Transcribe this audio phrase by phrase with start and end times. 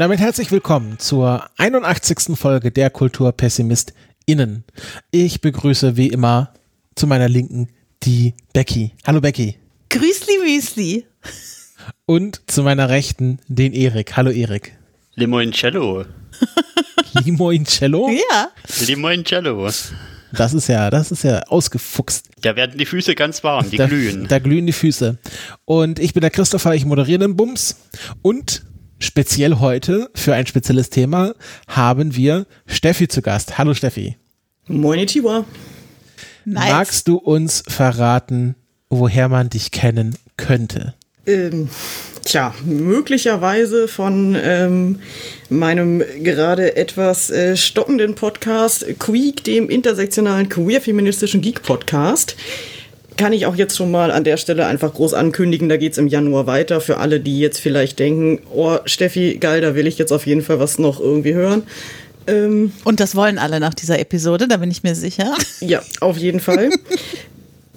[0.00, 2.34] Und damit herzlich willkommen zur 81.
[2.34, 4.64] Folge der KulturpessimistInnen.
[5.10, 6.54] Ich begrüße wie immer
[6.94, 7.68] zu meiner Linken
[8.02, 8.92] die Becky.
[9.06, 9.56] Hallo Becky.
[9.90, 11.04] Grüßli Müsli.
[12.06, 14.16] Und zu meiner Rechten den Erik.
[14.16, 14.74] Hallo Erik.
[15.16, 16.06] Limoncello.
[17.22, 18.08] Limoncello?
[18.08, 18.48] Ja.
[18.86, 19.68] Limoncello.
[20.32, 22.30] Das ist ja, das ist ja ausgefuchst.
[22.40, 24.26] Da werden die Füße ganz warm, die da, glühen.
[24.28, 25.18] Da glühen die Füße.
[25.66, 27.76] Und ich bin der Christopher, ich moderiere den Bums.
[28.22, 28.62] Und
[29.00, 31.34] speziell heute für ein spezielles Thema
[31.66, 33.58] haben wir Steffi zu Gast.
[33.58, 34.16] Hallo Steffi.
[34.68, 35.44] Moin Chihuahua.
[36.44, 36.70] Nice.
[36.70, 38.54] Magst du uns verraten,
[38.88, 40.94] woher man dich kennen könnte?
[41.26, 41.68] Ähm,
[42.24, 45.00] tja, möglicherweise von ähm,
[45.48, 52.36] meinem gerade etwas äh, stockenden Podcast Queek, dem intersektionalen queer-feministischen Geek-Podcast.
[53.16, 56.08] Kann ich auch jetzt schon mal an der Stelle einfach groß ankündigen, da geht's im
[56.08, 56.80] Januar weiter.
[56.80, 60.42] Für alle, die jetzt vielleicht denken, oh, Steffi, geil, da will ich jetzt auf jeden
[60.42, 61.64] Fall was noch irgendwie hören.
[62.26, 65.34] Ähm, Und das wollen alle nach dieser Episode, da bin ich mir sicher.
[65.60, 66.70] Ja, auf jeden Fall.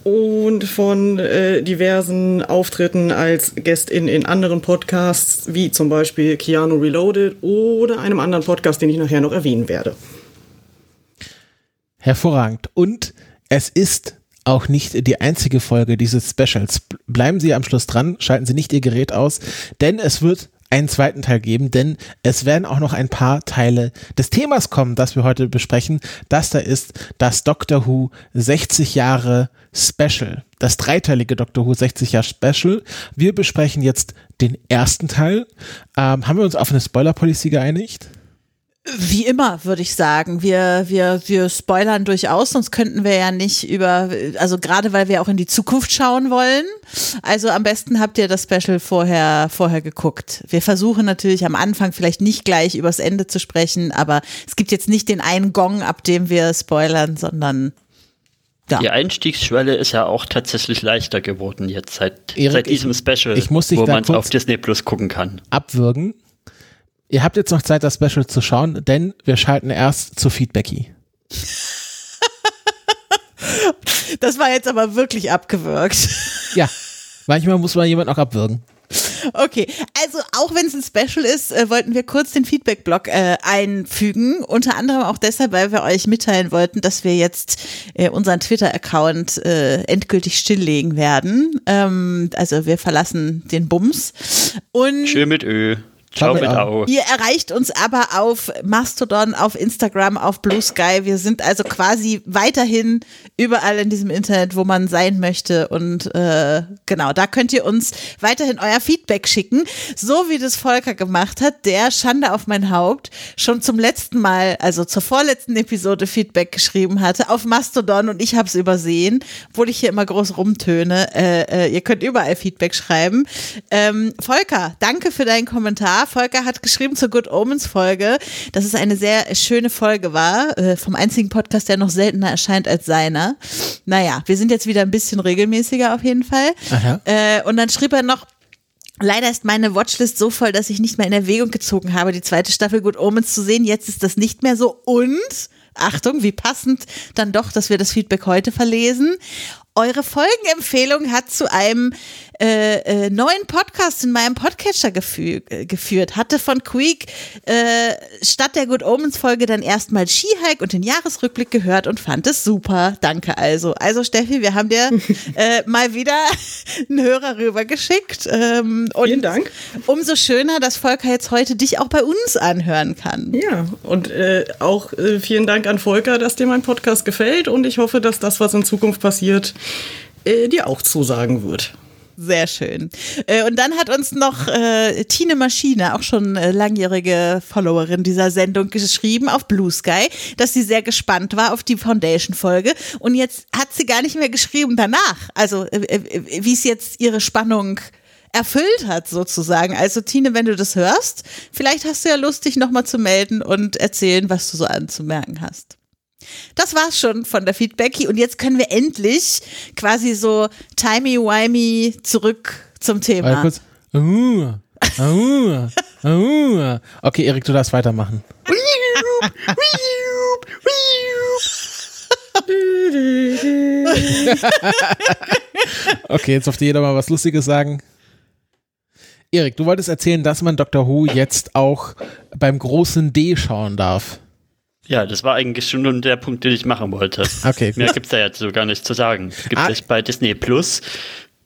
[0.03, 7.37] Und von äh, diversen Auftritten als Gästin in anderen Podcasts, wie zum Beispiel Keanu Reloaded
[7.41, 9.95] oder einem anderen Podcast, den ich nachher noch erwähnen werde.
[11.99, 12.69] Hervorragend.
[12.73, 13.13] Und
[13.47, 16.81] es ist auch nicht die einzige Folge dieses Specials.
[17.07, 19.39] Bleiben Sie am Schluss dran, schalten Sie nicht Ihr Gerät aus,
[19.81, 23.91] denn es wird einen zweiten Teil geben, denn es werden auch noch ein paar Teile
[24.17, 25.99] des Themas kommen, das wir heute besprechen.
[26.29, 32.25] Das da ist das Doctor Who 60 Jahre Special, das dreiteilige Doctor Who 60 Jahre
[32.25, 32.81] Special.
[33.15, 35.45] Wir besprechen jetzt den ersten Teil.
[35.95, 38.09] Ähm, haben wir uns auf eine Spoiler-Policy geeinigt?
[38.85, 40.41] Wie immer, würde ich sagen.
[40.41, 45.21] Wir, wir, wir spoilern durchaus, sonst könnten wir ja nicht über, also gerade weil wir
[45.21, 46.65] auch in die Zukunft schauen wollen.
[47.21, 50.43] Also am besten habt ihr das Special vorher, vorher geguckt.
[50.49, 54.71] Wir versuchen natürlich am Anfang vielleicht nicht gleich übers Ende zu sprechen, aber es gibt
[54.73, 57.71] jetzt nicht den einen Gong, ab dem wir spoilern, sondern
[58.69, 58.79] ja.
[58.79, 63.49] Die Einstiegsschwelle ist ja auch tatsächlich leichter geworden jetzt seit, Erik, seit diesem Special, ich
[63.49, 65.41] muss dich wo man es auf Disney Plus gucken kann.
[65.49, 66.15] Abwürgen.
[67.13, 70.91] Ihr habt jetzt noch Zeit, das Special zu schauen, denn wir schalten erst zu Feedbacky.
[74.19, 76.07] Das war jetzt aber wirklich abgewürgt.
[76.55, 76.69] Ja,
[77.27, 78.63] manchmal muss man jemanden auch abwürgen.
[79.33, 79.67] Okay,
[80.01, 84.43] also auch wenn es ein Special ist, äh, wollten wir kurz den Feedback-Blog äh, einfügen.
[84.43, 87.59] Unter anderem auch deshalb, weil wir euch mitteilen wollten, dass wir jetzt
[87.95, 91.59] äh, unseren Twitter-Account äh, endgültig stilllegen werden.
[91.65, 94.13] Ähm, also wir verlassen den Bums.
[94.71, 95.75] Und Schön mit Ö.
[96.15, 96.45] Ciao mit.
[96.45, 96.85] Au.
[96.85, 101.01] Ihr erreicht uns aber auf Mastodon, auf Instagram, auf Blue Sky.
[101.03, 102.99] Wir sind also quasi weiterhin
[103.35, 105.69] überall in diesem Internet, wo man sein möchte.
[105.69, 109.63] Und äh, genau, da könnt ihr uns weiterhin euer Feedback schicken.
[109.95, 114.57] So wie das Volker gemacht hat, der Schande auf mein Haupt schon zum letzten Mal,
[114.59, 119.69] also zur vorletzten Episode Feedback geschrieben hatte auf Mastodon und ich habe es übersehen, obwohl
[119.69, 121.15] ich hier immer groß rumtöne.
[121.15, 123.25] Äh, äh, ihr könnt überall Feedback schreiben.
[123.71, 126.02] Ähm, Volker, danke für deinen Kommentar.
[126.07, 128.17] Volker hat geschrieben zur Good Omens Folge,
[128.51, 132.67] dass es eine sehr schöne Folge war, äh, vom einzigen Podcast, der noch seltener erscheint
[132.67, 133.35] als seiner.
[133.85, 136.51] Naja, wir sind jetzt wieder ein bisschen regelmäßiger auf jeden Fall.
[137.05, 138.25] Äh, und dann schrieb er noch,
[139.01, 142.21] Leider ist meine Watchlist so voll, dass ich nicht mehr in Erwägung gezogen habe, die
[142.21, 143.65] zweite Staffel Good Omens zu sehen.
[143.65, 144.81] Jetzt ist das nicht mehr so.
[144.85, 146.85] Und, Achtung, wie passend
[147.15, 149.15] dann doch, dass wir das Feedback heute verlesen.
[149.75, 151.93] Eure Folgenempfehlung hat zu einem
[152.43, 156.17] äh, äh, neuen Podcast in meinem Podcatcher gefü äh, geführt.
[156.17, 157.05] Hatte von Queek
[157.45, 162.27] äh, statt der Good Omens Folge dann erstmal Skihike und den Jahresrückblick gehört und fand
[162.27, 162.97] es super.
[162.99, 163.73] Danke also.
[163.75, 164.89] Also Steffi, wir haben dir
[165.35, 166.17] äh, mal wieder
[166.89, 168.27] einen Hörer rübergeschickt.
[168.29, 169.49] Ähm, und Vielen Dank.
[169.85, 173.33] Umso schöner, dass Volker jetzt heute dich auch bei uns anhören kann.
[173.33, 177.65] Ja, und äh, auch äh, vielen Dank an Volker, dass dir mein Podcast gefällt und
[177.65, 179.53] ich hoffe, dass das, was in Zukunft passiert,
[180.25, 181.73] äh, dir auch zusagen wird.
[182.15, 182.89] Sehr schön.
[183.25, 188.29] Äh, Und dann hat uns noch äh, Tine Maschine, auch schon äh, langjährige Followerin dieser
[188.29, 192.73] Sendung, geschrieben auf Blue Sky, dass sie sehr gespannt war auf die Foundation-Folge.
[192.99, 195.29] Und jetzt hat sie gar nicht mehr geschrieben danach.
[195.33, 197.79] Also, äh, äh, wie es jetzt ihre Spannung
[198.31, 199.75] erfüllt hat, sozusagen.
[199.75, 203.41] Also, Tine, wenn du das hörst, vielleicht hast du ja Lust, dich nochmal zu melden
[203.41, 205.77] und erzählen, was du so anzumerken hast.
[206.55, 209.41] Das war's schon von der Feedbacky und jetzt können wir endlich
[209.75, 213.29] quasi so timey-wimey zurück zum Thema.
[213.41, 213.61] kurz.
[217.01, 218.23] Okay, Erik, du darfst weitermachen.
[226.09, 227.81] Okay, jetzt durfte jeder mal was Lustiges sagen.
[229.31, 231.93] Erik, du wolltest erzählen, dass man Doctor Who jetzt auch
[232.37, 234.19] beim großen D schauen darf.
[234.87, 237.23] Ja, das war eigentlich schon nur der Punkt, den ich machen wollte.
[237.45, 237.71] Okay.
[237.75, 239.31] Mehr gibt es da jetzt so gar nicht zu sagen.
[239.49, 239.69] Gibt Ah.
[239.69, 240.81] es bei Disney Plus,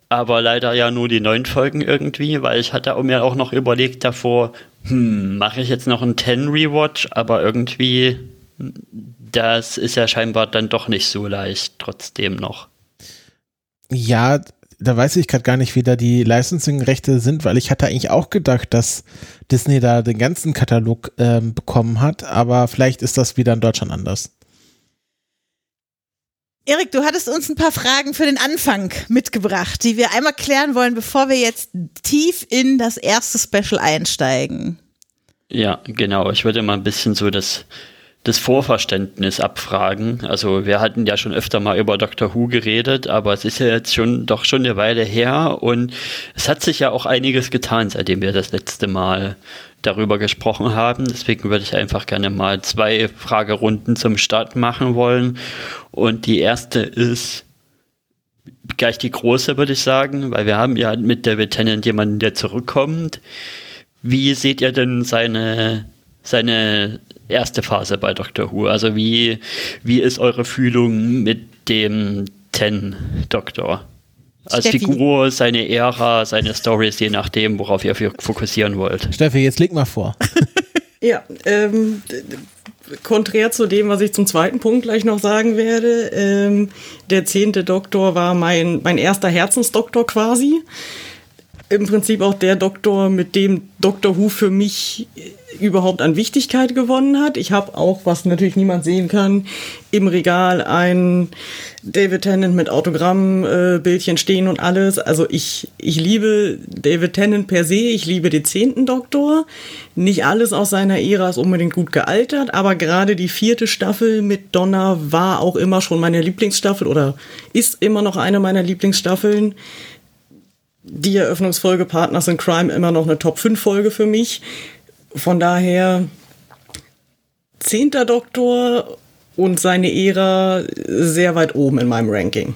[0.10, 4.04] aber leider ja nur die neun Folgen irgendwie, weil ich hatte mir auch noch überlegt
[4.04, 4.54] davor,
[4.84, 8.18] hm, mache ich jetzt noch einen 10 Rewatch, aber irgendwie,
[8.58, 12.70] das ist ja scheinbar dann doch nicht so leicht trotzdem noch.
[13.92, 14.42] Ja,
[14.80, 18.10] da weiß ich gerade gar nicht, wie da die Licensing-Rechte sind, weil ich hatte eigentlich
[18.10, 19.04] auch gedacht, dass
[19.52, 23.92] Disney da den ganzen Katalog ähm, bekommen hat, aber vielleicht ist das wieder in Deutschland
[23.92, 24.32] anders.
[26.66, 30.76] Erik, du hattest uns ein paar Fragen für den Anfang mitgebracht, die wir einmal klären
[30.76, 31.72] wollen, bevor wir jetzt
[32.04, 34.78] tief in das erste Special einsteigen.
[35.50, 36.30] Ja, genau.
[36.30, 37.64] Ich würde mal ein bisschen so das,
[38.24, 40.26] das Vorverständnis abfragen.
[40.26, 43.68] Also wir hatten ja schon öfter mal über Doctor Who geredet, aber es ist ja
[43.68, 45.94] jetzt schon doch schon eine Weile her und
[46.36, 49.38] es hat sich ja auch einiges getan, seitdem wir das letzte Mal
[49.82, 51.06] darüber gesprochen haben.
[51.06, 55.38] Deswegen würde ich einfach gerne mal zwei Fragerunden zum Start machen wollen.
[55.92, 57.46] Und die erste ist
[58.76, 62.34] gleich die große, würde ich sagen, weil wir haben ja mit David Tennant jemanden, der
[62.34, 63.22] zurückkommt.
[64.02, 65.86] Wie seht ihr denn seine,
[66.24, 68.68] seine erste Phase bei Doctor Who?
[68.68, 69.40] Also wie,
[69.84, 73.86] wie ist eure Fühlung mit dem Ten-Doktor?
[74.46, 74.80] Als Steffi.
[74.80, 79.10] Figur, seine Ära, seine Stories, je nachdem, worauf ihr fokussieren wollt.
[79.14, 80.16] Steffi, jetzt leg mal vor.
[81.00, 82.02] Ja, ähm,
[83.04, 86.70] konträr zu dem, was ich zum zweiten Punkt gleich noch sagen werde, ähm,
[87.10, 90.64] der zehnte Doktor war mein, mein erster Herzensdoktor quasi.
[91.70, 95.08] Im Prinzip auch der Doktor, mit dem Doctor Who für mich
[95.60, 97.36] überhaupt an Wichtigkeit gewonnen hat.
[97.36, 99.46] Ich habe auch, was natürlich niemand sehen kann,
[99.92, 101.30] im Regal ein
[101.84, 104.98] David Tennant mit Autogrammbildchen äh, stehen und alles.
[104.98, 109.46] Also ich, ich liebe David Tennant per se, ich liebe den zehnten Doktor.
[109.96, 114.56] Nicht alles aus seiner Ära ist unbedingt gut gealtert, aber gerade die vierte Staffel mit
[114.56, 117.16] Donna war auch immer schon meine Lieblingsstaffel oder
[117.54, 119.56] ist immer noch eine meiner Lieblingsstaffeln
[120.90, 124.42] die Eröffnungsfolge Partners in Crime immer noch eine Top-5-Folge für mich.
[125.16, 126.06] Von daher,
[127.60, 128.98] zehnter Doktor
[129.36, 132.54] und seine Ära sehr weit oben in meinem Ranking.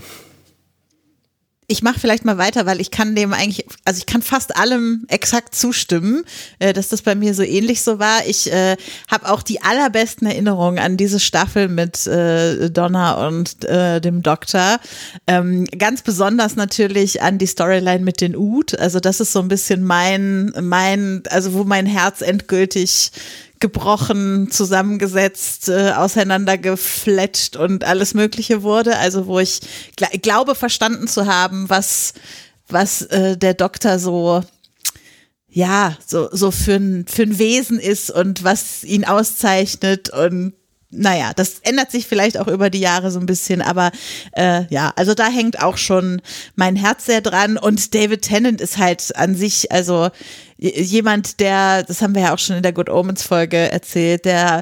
[1.72, 5.06] Ich mache vielleicht mal weiter, weil ich kann dem eigentlich, also ich kann fast allem
[5.08, 6.26] exakt zustimmen,
[6.60, 8.26] äh, dass das bei mir so ähnlich so war.
[8.28, 8.76] Ich äh,
[9.10, 14.82] habe auch die allerbesten Erinnerungen an diese Staffel mit äh, Donna und äh, dem Doktor.
[15.28, 18.78] Ähm, ganz besonders natürlich an die Storyline mit den Ud.
[18.78, 23.14] Also das ist so ein bisschen mein, mein, also wo mein Herz endgültig
[23.62, 28.98] gebrochen, zusammengesetzt, äh, auseinandergefletscht und alles Mögliche wurde.
[28.98, 29.62] Also wo ich
[29.96, 32.14] gl glaube verstanden zu haben, was
[32.68, 34.44] was äh, der Doktor so
[35.48, 40.54] ja so so für ein für ein Wesen ist und was ihn auszeichnet und
[40.92, 43.92] naja, das ändert sich vielleicht auch über die Jahre so ein bisschen, aber
[44.34, 46.22] äh, ja, also da hängt auch schon
[46.56, 50.10] mein Herz sehr dran und David Tennant ist halt an sich, also
[50.62, 54.62] jemand, der, das haben wir ja auch schon in der Good Omens Folge erzählt, der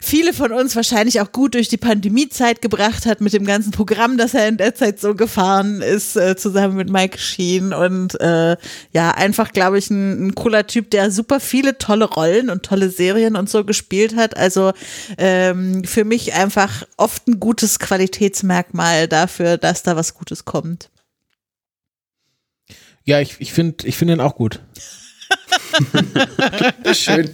[0.00, 4.16] viele von uns wahrscheinlich auch gut durch die Pandemiezeit gebracht hat mit dem ganzen Programm,
[4.16, 8.56] das er in der Zeit so gefahren ist, äh, zusammen mit Mike Sheen und äh,
[8.92, 12.88] ja, einfach, glaube ich, ein, ein cooler Typ, der super viele tolle Rollen und tolle
[12.88, 14.36] Serien und so gespielt hat.
[14.36, 14.72] Also
[15.18, 20.90] ähm, für mich einfach oft ein gutes Qualitätsmerkmal dafür, dass da was Gutes kommt.
[23.04, 24.60] Ja, ich, ich finde ich find ihn auch gut.
[26.92, 27.30] Schön.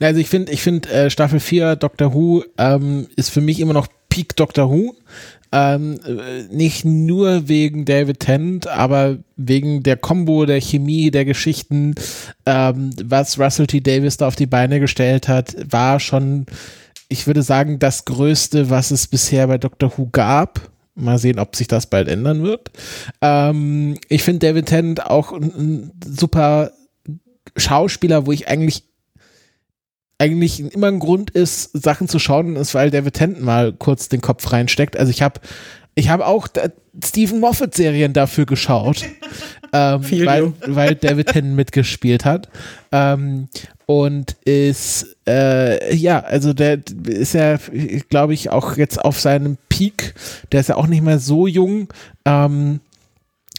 [0.00, 3.72] Also ich finde, ich finde äh, Staffel 4 Doctor Who ähm, ist für mich immer
[3.72, 4.94] noch Peak Doctor Who.
[5.50, 11.94] Ähm, äh, nicht nur wegen David Tennant, aber wegen der Combo, der Chemie, der Geschichten,
[12.44, 13.80] ähm, was Russell T.
[13.80, 16.44] Davis da auf die Beine gestellt hat, war schon,
[17.08, 20.60] ich würde sagen, das Größte, was es bisher bei Doctor Who gab.
[20.94, 22.70] Mal sehen, ob sich das bald ändern wird.
[23.22, 26.72] Ähm, ich finde David Tennant auch ein super
[27.58, 28.84] Schauspieler, wo ich eigentlich
[30.20, 34.20] eigentlich immer ein Grund ist, Sachen zu schauen, ist, weil David Tennant mal kurz den
[34.20, 34.96] Kopf reinsteckt.
[34.96, 35.40] Also ich habe
[35.94, 36.70] ich habe auch da-
[37.04, 39.04] Stephen Moffat Serien dafür geschaut,
[39.72, 42.48] ähm, weil, weil David Tennant mitgespielt hat.
[42.90, 43.48] Ähm,
[43.86, 47.58] und ist, äh, ja, also der ist ja,
[48.10, 50.14] glaube ich, auch jetzt auf seinem Peak.
[50.52, 51.88] Der ist ja auch nicht mehr so jung.
[52.26, 52.87] Ähm, äh,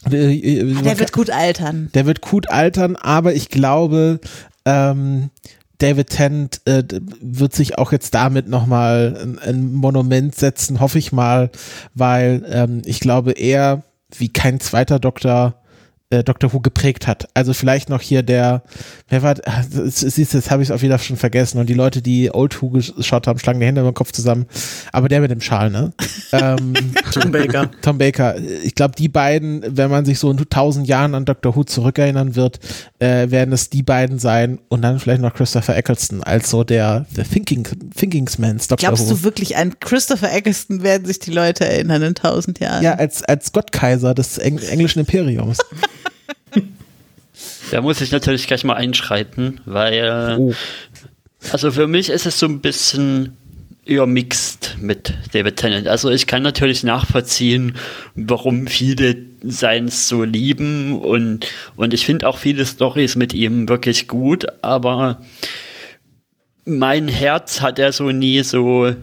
[0.08, 1.90] Der kann- wird gut altern.
[1.94, 4.20] der wird gut altern, aber ich glaube,
[4.64, 5.30] ähm,
[5.78, 6.82] David Tennant äh,
[7.20, 11.50] wird sich auch jetzt damit nochmal ein, ein Monument setzen, hoffe ich mal,
[11.94, 13.82] weil ähm, ich glaube, er
[14.16, 15.54] wie kein zweiter Doktor
[16.10, 17.28] äh, Doctor Who geprägt hat.
[17.34, 18.62] Also vielleicht noch hier der,
[19.08, 21.74] wer war, ah, siehst du, jetzt habe ich es auch wieder schon vergessen und die
[21.74, 24.46] Leute, die Old Who geschaut haben, schlagen die Hände über den Kopf zusammen.
[24.92, 25.92] Aber der mit dem Schal, ne?
[26.32, 26.74] ähm,
[27.12, 27.70] Tom Baker.
[27.80, 28.36] Tom Baker.
[28.64, 32.34] Ich glaube, die beiden, wenn man sich so in tausend Jahren an Doctor Who zurückerinnern
[32.34, 32.58] wird,
[32.98, 37.06] äh, werden es die beiden sein und dann vielleicht noch Christopher Eccleston als so der,
[37.16, 39.14] der Thinking, Thinkingsmans Doctor Glaubst Who.
[39.14, 42.82] du wirklich an Christopher Eccleston werden sich die Leute erinnern in tausend Jahren?
[42.82, 45.58] Ja, als, als Gottkaiser des Eng englischen Imperiums.
[47.70, 50.54] Da muss ich natürlich gleich mal einschreiten, weil Oh.
[51.52, 53.36] also für mich ist es so ein bisschen
[53.84, 55.88] eher mixed mit David Tennant.
[55.88, 57.76] Also ich kann natürlich nachvollziehen,
[58.14, 61.46] warum viele seins so lieben und,
[61.76, 65.22] und ich finde auch viele Stories mit ihm wirklich gut, aber
[66.64, 68.94] mein Herz hat er so nie so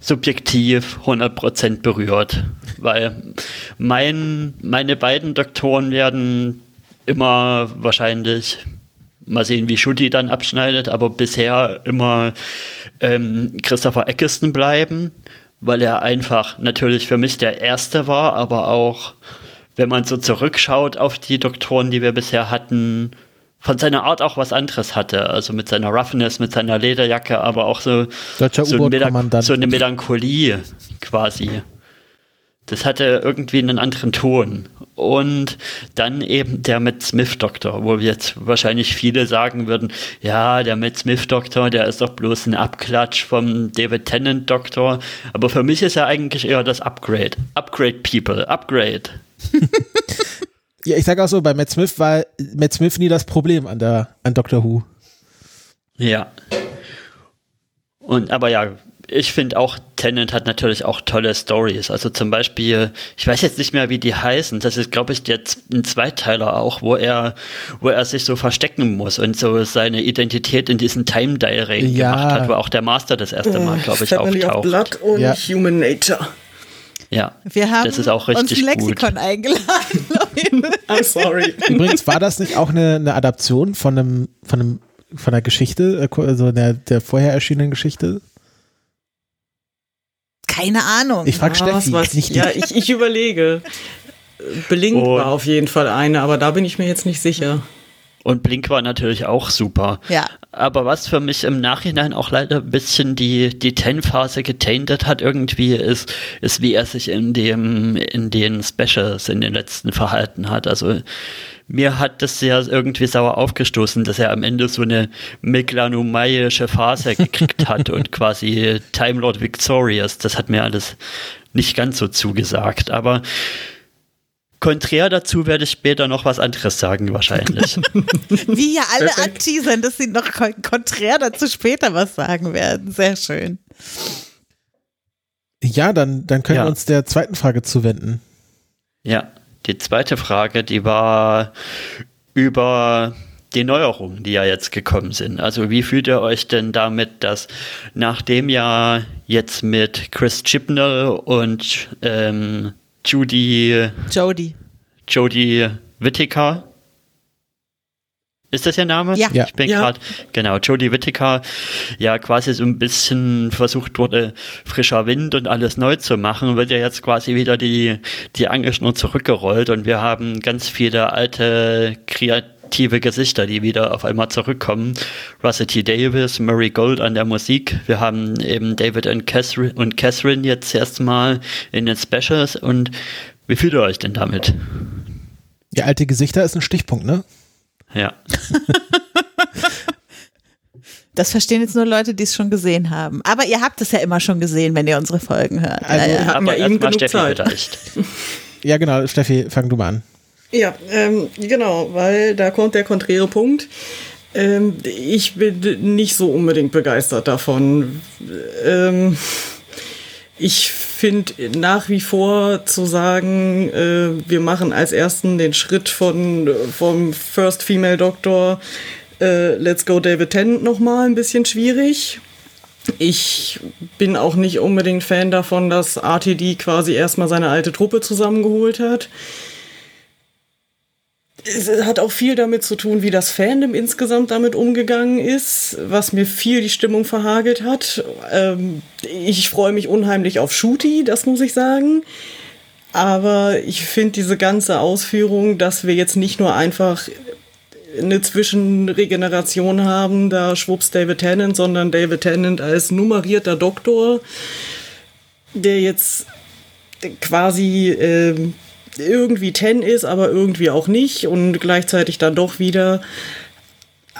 [0.00, 2.44] subjektiv 100% berührt,
[2.78, 3.34] weil
[3.78, 6.62] mein, meine beiden Doktoren werden
[7.08, 8.58] immer wahrscheinlich
[9.26, 12.32] mal sehen, wie Schutti dann abschneidet, aber bisher immer
[13.00, 15.10] ähm, Christopher Eccleston bleiben,
[15.60, 19.14] weil er einfach natürlich für mich der Erste war, aber auch,
[19.76, 23.12] wenn man so zurückschaut auf die Doktoren, die wir bisher hatten,
[23.60, 25.30] von seiner Art auch was anderes hatte.
[25.30, 28.06] Also mit seiner Roughness, mit seiner Lederjacke, aber auch so,
[28.38, 30.60] so, ein so eine Melancholie
[31.00, 31.62] quasi.
[32.68, 34.68] Das hatte irgendwie einen anderen Ton.
[34.94, 35.58] Und
[35.94, 41.70] dann eben der Matt Smith-Doktor, wo jetzt wahrscheinlich viele sagen würden, ja, der Matt Smith-Doktor,
[41.70, 44.98] der ist doch bloß ein Abklatsch vom David Tennant-Doktor.
[45.32, 47.36] Aber für mich ist er eigentlich eher das Upgrade.
[47.54, 49.02] Upgrade People, Upgrade.
[50.88, 53.78] Ja, ich sage auch so, bei Matt Smith war Matt Smith nie das Problem an
[53.78, 54.84] der an Doctor Who.
[55.98, 56.32] Ja.
[57.98, 58.72] Und aber ja,
[59.10, 61.90] ich finde auch, Tennant hat natürlich auch tolle Stories.
[61.90, 64.60] Also zum Beispiel, ich weiß jetzt nicht mehr, wie die heißen.
[64.60, 67.34] Das ist, glaube ich, jetzt ein Zweiteiler auch, wo er,
[67.80, 72.10] wo er sich so verstecken muss und so seine Identität in diesen Time Diary Ja.
[72.12, 74.62] gemacht hat, wo auch der Master das erste Mal, glaube ich, Family of auftaucht.
[75.00, 75.34] Blood und Ja.
[75.34, 76.28] Human Nature.
[77.10, 77.32] Ja.
[77.44, 79.62] Wir haben das ist auch uns richtig ein Lexikon eingeladen.
[80.10, 80.78] Leute.
[80.88, 81.54] I'm sorry.
[81.68, 84.80] Übrigens war das nicht auch eine, eine Adaption von einem von einem
[85.16, 88.20] von der Geschichte, äh, also der, der vorher erschienenen Geschichte?
[90.48, 91.26] Keine Ahnung.
[91.28, 92.36] Ich frage Ah, Steffi, was nicht ich.
[92.36, 93.62] Ja, ich, ich überlege.
[94.68, 97.62] Blink Und- war auf jeden Fall eine, aber da bin ich mir jetzt nicht sicher.
[98.24, 100.00] Und Blink war natürlich auch super.
[100.08, 100.26] Ja.
[100.52, 105.22] Aber was für mich im Nachhinein auch leider ein bisschen die, die Ten-Phase getaintet hat
[105.22, 110.50] irgendwie, ist, ist, wie er sich in dem, in den Specials in den letzten verhalten
[110.50, 110.66] hat.
[110.66, 111.00] Also,
[111.70, 115.10] mir hat das sehr irgendwie sauer aufgestoßen, dass er am Ende so eine
[115.42, 120.16] meglanomaische Phase gekriegt hat und quasi Time Lord Victorious.
[120.18, 120.96] Das hat mir alles
[121.52, 122.90] nicht ganz so zugesagt.
[122.90, 123.20] Aber
[124.60, 127.76] konträr dazu werde ich später noch was anderes sagen, wahrscheinlich.
[128.46, 132.90] Wie ja alle anteasern, dass sie noch kon konträr dazu später was sagen werden.
[132.92, 133.58] Sehr schön.
[135.62, 136.64] Ja, dann, dann können Ja.
[136.64, 138.22] wir uns der zweiten Frage zuwenden.
[139.02, 139.30] Ja,
[139.68, 141.52] die zweite Frage, die war
[142.34, 143.14] über
[143.54, 145.40] die Neuerungen, die ja jetzt gekommen sind.
[145.40, 147.48] Also wie fühlt ihr euch denn damit, dass
[147.94, 152.72] nachdem ja jetzt mit Chris Chibnall und ähm,
[153.06, 154.54] Judy, Jodie.
[155.08, 156.67] Jodie Whittaker,
[158.50, 159.16] ist das ihr Name?
[159.16, 159.28] Ja.
[159.32, 159.46] Ja.
[159.46, 159.80] Ich bin Ja.
[159.80, 160.00] gerade,
[160.32, 161.42] genau, Jodie Whittaker,
[161.98, 164.32] ja quasi so ein bisschen versucht wurde,
[164.64, 167.98] frischer Wind und alles neu zu machen, wird ja jetzt quasi wieder die,
[168.36, 174.28] die Angelschnur zurückgerollt und wir haben ganz viele alte, kreative Gesichter, die wieder auf einmal
[174.28, 174.94] zurückkommen.
[175.44, 175.82] Russell T.
[175.82, 177.78] Davis, Murray Gold an der Musik.
[177.86, 181.40] Wir haben eben David und Catherine, und Catherine jetzt erstmal
[181.72, 182.90] in den Specials und
[183.46, 184.54] wie fühlt ihr euch denn damit?
[185.74, 187.24] Ja, alte Gesichter ist ein Stichpunkt, ne?
[187.94, 188.14] Ja.
[191.14, 193.20] Das verstehen jetzt nur Leute, die es schon gesehen haben.
[193.24, 195.82] Aber ihr habt es ja immer schon gesehen, wenn ihr unsere Folgen hört.
[195.84, 196.24] Also- ja, Wir ja.
[196.26, 197.36] hatten ja eben genug Steffi Zeit.
[197.38, 197.78] vielleicht.
[198.64, 199.06] Ja, genau.
[199.06, 200.02] Steffi, fang du mal an.
[200.50, 203.68] Ja, ähm, genau, weil da kommt der konträre Punkt.
[204.34, 205.60] Ähm, ich bin
[205.94, 208.00] nicht so unbedingt begeistert davon.
[208.64, 209.16] Ähm,
[210.38, 216.48] ich finde nach wie vor zu sagen, äh, wir machen als ersten den Schritt von
[216.76, 218.60] vom First Female Doctor
[219.20, 222.20] äh, Let's Go David Tennant nochmal ein bisschen schwierig.
[222.98, 223.60] Ich
[223.98, 229.08] bin auch nicht unbedingt Fan davon, dass RTD quasi erstmal seine alte Truppe zusammengeholt hat.
[231.56, 236.12] Es hat auch viel damit zu tun, wie das Fandom insgesamt damit umgegangen ist, was
[236.12, 238.04] mir viel die Stimmung verhagelt hat.
[238.30, 242.02] Ähm, ich freue mich unheimlich auf Shooty, das muss ich sagen.
[242.92, 247.08] Aber ich finde diese ganze Ausführung, dass wir jetzt nicht nur einfach
[247.98, 254.20] eine Zwischenregeneration haben, da schwupps David Tennant, sondern David Tennant als nummerierter Doktor,
[255.54, 256.26] der jetzt
[257.20, 258.52] quasi äh,
[258.98, 263.00] irgendwie Ten ist, aber irgendwie auch nicht und gleichzeitig dann doch wieder.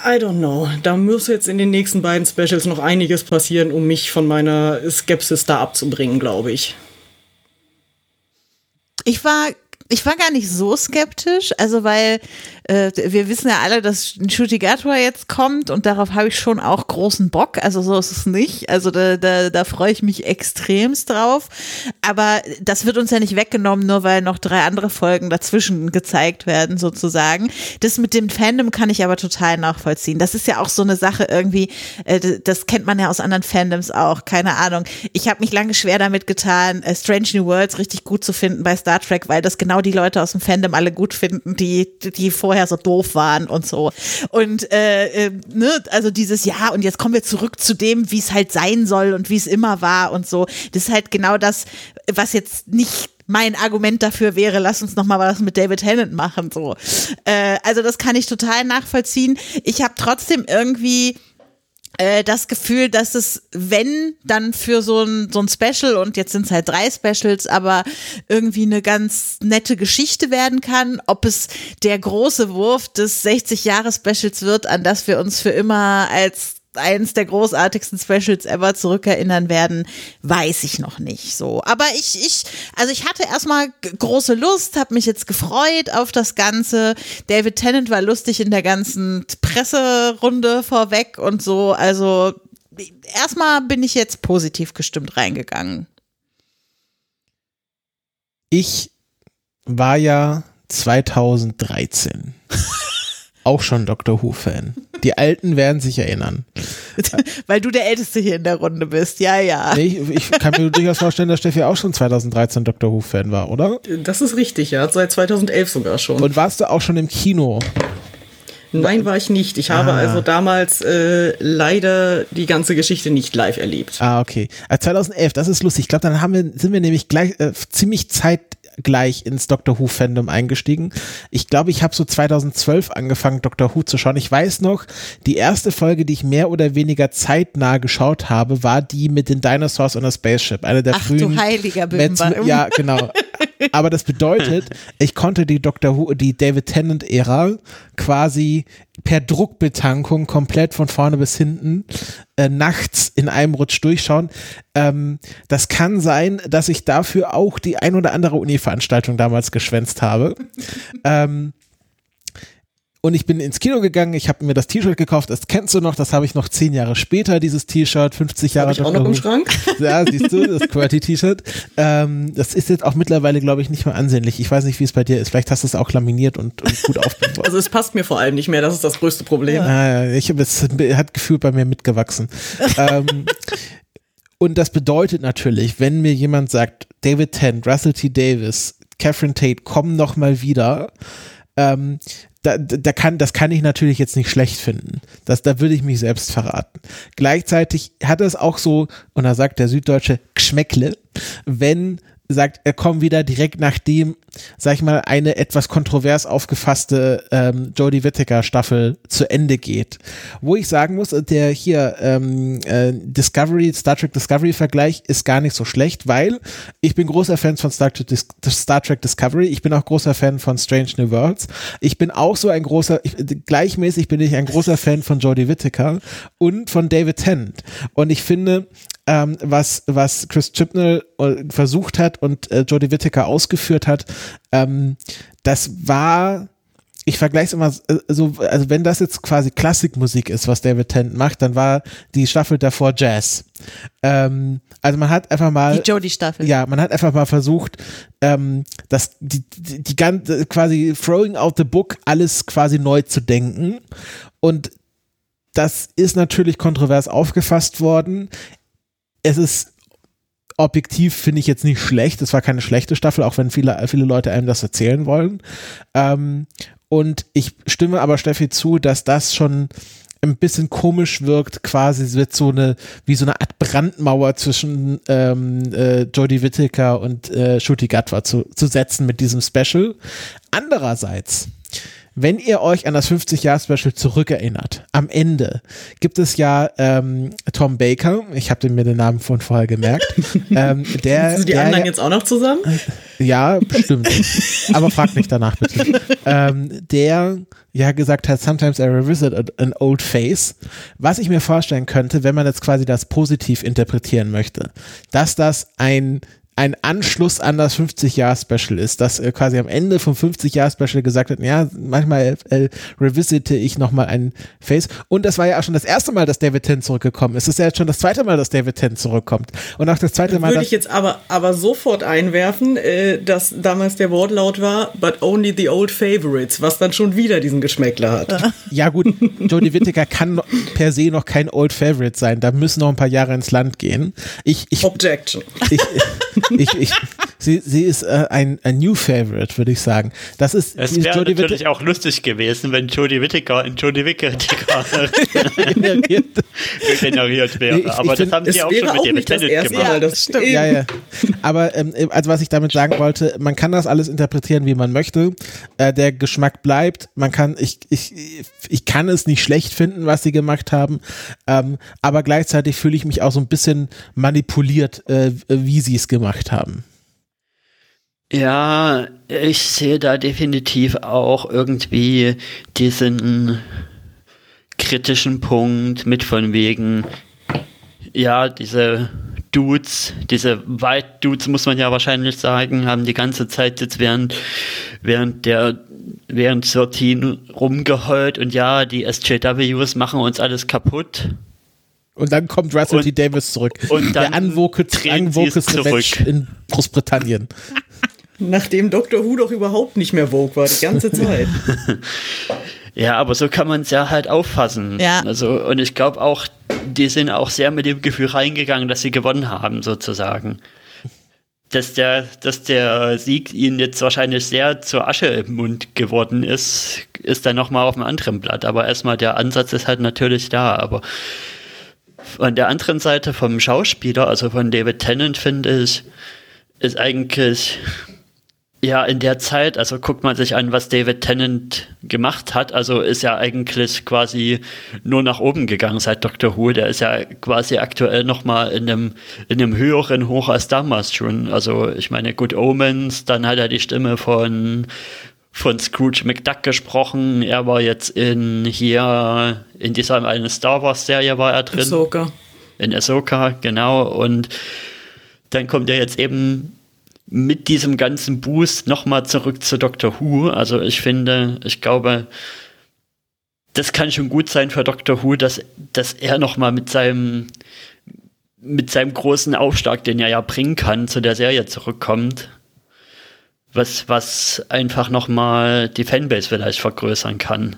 [0.05, 0.69] I don't know.
[0.83, 4.81] Da muss jetzt in den nächsten beiden Specials noch einiges passieren, um mich von meiner
[4.91, 6.77] Skepsis da abzubringen, glaube ich.
[9.05, 9.49] Ich war
[9.89, 12.21] ich war gar nicht so skeptisch, also weil
[12.65, 16.87] äh, wir wissen ja alle, dass Shutigatua jetzt kommt und darauf habe ich schon auch
[16.87, 17.57] großen Bock.
[17.65, 18.69] Also so ist es nicht.
[18.69, 21.49] Also da, da, da freue ich mich extremst drauf.
[22.03, 26.47] Aber das wird uns ja nicht weggenommen, nur weil noch drei andere Folgen dazwischen gezeigt
[26.47, 27.51] werden, sozusagen.
[27.81, 30.19] Das mit dem Fandom kann ich aber total nachvollziehen.
[30.19, 31.71] Das ist ja auch so eine Sache irgendwie,
[32.05, 34.27] äh, das kennt man ja aus anderen Fandoms auch.
[34.27, 34.85] Keine Ahnung.
[35.15, 38.63] Ich habe mich lange schwer damit getan, äh, Strange New Worlds richtig gut zu finden
[38.63, 41.89] bei Star Trek, weil das genau die Leute aus dem Fandom alle gut finden, die,
[42.01, 43.93] die vorher vorher so doof waren und so.
[44.31, 48.19] Und äh, äh, ne, also dieses Ja, und jetzt kommen wir zurück zu dem, wie
[48.19, 50.47] es halt sein soll und wie es immer war und so.
[50.73, 51.67] Das ist halt genau das,
[52.13, 56.15] was jetzt nicht mein Argument dafür wäre, lass uns noch mal was mit David Tennant
[56.15, 56.75] machen so.
[57.25, 59.39] Äh, also das kann ich total nachvollziehen.
[59.65, 61.17] Ich habe trotzdem irgendwie
[61.99, 66.33] äh, das Gefühl, dass es, wenn, dann für so ein, so ein Special, und jetzt
[66.33, 67.85] sind es halt drei Specials, aber
[68.29, 71.03] irgendwie eine ganz nette Geschichte werden kann.
[71.07, 71.49] Ob es
[71.83, 77.27] der große Wurf des 60-Jahres-Specials wird, an das wir uns für immer als eins der
[77.27, 79.87] großartigsten Specials ever zurückerinnern werden,
[80.23, 81.63] weiß ich noch nicht so.
[81.65, 82.45] Aber ich, ich,
[82.77, 86.95] also ich hatte erstmal große Lust, habe mich jetzt gefreut auf das Ganze.
[87.27, 91.73] David Tennant war lustig in der ganzen Presserunde vorweg und so.
[91.73, 92.35] Also
[93.15, 95.87] erstmal bin ich jetzt positiv gestimmt reingegangen.
[98.51, 98.91] Ich
[99.65, 102.35] war ja 2013
[103.49, 104.75] auch schon Doctor Who-Fan.
[105.03, 106.45] Die Alten werden sich erinnern.
[107.47, 109.73] Weil du der Älteste hier in der Runde bist, ja, ja.
[109.75, 113.51] Nee, ich, ich kann mir durchaus vorstellen, dass Steffi auch schon 2013 Doctor Who-Fan war,
[113.51, 113.81] oder?
[114.05, 114.87] Das ist richtig, ja.
[114.91, 116.23] Seit 2011 sogar schon.
[116.23, 117.59] Und warst du auch schon im Kino?
[118.73, 119.57] Nein, war ich nicht.
[119.57, 119.97] Ich habe ah.
[119.97, 123.97] also damals äh, leider die ganze Geschichte nicht live erlebt.
[124.01, 124.49] Ah, okay.
[124.69, 125.85] 2011, äh, das ist lustig.
[125.85, 129.79] Ich glaube, dann haben wir, sind wir nämlich gleich äh, ziemlich Zeit gleich ins Doctor
[129.79, 130.91] Who Fandom eingestiegen.
[131.31, 134.17] Ich glaube, ich habe so 2012 angefangen, Doctor Who zu schauen.
[134.17, 134.85] Ich weiß noch,
[135.27, 139.41] die erste Folge, die ich mehr oder weniger zeitnah geschaut habe, war die mit den
[139.41, 140.65] Dinosaurs und der Spaceship.
[140.65, 141.35] Eine der Ach, frühen.
[141.35, 141.87] Du heiliger
[142.45, 143.11] Ja, genau.
[143.73, 147.57] Aber das bedeutet, ich konnte die Doctor Who, die David Tennant Ära
[147.97, 148.65] quasi
[149.05, 151.85] per Druckbetankung komplett von vorne bis hinten
[152.37, 154.31] äh, nachts in einem Rutsch durchschauen.
[154.75, 160.03] Ähm, das kann sein, dass ich dafür auch die ein oder andere Uni-Veranstaltung damals geschwänzt
[160.03, 160.35] habe.
[161.05, 161.53] ähm,
[163.01, 165.81] und ich bin ins Kino gegangen, ich habe mir das T-Shirt gekauft, das kennst du
[165.81, 168.71] noch, das habe ich noch zehn Jahre später, dieses T-Shirt, 50 Jahre.
[168.71, 169.49] Hab ich auch noch im Schrank?
[169.79, 171.43] Ja, siehst du, das Quality-T-Shirt.
[171.77, 174.41] Ähm, das ist jetzt auch mittlerweile, glaube ich, nicht mehr ansehnlich.
[174.41, 175.29] Ich weiß nicht, wie es bei dir ist.
[175.29, 177.47] Vielleicht hast du es auch laminiert und, und gut aufgebaut.
[177.47, 179.63] Also es passt mir vor allem nicht mehr, das ist das größte Problem.
[179.63, 182.29] Ja, ich habe es hat gefühlt bei mir mitgewachsen.
[182.77, 183.27] ähm,
[184.39, 188.09] und das bedeutet natürlich, wenn mir jemand sagt, David Tennant, Russell T.
[188.11, 190.93] Davis, Catherine Tate kommen noch mal wieder,
[191.57, 191.99] ähm,
[192.43, 195.01] da, da kann, das kann ich natürlich jetzt nicht schlecht finden.
[195.25, 196.81] Das, da würde ich mich selbst verraten.
[197.17, 200.97] Gleichzeitig hat es auch so, und da sagt der Süddeutsche Geschmäckle,
[201.45, 204.17] wenn sagt, er kommt wieder direkt nachdem,
[204.59, 209.99] sag ich mal, eine etwas kontrovers aufgefasste ähm, Jodie Whittaker Staffel zu Ende geht.
[210.43, 215.41] Wo ich sagen muss, der hier ähm, äh, Discovery, Star Trek Discovery Vergleich ist gar
[215.41, 216.39] nicht so schlecht, weil
[216.83, 218.09] ich bin großer Fan von Star Trek,
[218.47, 221.49] Star Trek Discovery, ich bin auch großer Fan von Strange New Worlds.
[221.81, 225.49] Ich bin auch so ein großer, ich, gleichmäßig bin ich ein großer Fan von Jodie
[225.49, 225.99] Whittaker
[226.37, 227.65] und von David Tennant.
[227.95, 228.67] Und ich finde,
[229.09, 234.05] ähm, was, was Chris Chibnall äh, versucht hat und äh, Jodie Whittaker ausgeführt hat,
[234.53, 234.97] ähm,
[235.43, 236.49] das war
[237.07, 240.91] ich vergleiche es immer äh, so, also wenn das jetzt quasi Klassikmusik ist, was David
[240.91, 241.83] Tennant macht, dann war
[242.15, 243.45] die Staffel davor Jazz.
[244.03, 246.47] Ähm, also man hat einfach mal die Jodie-Staffel.
[246.47, 247.79] Ja, man hat einfach mal versucht,
[248.21, 253.23] ähm, das die, die, die ganze quasi throwing out the book alles quasi neu zu
[253.23, 253.81] denken
[254.41, 254.71] und
[255.55, 258.29] das ist natürlich kontrovers aufgefasst worden
[259.29, 259.75] es ist
[260.57, 262.21] objektiv finde ich jetzt nicht schlecht.
[262.21, 265.41] Es war keine schlechte Staffel, auch wenn viele, viele Leute einem das erzählen wollen.
[265.95, 266.47] Ähm,
[266.89, 269.69] und ich stimme aber Steffi zu, dass das schon
[270.21, 275.73] ein bisschen komisch wirkt, quasi wird so eine, wie so eine Art Brandmauer zwischen ähm,
[275.73, 279.95] äh, Jodie Whittaker und äh, Shuti Gatwa zu, zu setzen mit diesem Special.
[280.51, 281.51] Andererseits
[282.23, 285.63] wenn ihr euch an das 50-Jahr-Special zurückerinnert, am Ende
[286.01, 290.07] gibt es ja ähm, Tom Baker, ich habe mir den Namen von vorher gemerkt.
[290.51, 292.61] ähm, der, Sind die der, anderen jetzt auch noch zusammen?
[293.19, 294.09] Ja, bestimmt.
[294.73, 296.01] Aber frag nicht danach bitte.
[296.27, 297.39] ähm, der
[297.73, 300.57] ja gesagt hat, sometimes I revisit an old face.
[300.99, 304.71] Was ich mir vorstellen könnte, wenn man jetzt quasi das positiv interpretieren möchte,
[305.11, 306.21] dass das ein
[306.59, 311.39] ein Anschluss an das 50-Jahr-Special ist, dass äh, quasi am Ende vom 50-Jahr-Special gesagt hat,
[311.39, 312.69] ja, manchmal äh,
[313.01, 314.89] revisite ich nochmal ein Face.
[315.07, 317.45] Und das war ja auch schon das erste Mal, dass David Tennant zurückgekommen ist.
[317.45, 319.53] Es ist ja jetzt schon das zweite Mal, dass David Tennant zurückkommt.
[319.79, 320.51] Und auch das zweite Mal.
[320.51, 325.55] Würde ich jetzt aber, aber sofort einwerfen, äh, dass damals der Wortlaut war, but only
[325.57, 328.53] the old favorites, was dann schon wieder diesen Geschmäckler hat.
[328.71, 329.07] Ja, gut,
[329.39, 330.41] Jodie Whittaker kann
[330.75, 332.41] per se noch kein Old Favorite sein.
[332.41, 334.13] Da müssen noch ein paar Jahre ins Land gehen.
[334.45, 335.43] Ich, ich, Objection.
[335.71, 335.81] Ich,
[336.51, 336.91] ich, ich,
[337.39, 340.13] sie, sie ist äh, ein, ein New Favorite, würde ich sagen.
[340.39, 344.33] Das ist Es wäre natürlich auch lustig gewesen, wenn Jodie Whittaker in Jodie Whittaker
[345.75, 346.25] generiert.
[347.01, 347.79] generiert wäre.
[347.79, 349.71] Ich- ich Aber das find- haben sie auch schon auch mit nicht das Tennant erste
[349.75, 349.89] gemacht.
[349.89, 350.47] Mal, das stimmt.
[350.47, 350.85] Ja, ja.
[351.43, 354.93] Aber ähm, also was ich damit sagen wollte, man kann das alles interpretieren, wie man
[354.93, 355.33] möchte.
[355.77, 357.09] Äh, der Geschmack bleibt.
[357.15, 358.15] Man kann, ich, ich,
[358.69, 361.01] ich kann es nicht schlecht finden, was sie gemacht haben.
[361.47, 366.09] Ähm, aber gleichzeitig fühle ich mich auch so ein bisschen manipuliert, äh, wie sie es
[366.09, 366.85] gemacht haben.
[368.31, 372.37] Ja, ich sehe da definitiv auch irgendwie
[372.77, 373.59] diesen
[374.77, 377.05] kritischen Punkt mit von wegen,
[378.13, 379.09] ja, diese
[379.51, 384.35] Dudes, diese White Dudes, muss man ja wahrscheinlich sagen, haben die ganze Zeit jetzt während,
[385.01, 385.79] während der
[386.29, 391.31] während 13 rumgeheult und ja, die SJWs machen uns alles kaputt.
[392.19, 393.13] Und dann kommt Russell Und- T.
[393.13, 393.73] Davis zurück.
[393.89, 395.09] und der dann unvokeste
[395.83, 396.27] Mensch zurück.
[396.29, 397.49] in Großbritannien.
[398.41, 399.25] Nachdem Dr.
[399.25, 401.49] Who doch überhaupt nicht mehr Vogue war, die ganze Zeit.
[402.95, 404.99] Ja, aber so kann man es ja halt auffassen.
[404.99, 405.21] Ja.
[405.25, 406.47] Also, und ich glaube auch,
[406.85, 410.59] die sind auch sehr mit dem Gefühl reingegangen, dass sie gewonnen haben, sozusagen.
[411.71, 417.03] Dass der, dass der Sieg ihnen jetzt wahrscheinlich sehr zur Asche im Mund geworden ist,
[417.23, 418.65] ist dann nochmal auf einem anderen Blatt.
[418.65, 420.75] Aber erstmal der Ansatz ist halt natürlich da.
[420.75, 421.03] Aber
[422.23, 426.05] von der anderen Seite vom Schauspieler, also von David Tennant, finde ich,
[426.81, 427.79] ist eigentlich
[428.81, 433.01] ja, in der Zeit, also guckt man sich an, was David Tennant gemacht hat, also
[433.01, 434.61] ist ja eigentlich quasi
[435.03, 436.71] nur nach oben gegangen seit Doctor Who.
[436.71, 439.15] Der ist ja quasi aktuell nochmal in einem,
[439.49, 441.53] in einem höheren Hoch als damals schon.
[441.53, 444.87] Also ich meine, Good Omens, dann hat er die Stimme von,
[445.59, 447.43] von Scrooge McDuck gesprochen.
[447.43, 452.31] Er war jetzt in hier, in dieser eine Star Wars Serie war er drin Ahsoka.
[452.79, 454.07] in Ahsoka, genau.
[454.07, 454.49] Und
[455.51, 456.79] dann kommt er jetzt eben
[457.27, 460.49] mit diesem ganzen Boost nochmal zurück zu Doctor Who.
[460.49, 462.29] Also ich finde, ich glaube,
[463.73, 465.61] das kann schon gut sein für Doctor Who, dass,
[465.93, 467.49] dass er nochmal mit seinem,
[468.61, 472.49] mit seinem großen Aufschlag, den er ja bringen kann, zu der Serie zurückkommt.
[473.79, 477.77] Was, was einfach nochmal die Fanbase vielleicht vergrößern kann.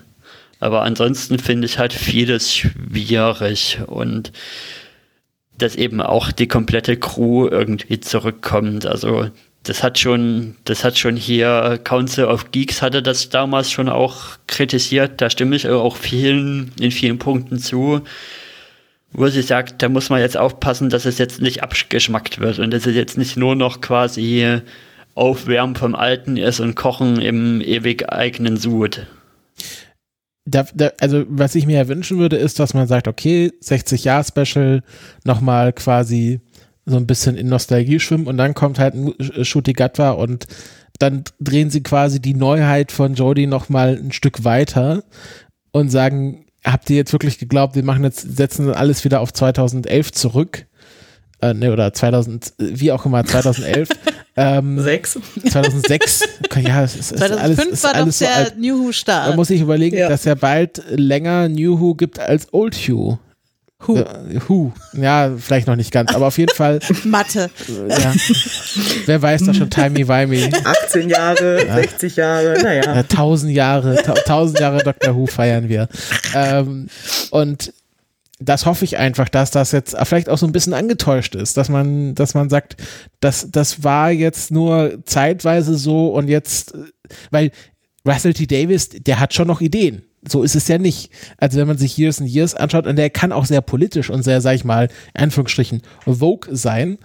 [0.59, 4.31] Aber ansonsten finde ich halt vieles schwierig und
[5.59, 8.87] dass eben auch die komplette Crew irgendwie zurückkommt.
[8.87, 9.29] Also
[9.61, 14.37] das hat schon, das hat schon hier Council of Geeks hatte das damals schon auch
[14.47, 15.21] kritisiert.
[15.21, 18.01] Da stimme ich auch vielen, in vielen Punkten zu.
[19.11, 22.71] Wo sie sagt, da muss man jetzt aufpassen, dass es jetzt nicht abgeschmackt wird und
[22.71, 24.61] dass es jetzt nicht nur noch quasi
[25.15, 29.07] Aufwärmen vom Alten ist und Kochen im ewig eigenen Sud.
[30.45, 34.03] Da, da, also was ich mir ja wünschen würde, ist, dass man sagt, okay, 60
[34.03, 34.81] Jahr Special
[35.23, 36.41] nochmal quasi
[36.85, 39.13] so ein bisschen in Nostalgie schwimmen und dann kommt halt ein
[39.45, 40.47] Shuti Gatwa und
[40.99, 45.03] dann drehen sie quasi die Neuheit von Jodie nochmal ein Stück weiter
[45.71, 50.11] und sagen, habt ihr jetzt wirklich geglaubt, wir machen jetzt, setzen alles wieder auf 2011
[50.11, 50.67] zurück?
[51.41, 53.89] Äh, ne, oder 2000, wie auch immer, 2011.
[54.35, 55.17] ähm, Sechs.
[55.49, 56.23] 2006.
[56.61, 58.57] Ja, es ist, es ist 2005 alles, es ist war doch alles so der alt.
[58.59, 59.35] New Who Start.
[59.37, 60.09] muss sich überlegen, Ja.
[60.09, 63.17] dass ja bald länger New Who gibt als Old Who.
[63.87, 63.97] Who.
[63.97, 64.05] Äh,
[64.47, 64.73] Who.
[64.93, 67.49] Ja, vielleicht noch nicht ganz, aber auf jeden Fall, Mathe.
[67.69, 68.13] äh, ja.
[69.07, 70.53] Wer weiß da schon timey-wimey.
[70.65, 72.93] 18 Jahre, 60 Jahre, naja.
[72.99, 75.15] Äh, tausend Jahre, ta tausend Jahre Dr.
[75.15, 75.87] Who feiern wir.
[76.35, 76.87] Ähm,
[77.31, 77.73] und
[78.41, 81.69] das hoffe ich einfach, dass das jetzt vielleicht auch so ein bisschen angetäuscht ist, dass
[81.69, 82.75] man, dass man sagt,
[83.19, 86.73] das, das war jetzt nur zeitweise so und jetzt,
[87.29, 87.51] weil
[88.05, 88.47] Russell T.
[88.47, 90.03] Davis, der hat schon noch Ideen.
[90.27, 91.11] so ist es ja nicht.
[91.37, 94.23] Also wenn man sich Years and Years anschaut, und der kann auch sehr politisch und
[94.23, 96.97] sehr, sag ich mal, in Anführungsstrichen, Vogue sein.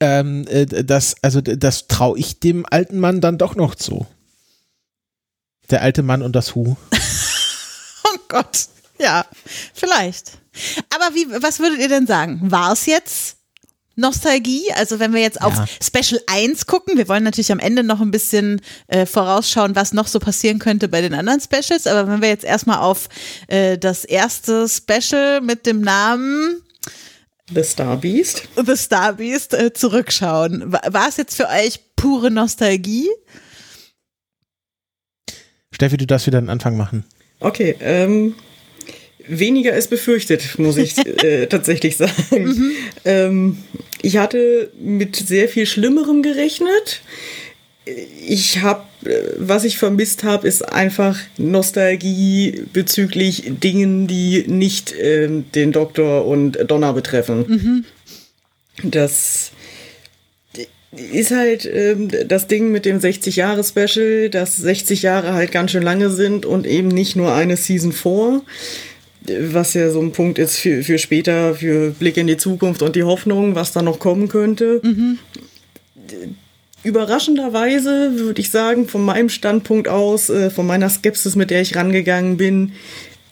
[0.00, 4.06] Ähm, äh, das, also das traue ich dem alten Mann dann doch noch zu.
[5.70, 6.76] Der alte Mann und das Hu.
[8.04, 8.68] oh Gott.
[9.04, 9.26] Ja,
[9.74, 10.32] vielleicht.
[10.94, 12.40] Aber wie, was würdet ihr denn sagen?
[12.42, 13.36] War es jetzt
[13.96, 14.72] Nostalgie?
[14.74, 15.66] Also wenn wir jetzt auf Ja.
[15.82, 20.06] Special 1 gucken, wir wollen natürlich am Ende noch ein bisschen äh, vorausschauen, was noch
[20.06, 23.08] so passieren könnte bei den anderen Specials, aber wenn wir jetzt erstmal auf
[23.48, 26.62] äh, das erste Special mit dem Namen
[27.52, 28.48] The Star Beast.
[28.56, 33.08] The Star Beast äh, zurückschauen, wa- war es jetzt für euch pure Nostalgie?
[35.72, 37.04] Steffi, du darfst wieder einen Anfang machen.
[37.40, 38.34] Okay, ähm,
[39.26, 42.72] weniger als befürchtet, muss ich äh, tatsächlich sagen.
[43.04, 43.58] Ähm,
[44.02, 47.00] ich hatte mit sehr viel Schlimmerem gerechnet.
[48.26, 48.84] Ich habe,
[49.36, 56.58] was ich vermisst habe, ist einfach Nostalgie bezüglich Dingen, die nicht ähm, den Doktor und
[56.66, 57.84] Donna betreffen.
[58.82, 59.52] Das
[60.96, 66.10] ist halt ähm, das Ding mit dem 60-Jahre-Special, dass 60 Jahre halt ganz schön lange
[66.10, 68.42] sind und eben nicht nur eine Season 4,
[69.26, 72.96] was ja so ein Punkt ist für, für später, für Blick in die Zukunft und
[72.96, 74.80] die Hoffnung, was da noch kommen könnte.
[76.82, 81.76] Überraschenderweise würde ich sagen, von meinem Standpunkt aus, äh, von meiner Skepsis, mit der ich
[81.76, 82.72] rangegangen bin,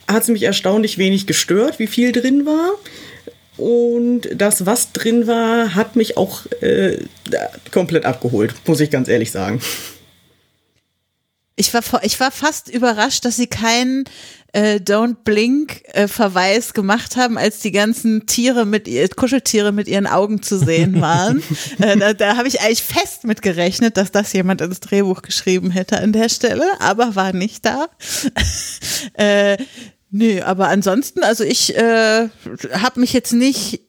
[0.08, 2.72] hat es mich erstaunlich wenig gestört, wie viel drin war.
[3.58, 6.96] Und das, was drin war, hat mich auch äh,
[7.70, 9.60] komplett abgeholt, muss ich ganz ehrlich sagen.
[11.56, 14.04] Ich war, ich war fast überrascht, dass sie keinen
[14.52, 19.88] äh, Don't Blink äh, Verweis gemacht haben, als die ganzen Tiere mit ihr, Kuscheltiere mit
[19.88, 21.42] ihren Augen zu sehen waren.
[21.78, 25.70] äh, da da habe ich eigentlich fest mit gerechnet, dass das jemand ins Drehbuch geschrieben
[25.70, 27.86] hätte an der Stelle, aber war nicht da.
[29.14, 29.56] äh,
[30.10, 32.28] nö, aber ansonsten, also ich äh,
[32.74, 33.80] habe mich jetzt nicht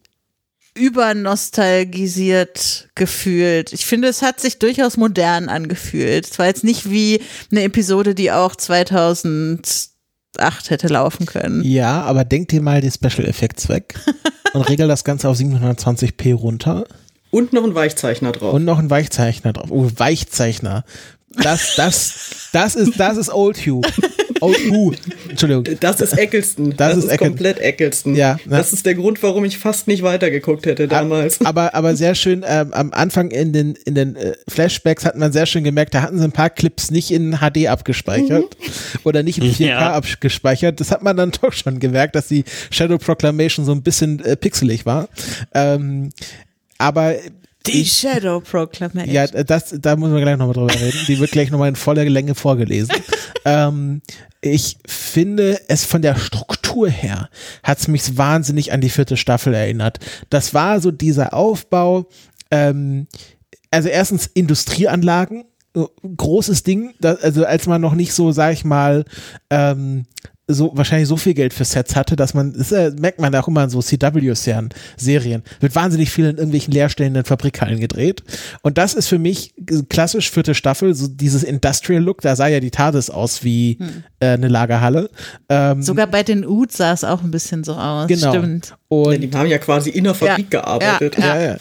[0.75, 3.73] übernostalgisiert gefühlt.
[3.73, 6.25] Ich finde, es hat sich durchaus modern angefühlt.
[6.25, 7.21] Es war jetzt nicht wie
[7.51, 8.55] eine Episode, die auch
[10.37, 11.63] 2008 hätte laufen können.
[11.63, 13.95] Ja, aber denk dir mal die Special Effects weg
[14.53, 16.85] und regel das Ganze auf 720p runter
[17.31, 18.53] Und noch ein Weichzeichner drauf.
[18.53, 19.69] und noch ein Weichzeichner drauf.
[19.69, 20.83] Oh, Weichzeichner.
[21.41, 23.81] Das, das, das ist, das ist Old Hugh.
[24.39, 24.93] Old Who.
[25.29, 25.63] Entschuldigung.
[25.79, 26.75] das ist Eccleston.
[26.75, 27.27] Das ist ist, Eccleston.
[27.29, 28.15] komplett Eccleston.
[28.15, 28.57] Ja, ne?
[28.57, 31.39] Das ist der Grund, warum ich fast nicht weitergeguckt hätte damals.
[31.45, 35.31] Aber, aber sehr schön, ähm, am Anfang in den, in den äh, Flashbacks hat man
[35.31, 38.57] sehr schön gemerkt, da hatten sie ein paar Clips nicht in HD abgespeichert
[39.03, 39.93] oder nicht in 4K Ja.
[39.93, 40.79] abgespeichert.
[40.79, 44.35] Das hat man dann doch schon gemerkt, dass die Shadow Proclamation so ein bisschen äh,
[44.35, 45.07] pixelig war.
[45.53, 46.09] Ähm,
[46.77, 47.15] aber
[47.65, 49.13] Die Shadow Proclamation.
[49.13, 50.99] ja, das, da müssen wir gleich nochmal drüber reden.
[51.07, 52.95] Die wird gleich nochmal in voller Länge vorgelesen.
[53.45, 54.01] ähm,
[54.41, 57.29] ich finde es von der Struktur her
[57.61, 59.99] hat es mich wahnsinnig an die vierte Staffel erinnert.
[60.29, 62.07] Das war so dieser Aufbau,
[62.51, 63.07] ähm,
[63.71, 65.45] also erstens Industrieanlagen,
[65.75, 65.85] äh,
[66.17, 69.05] großes Ding, also als man noch nicht so, sag ich mal,
[69.49, 70.05] ähm,
[70.47, 73.47] so wahrscheinlich so viel Geld für Sets hatte, dass man, das äh, merkt man auch
[73.47, 78.23] immer in so CW-Serien, Serien, wird wahnsinnig viel in irgendwelchen leerstehenden Fabrikhallen gedreht.
[78.61, 79.53] Und das ist für mich
[79.89, 83.77] klassisch vierte Staffel, so dieses Industrial-Look, da sah ja die TARDIS aus wie
[84.19, 85.09] äh, eine Lagerhalle.
[85.47, 88.07] Ähm, Sogar bei den Uds sah es auch ein bisschen so aus.
[88.07, 88.31] genau.
[88.31, 88.75] Stimmt.
[89.01, 91.17] Und die haben ja quasi in der Fabrik Ja, gearbeitet.
[91.17, 91.35] ja.
[91.35, 91.57] ja, ja.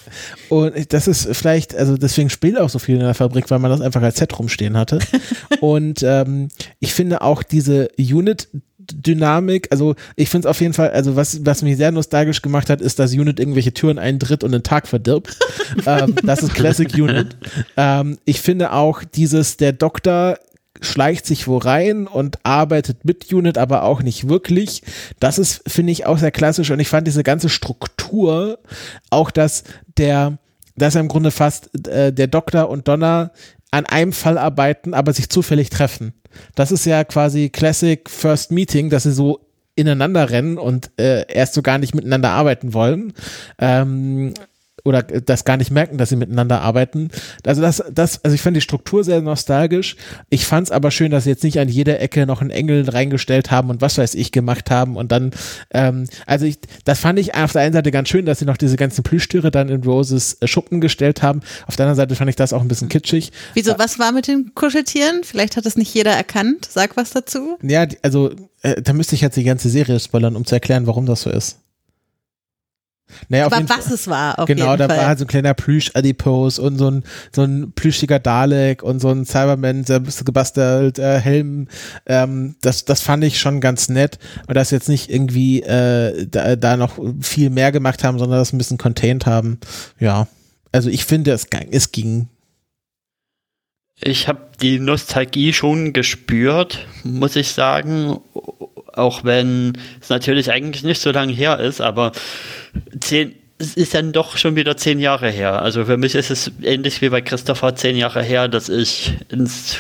[0.51, 3.71] Und das ist vielleicht, also deswegen spielt auch so viel in der Fabrik, weil man
[3.71, 4.99] das einfach als Set rumstehen hatte.
[5.61, 11.17] und ähm, ich finde auch diese Unit-Dynamik, also ich finde es auf jeden Fall, also
[11.17, 14.63] was, was mich sehr nostalgisch gemacht hat, ist, dass Unit irgendwelche Türen eintritt und einen
[14.63, 15.39] Tag verdirbt.
[15.87, 17.37] ähm, das ist Classic Unit.
[17.79, 20.39] ähm, ich finde auch dieses, der Doktor
[20.83, 24.83] schleicht sich wo rein und arbeitet mit Unit, aber auch nicht wirklich.
[25.21, 28.59] Das ist, finde ich, auch sehr klassisch und ich fand diese ganze Struktur,
[29.11, 29.65] auch dass
[29.97, 30.39] der,
[30.77, 33.31] dass im Grunde fast äh, der Doktor und Donna
[33.71, 36.13] an einem Fall arbeiten, aber sich zufällig treffen.
[36.55, 39.41] Das ist ja quasi Classic First Meeting, dass sie so
[39.75, 43.15] ineinander rennen und äh, erst so gar nicht miteinander arbeiten wollen.
[43.59, 44.35] Ähm,
[44.85, 47.11] oder das gar nicht merken, dass sie miteinander arbeiten.
[47.45, 49.97] Also das, das, also ich fand die Struktur sehr nostalgisch.
[50.31, 52.89] Ich fand es aber schön, dass sie jetzt nicht an jeder Ecke noch einen Engel
[52.89, 55.31] reingestellt haben und was weiß ich gemacht haben und dann,
[55.73, 58.57] ähm, also ich, das fand ich auf der einen Seite ganz schön, dass sie noch
[58.57, 61.41] diese ganzen Plüschtiere dann in Roses äh, Schuppen gestellt haben.
[61.67, 63.33] Auf der anderen Seite fand ich das auch ein bisschen kitschig.
[63.55, 65.23] Wieso, was war mit den Kuscheltieren?
[65.23, 66.69] Vielleicht hat es nicht jeder erkannt.
[66.71, 67.59] Sag was dazu.
[67.63, 68.31] Ja, also
[68.63, 71.31] äh, da müsste ich jetzt die ganze Serie spoilern, um zu erklären, warum das so
[71.31, 71.59] ist.
[73.29, 73.95] Naja, auf Aber jeden was Fall.
[73.95, 74.97] es war, auf Genau, jeden da Fall.
[74.99, 79.09] war halt so ein kleiner Plüsch-Adipose und so ein, so ein plüschiger Dalek und so
[79.11, 81.69] ein Cyberman, der bist gebastelt, äh, Helm.
[82.07, 84.19] Ähm, das, das fand ich schon ganz nett.
[84.47, 88.53] Und dass jetzt nicht irgendwie äh, da, da noch viel mehr gemacht haben, sondern das
[88.53, 89.59] ein bisschen contained haben.
[89.99, 90.27] Ja.
[90.73, 92.29] Also ich finde, es, ging- es ging.
[94.05, 98.19] Ich habe die Nostalgie schon gespürt, muss ich sagen.
[98.95, 102.13] Auch wenn es natürlich eigentlich nicht so lange her ist, aber
[103.01, 105.63] zehn, es ist dann doch schon wieder zehn Jahre her.
[105.63, 109.79] Also für mich ist es ähnlich wie bei Christopher zehn Jahre her, dass ich ins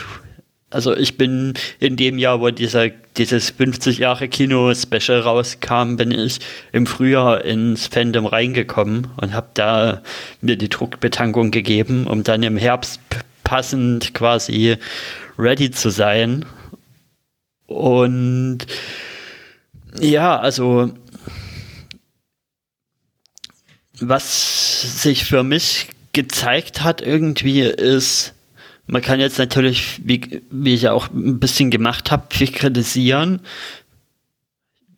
[0.72, 6.38] also ich bin in dem Jahr, wo dieser, dieses 50 Jahre Kino-Special rauskam, bin ich
[6.72, 10.02] im Frühjahr ins Fandom reingekommen und habe da
[10.40, 13.00] mir die Druckbetankung gegeben, um dann im Herbst
[13.44, 14.76] passend quasi
[15.38, 16.46] ready zu sein.
[17.72, 18.66] Und
[20.00, 20.92] ja, also
[24.00, 28.34] was sich für mich gezeigt hat irgendwie ist,
[28.86, 33.40] man kann jetzt natürlich, wie, wie ich ja auch ein bisschen gemacht habe, viel kritisieren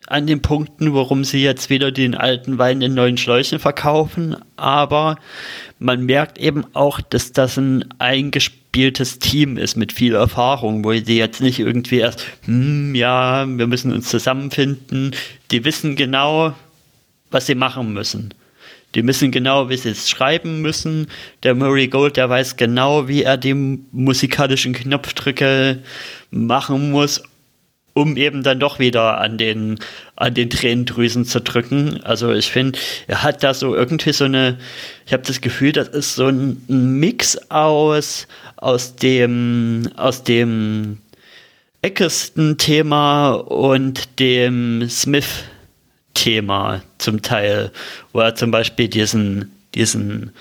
[0.07, 5.17] an den Punkten, warum sie jetzt wieder den alten Wein in neuen Schläuchen verkaufen, aber
[5.79, 11.17] man merkt eben auch, dass das ein eingespieltes Team ist mit viel Erfahrung, wo sie
[11.17, 15.13] jetzt nicht irgendwie erst, hm, ja, wir müssen uns zusammenfinden,
[15.51, 16.55] die wissen genau,
[17.31, 18.35] was sie machen müssen.
[18.95, 21.09] Die wissen genau, wie sie es schreiben müssen.
[21.43, 25.81] Der Murray Gold, der weiß genau, wie er die musikalischen Knopfdrücke
[26.31, 27.23] machen muss,
[27.95, 29.79] um eben dann doch wieder an den,
[30.17, 32.01] an den Tränendrüsen zu drücken.
[32.03, 34.59] Also ich finde, er hat da so irgendwie so eine,
[35.07, 38.27] ich habe das Gefühl, das ist so ein Mix aus,
[38.57, 40.99] aus dem, aus dem
[41.83, 47.71] Eccleston-Thema und dem Smith-Thema zum Teil,
[48.13, 50.33] wo er zum Beispiel diesen, diesen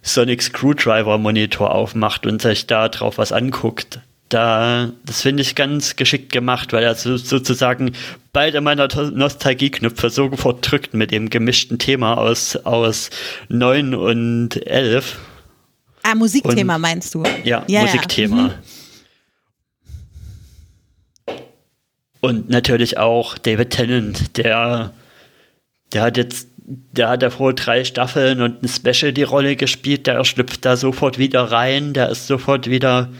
[0.00, 4.00] Sonic Screwdriver Monitor aufmacht und sich da drauf was anguckt.
[4.30, 7.92] Da, das finde ich ganz geschickt gemacht, weil er so, sozusagen
[8.32, 13.10] beide meiner Nostalgieknöpfe sofort drückt mit dem gemischten Thema aus, aus
[13.48, 15.18] 9 und 11.
[16.02, 17.22] Ah, Musikthema Und- meinst du?
[17.22, 17.82] Ja, Ja, ja.
[17.82, 18.42] Musikthema.
[21.26, 21.34] Mhm.
[22.20, 24.92] Und natürlich auch David Tennant, der,
[25.92, 30.24] der hat jetzt, der hat davor drei Staffeln und ein Special die Rolle gespielt, der
[30.24, 33.10] schlüpft da sofort wieder rein, der ist sofort wieder,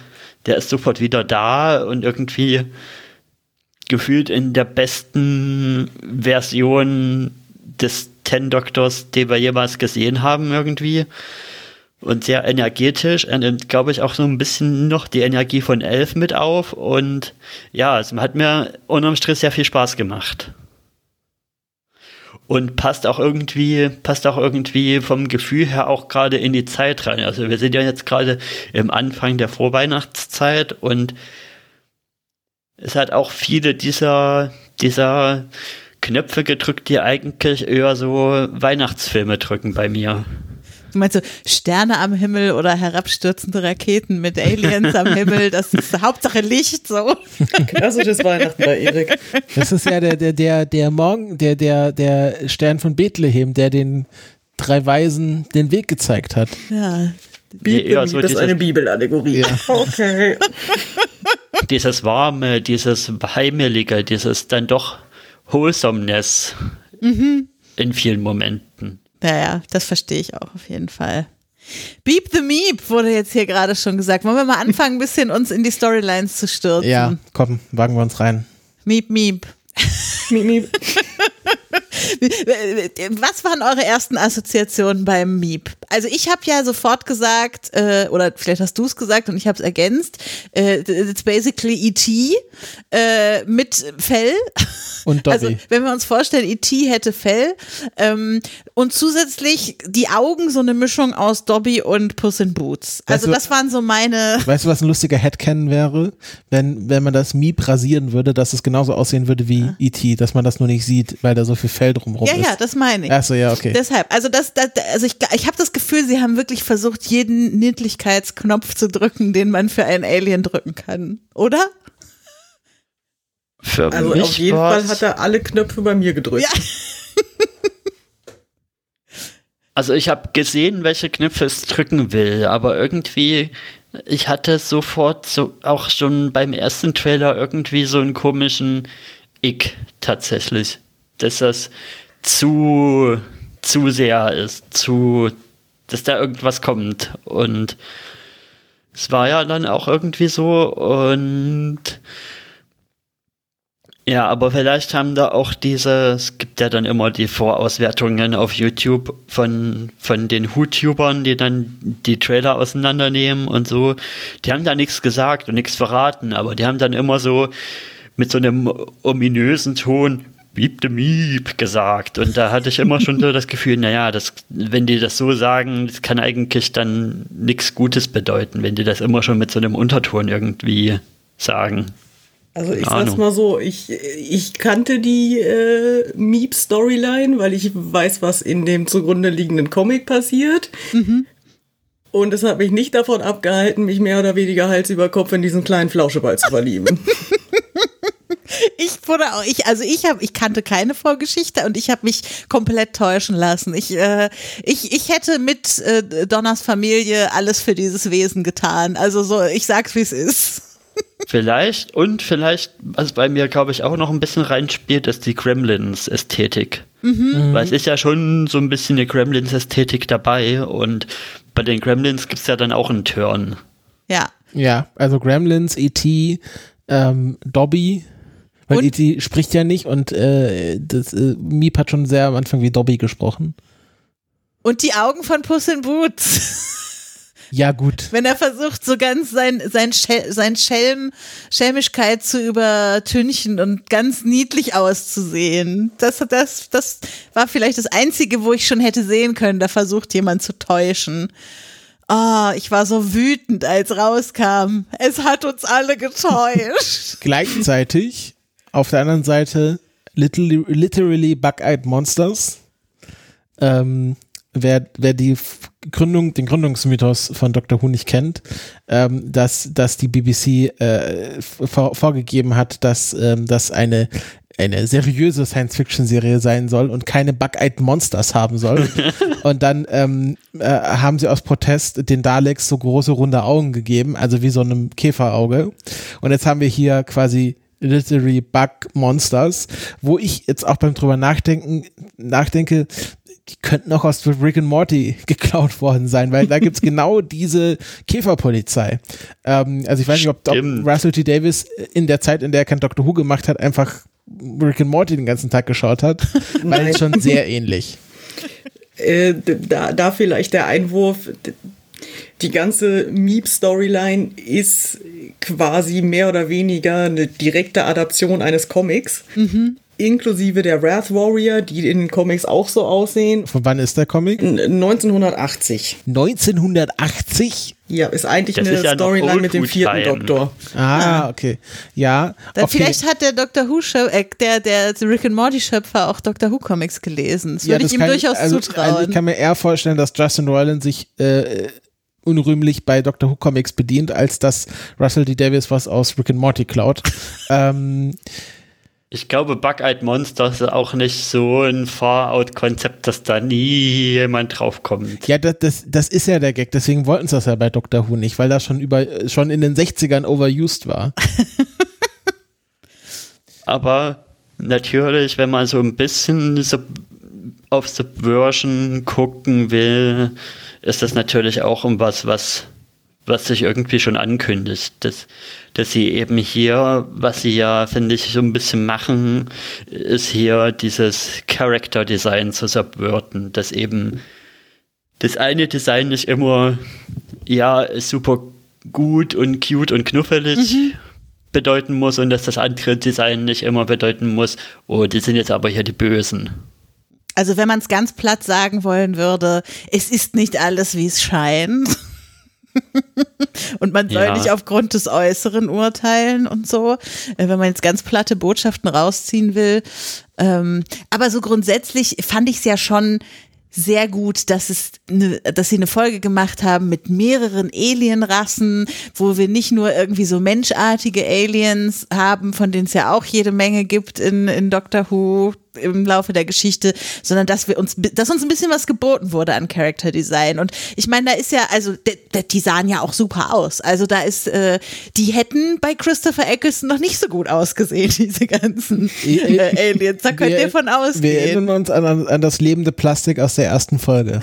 [0.46, 2.64] der ist sofort wieder da und irgendwie
[3.88, 7.30] gefühlt in der besten Version
[7.80, 11.07] des Ten Doctors, den wir jemals gesehen haben, irgendwie.
[12.00, 13.24] Und sehr energetisch.
[13.24, 16.74] Er nimmt, glaube ich, auch so ein bisschen noch die Energie von Elf mit auf.
[16.74, 17.35] Und
[17.72, 20.52] ja, es hat mir unterm Strich sehr viel Spaß gemacht.
[22.46, 27.07] Und passt auch irgendwie, passt auch irgendwie vom Gefühl her auch gerade in die Zeit
[27.07, 27.20] rein.
[27.20, 28.38] Also wir sind ja jetzt gerade
[28.74, 31.14] im Anfang der Vorweihnachtszeit und
[32.76, 35.46] es hat auch viele dieser, dieser
[36.02, 40.26] Knöpfe gedrückt, die eigentlich eher so Weihnachtsfilme drücken bei mir.
[40.94, 46.00] Du meinst so Sterne am Himmel oder herabstürzende Raketen mit Aliens am Himmel, das ist
[46.00, 47.16] Hauptsache Licht so.
[47.66, 49.18] Klassisches Weihnachten bei Erik.
[49.57, 53.70] Das ist ja der, der, der, der Morgen, der, der, der Stern von Bethlehem, der
[53.70, 54.07] den
[54.57, 56.48] drei Weisen den Weg gezeigt hat.
[56.70, 57.12] Ja.
[57.64, 59.40] Nee, eher so das ist dieses- eine Bibelallegorie.
[59.40, 59.46] Ja.
[59.68, 60.37] Okay.
[61.70, 64.98] dieses warme, dieses heimelige, dieses dann doch
[65.50, 66.54] Wholesomeness
[67.00, 69.00] in vielen Momenten.
[69.24, 71.26] Naja, das verstehe ich auch auf jeden Fall.
[72.04, 74.26] Beep the Meep wurde jetzt hier gerade schon gesagt.
[74.26, 76.90] Wollen wir mal anfangen, ein bisschen uns in die Storylines zu stürzen?
[76.90, 78.44] Ja, komm, wagen wir uns rein.
[78.84, 79.46] Meep Meep.
[80.28, 80.68] Miep, miep.
[83.20, 85.70] Was waren eure ersten Assoziationen beim Meep?
[85.88, 89.46] Also ich habe ja sofort gesagt, äh, oder vielleicht hast du es gesagt und ich
[89.46, 90.18] habe es ergänzt,
[90.52, 92.35] äh, it's basically E.T.
[92.90, 94.33] Äh, mit Fell.
[95.04, 95.35] Und Dobby.
[95.35, 96.88] Also wenn wir uns vorstellen, E.T.
[96.88, 97.54] hätte Fell
[97.98, 98.40] ähm,
[98.73, 103.02] und zusätzlich die Augen so eine Mischung aus Dobby und Puss in Boots.
[103.06, 104.38] Also Weißt du- das waren so meine...
[104.44, 106.12] Weißt du, was ein lustiger Headcanon wäre?
[106.50, 110.33] Wenn, wenn man das Miep rasieren würde, dass es genauso aussehen würde wie E.T., dass
[110.35, 112.44] man das nur nicht sieht, weil da so viel Fell drumherum Ja, ist.
[112.44, 113.12] ja, das meine ich.
[113.12, 113.72] Achso, ja, okay.
[113.74, 117.58] Deshalb, also das, das also ich, ich habe das Gefühl, sie haben wirklich versucht, jeden
[117.58, 121.68] Niedlichkeitsknopf zu drücken, den man für einen Alien drücken kann, oder?
[123.60, 126.42] Für Also mich auf jeden Fall hat er alle Knöpfe bei mir gedrückt.
[126.44, 126.48] Ja.
[129.76, 133.50] Also ich habe gesehen, welche Knöpfe es drücken will, aber irgendwie,
[134.06, 138.87] ich hatte sofort so auch schon beim ersten Trailer irgendwie so einen komischen
[139.42, 140.78] Ick tatsächlich.
[141.19, 141.71] Dass das
[142.23, 143.19] zu,
[143.62, 145.31] zu sehr ist, zu,
[145.87, 147.12] dass da irgendwas kommt.
[147.25, 147.77] Und
[148.94, 152.00] es war ja dann auch irgendwie so und
[154.06, 158.52] ja, aber vielleicht haben da auch diese, es gibt ja dann immer die Vorauswertungen auf
[158.52, 163.96] YouTube von, von den YouTubern, die dann die Trailer auseinandernehmen und so.
[164.44, 167.48] Die haben da nichts gesagt und nichts verraten, aber die haben dann immer so
[168.17, 168.71] mit so einem
[169.02, 172.19] ominösen Ton Beep the Meep gesagt.
[172.19, 175.33] Und da hatte ich immer schon so das Gefühl, naja, das, wenn die das so
[175.33, 179.59] sagen, das kann eigentlich dann nichts Gutes bedeuten, wenn die das immer schon mit so
[179.59, 180.98] einem Unterton irgendwie
[181.37, 181.87] sagen.
[182.57, 188.42] Also ich sag's mal so, ich, ich kannte die äh, Meep-Storyline, weil ich weiß, was
[188.42, 190.71] in dem zugrunde liegenden Comic passiert.
[190.92, 191.27] Mhm.
[192.13, 195.42] Und es hat mich nicht davon abgehalten, mich mehr oder weniger Hals über Kopf in
[195.42, 197.00] diesen kleinen Flauscheball zu verlieben.
[199.05, 202.23] ich wurde auch, ich, also ich habe, ich kannte keine Vorgeschichte und ich habe mich
[202.48, 203.75] komplett täuschen lassen.
[203.75, 204.31] Ich, äh,
[204.63, 208.96] ich, ich hätte mit äh, Donners Familie alles für dieses Wesen getan.
[208.96, 210.63] Also so, ich sag's wie es ist.
[211.27, 215.35] Vielleicht und vielleicht, was bei mir, glaube ich, auch noch ein bisschen reinspielt, ist die
[215.35, 216.85] Gremlins-Ästhetik.
[217.02, 217.52] Mhm.
[217.52, 221.07] Weil es ist ja schon so ein bisschen eine Gremlins-Ästhetik dabei und
[221.55, 223.57] bei den Gremlins gibt es ja dann auch einen Turn.
[224.09, 224.31] Ja.
[224.52, 226.38] Ja, also Gremlins, E.T.,
[226.87, 228.05] ähm, Dobby,
[228.69, 229.21] weil E.T.
[229.21, 232.96] spricht ja nicht und äh, das, äh, Miep hat schon sehr am Anfang wie Dobby
[232.96, 233.54] gesprochen.
[234.62, 236.71] Und die Augen von Puss in Boots.
[237.50, 238.08] Ja, gut.
[238.10, 241.12] Wenn er versucht, so ganz sein, sein, Schel sein Schelm,
[241.52, 245.92] Schelmischkeit zu übertünchen und ganz niedlich auszusehen.
[245.98, 246.98] Das, das, das
[247.33, 251.33] war vielleicht das Einzige, wo ich schon hätte sehen können, da versucht jemand zu täuschen.
[252.08, 254.87] Oh, ich war so wütend, als rauskam.
[254.98, 257.19] Es hat uns alle getäuscht.
[257.21, 258.33] Gleichzeitig
[258.75, 259.81] auf der anderen Seite
[260.14, 262.58] literally, literally Bug-Eyed Monsters.
[263.60, 264.16] Ähm,
[264.52, 265.37] wer, wer die
[265.90, 267.83] Gründung, den Gründungsmythos von Dr.
[267.83, 268.42] Who nicht kennt,
[268.88, 274.08] ähm, dass, dass die BBC äh, vor, vorgegeben hat, dass ähm, das eine
[274.56, 278.88] eine seriöse Science-Fiction-Serie sein soll und keine Bug-Eyed Monsters haben soll.
[279.42, 284.14] und dann ähm, äh, haben sie aus Protest den Daleks so große runde Augen gegeben,
[284.14, 285.72] also wie so einem Käferauge.
[286.20, 289.68] Und jetzt haben wir hier quasi Literary Bug Monsters,
[290.00, 291.85] wo ich jetzt auch beim drüber nachdenken,
[292.16, 292.87] nachdenke,
[293.48, 297.78] die könnten auch aus Rick and Morty geklaut worden sein, weil da gibt's genau diese
[298.06, 298.98] Käferpolizei.
[299.44, 300.56] Ähm, also ich weiß nicht, ob, ob,
[300.87, 301.24] Russell T.
[301.24, 304.00] Davis in der Zeit, in der er kein Doctor Who gemacht hat, einfach
[304.60, 306.26] Rick and Morty den ganzen Tag geschaut hat,
[306.62, 307.98] weil es schon sehr ähnlich.
[308.96, 311.30] Äh, da, da vielleicht der Einwurf,
[312.40, 315.00] die ganze Meep-Storyline ist
[315.44, 319.24] quasi mehr oder weniger eine direkte Adaption eines Comics.
[319.36, 323.46] Mhm inklusive der Wrath Warrior, die in den Comics auch so aussehen.
[323.46, 324.42] Von wann ist der Comic?
[324.42, 325.98] 1980.
[326.06, 327.76] 1980?
[327.88, 330.18] Ja, ist eigentlich das eine ist ja Storyline mit dem vierten Time.
[330.18, 330.52] Doktor.
[330.74, 331.58] Ah, okay.
[331.94, 332.34] Ja.
[332.54, 332.78] Dann okay.
[332.78, 336.50] Vielleicht hat der Doctor Who Show, äh, der, der Rick and Morty Schöpfer auch Doctor
[336.50, 337.54] Who Comics gelesen.
[337.54, 338.90] Das ja, würde ich ihm durchaus also, zutrauen.
[338.90, 341.68] Also ich kann mir eher vorstellen, dass Justin Roiland sich äh,
[342.25, 344.66] unrühmlich bei Doctor Who Comics bedient, als dass
[344.98, 345.35] Russell D.
[345.35, 347.02] Davis was aus Rick and Morty klaut.
[347.50, 348.12] ähm,
[349.14, 355.29] ich glaube, Bug-Eyed Monsters ist auch nicht so ein Far-Out-Konzept, dass da nie jemand draufkommt.
[355.29, 356.72] Ja, das, das, das ist ja der Gag.
[356.72, 359.60] Deswegen wollten sie das ja bei Doctor Who nicht, weil das schon über schon in
[359.60, 361.14] den 60ern overused war.
[363.66, 364.25] Aber
[364.58, 366.79] natürlich, wenn man so ein bisschen so
[367.70, 370.30] auf Subversion gucken will,
[370.82, 372.66] ist das natürlich auch um was, was
[373.26, 375.26] was sich irgendwie schon ankündigt, dass,
[375.72, 379.46] dass sie eben hier, was sie ja, finde ich, so ein bisschen machen,
[379.90, 384.20] ist hier dieses Character Design zu subverten, dass eben
[385.20, 386.76] das eine Design nicht immer,
[387.46, 388.42] ja, super
[388.92, 390.92] gut und cute und knuffelig mhm.
[391.52, 395.50] bedeuten muss und dass das andere Design nicht immer bedeuten muss, oh, die sind jetzt
[395.50, 396.50] aber hier die Bösen.
[397.35, 401.22] Also wenn man es ganz platt sagen wollen würde, es ist nicht alles, wie es
[401.22, 401.88] scheint.
[403.80, 404.37] und man soll ja.
[404.37, 406.94] nicht aufgrund des Äußeren urteilen und so,
[407.37, 409.82] äh, wenn man jetzt ganz platte Botschaften rausziehen will.
[410.38, 413.20] Ähm, aber so grundsätzlich fand ich es ja schon
[413.76, 419.37] sehr gut, dass es, ne, dass sie eine Folge gemacht haben mit mehreren Alienrassen, wo
[419.37, 423.85] wir nicht nur irgendwie so menschartige Aliens haben, von denen es ja auch jede Menge
[423.85, 428.42] gibt in, in Doctor Who, im Laufe der Geschichte, sondern dass wir uns, dass uns
[428.42, 430.58] ein bisschen was geboten wurde an Character Design.
[430.58, 431.94] Und ich meine, da ist ja, also
[432.50, 433.81] die sahen ja auch super aus.
[433.81, 434.79] Also da ist, äh,
[435.16, 440.22] die hätten bei Christopher Eccleston noch nicht so gut ausgesehen, diese ganzen äh, Aliens.
[440.22, 441.22] Da könnt wir, ihr von ausgehen.
[441.22, 444.40] Wir erinnern uns an, an das lebende Plastik aus der ersten Folge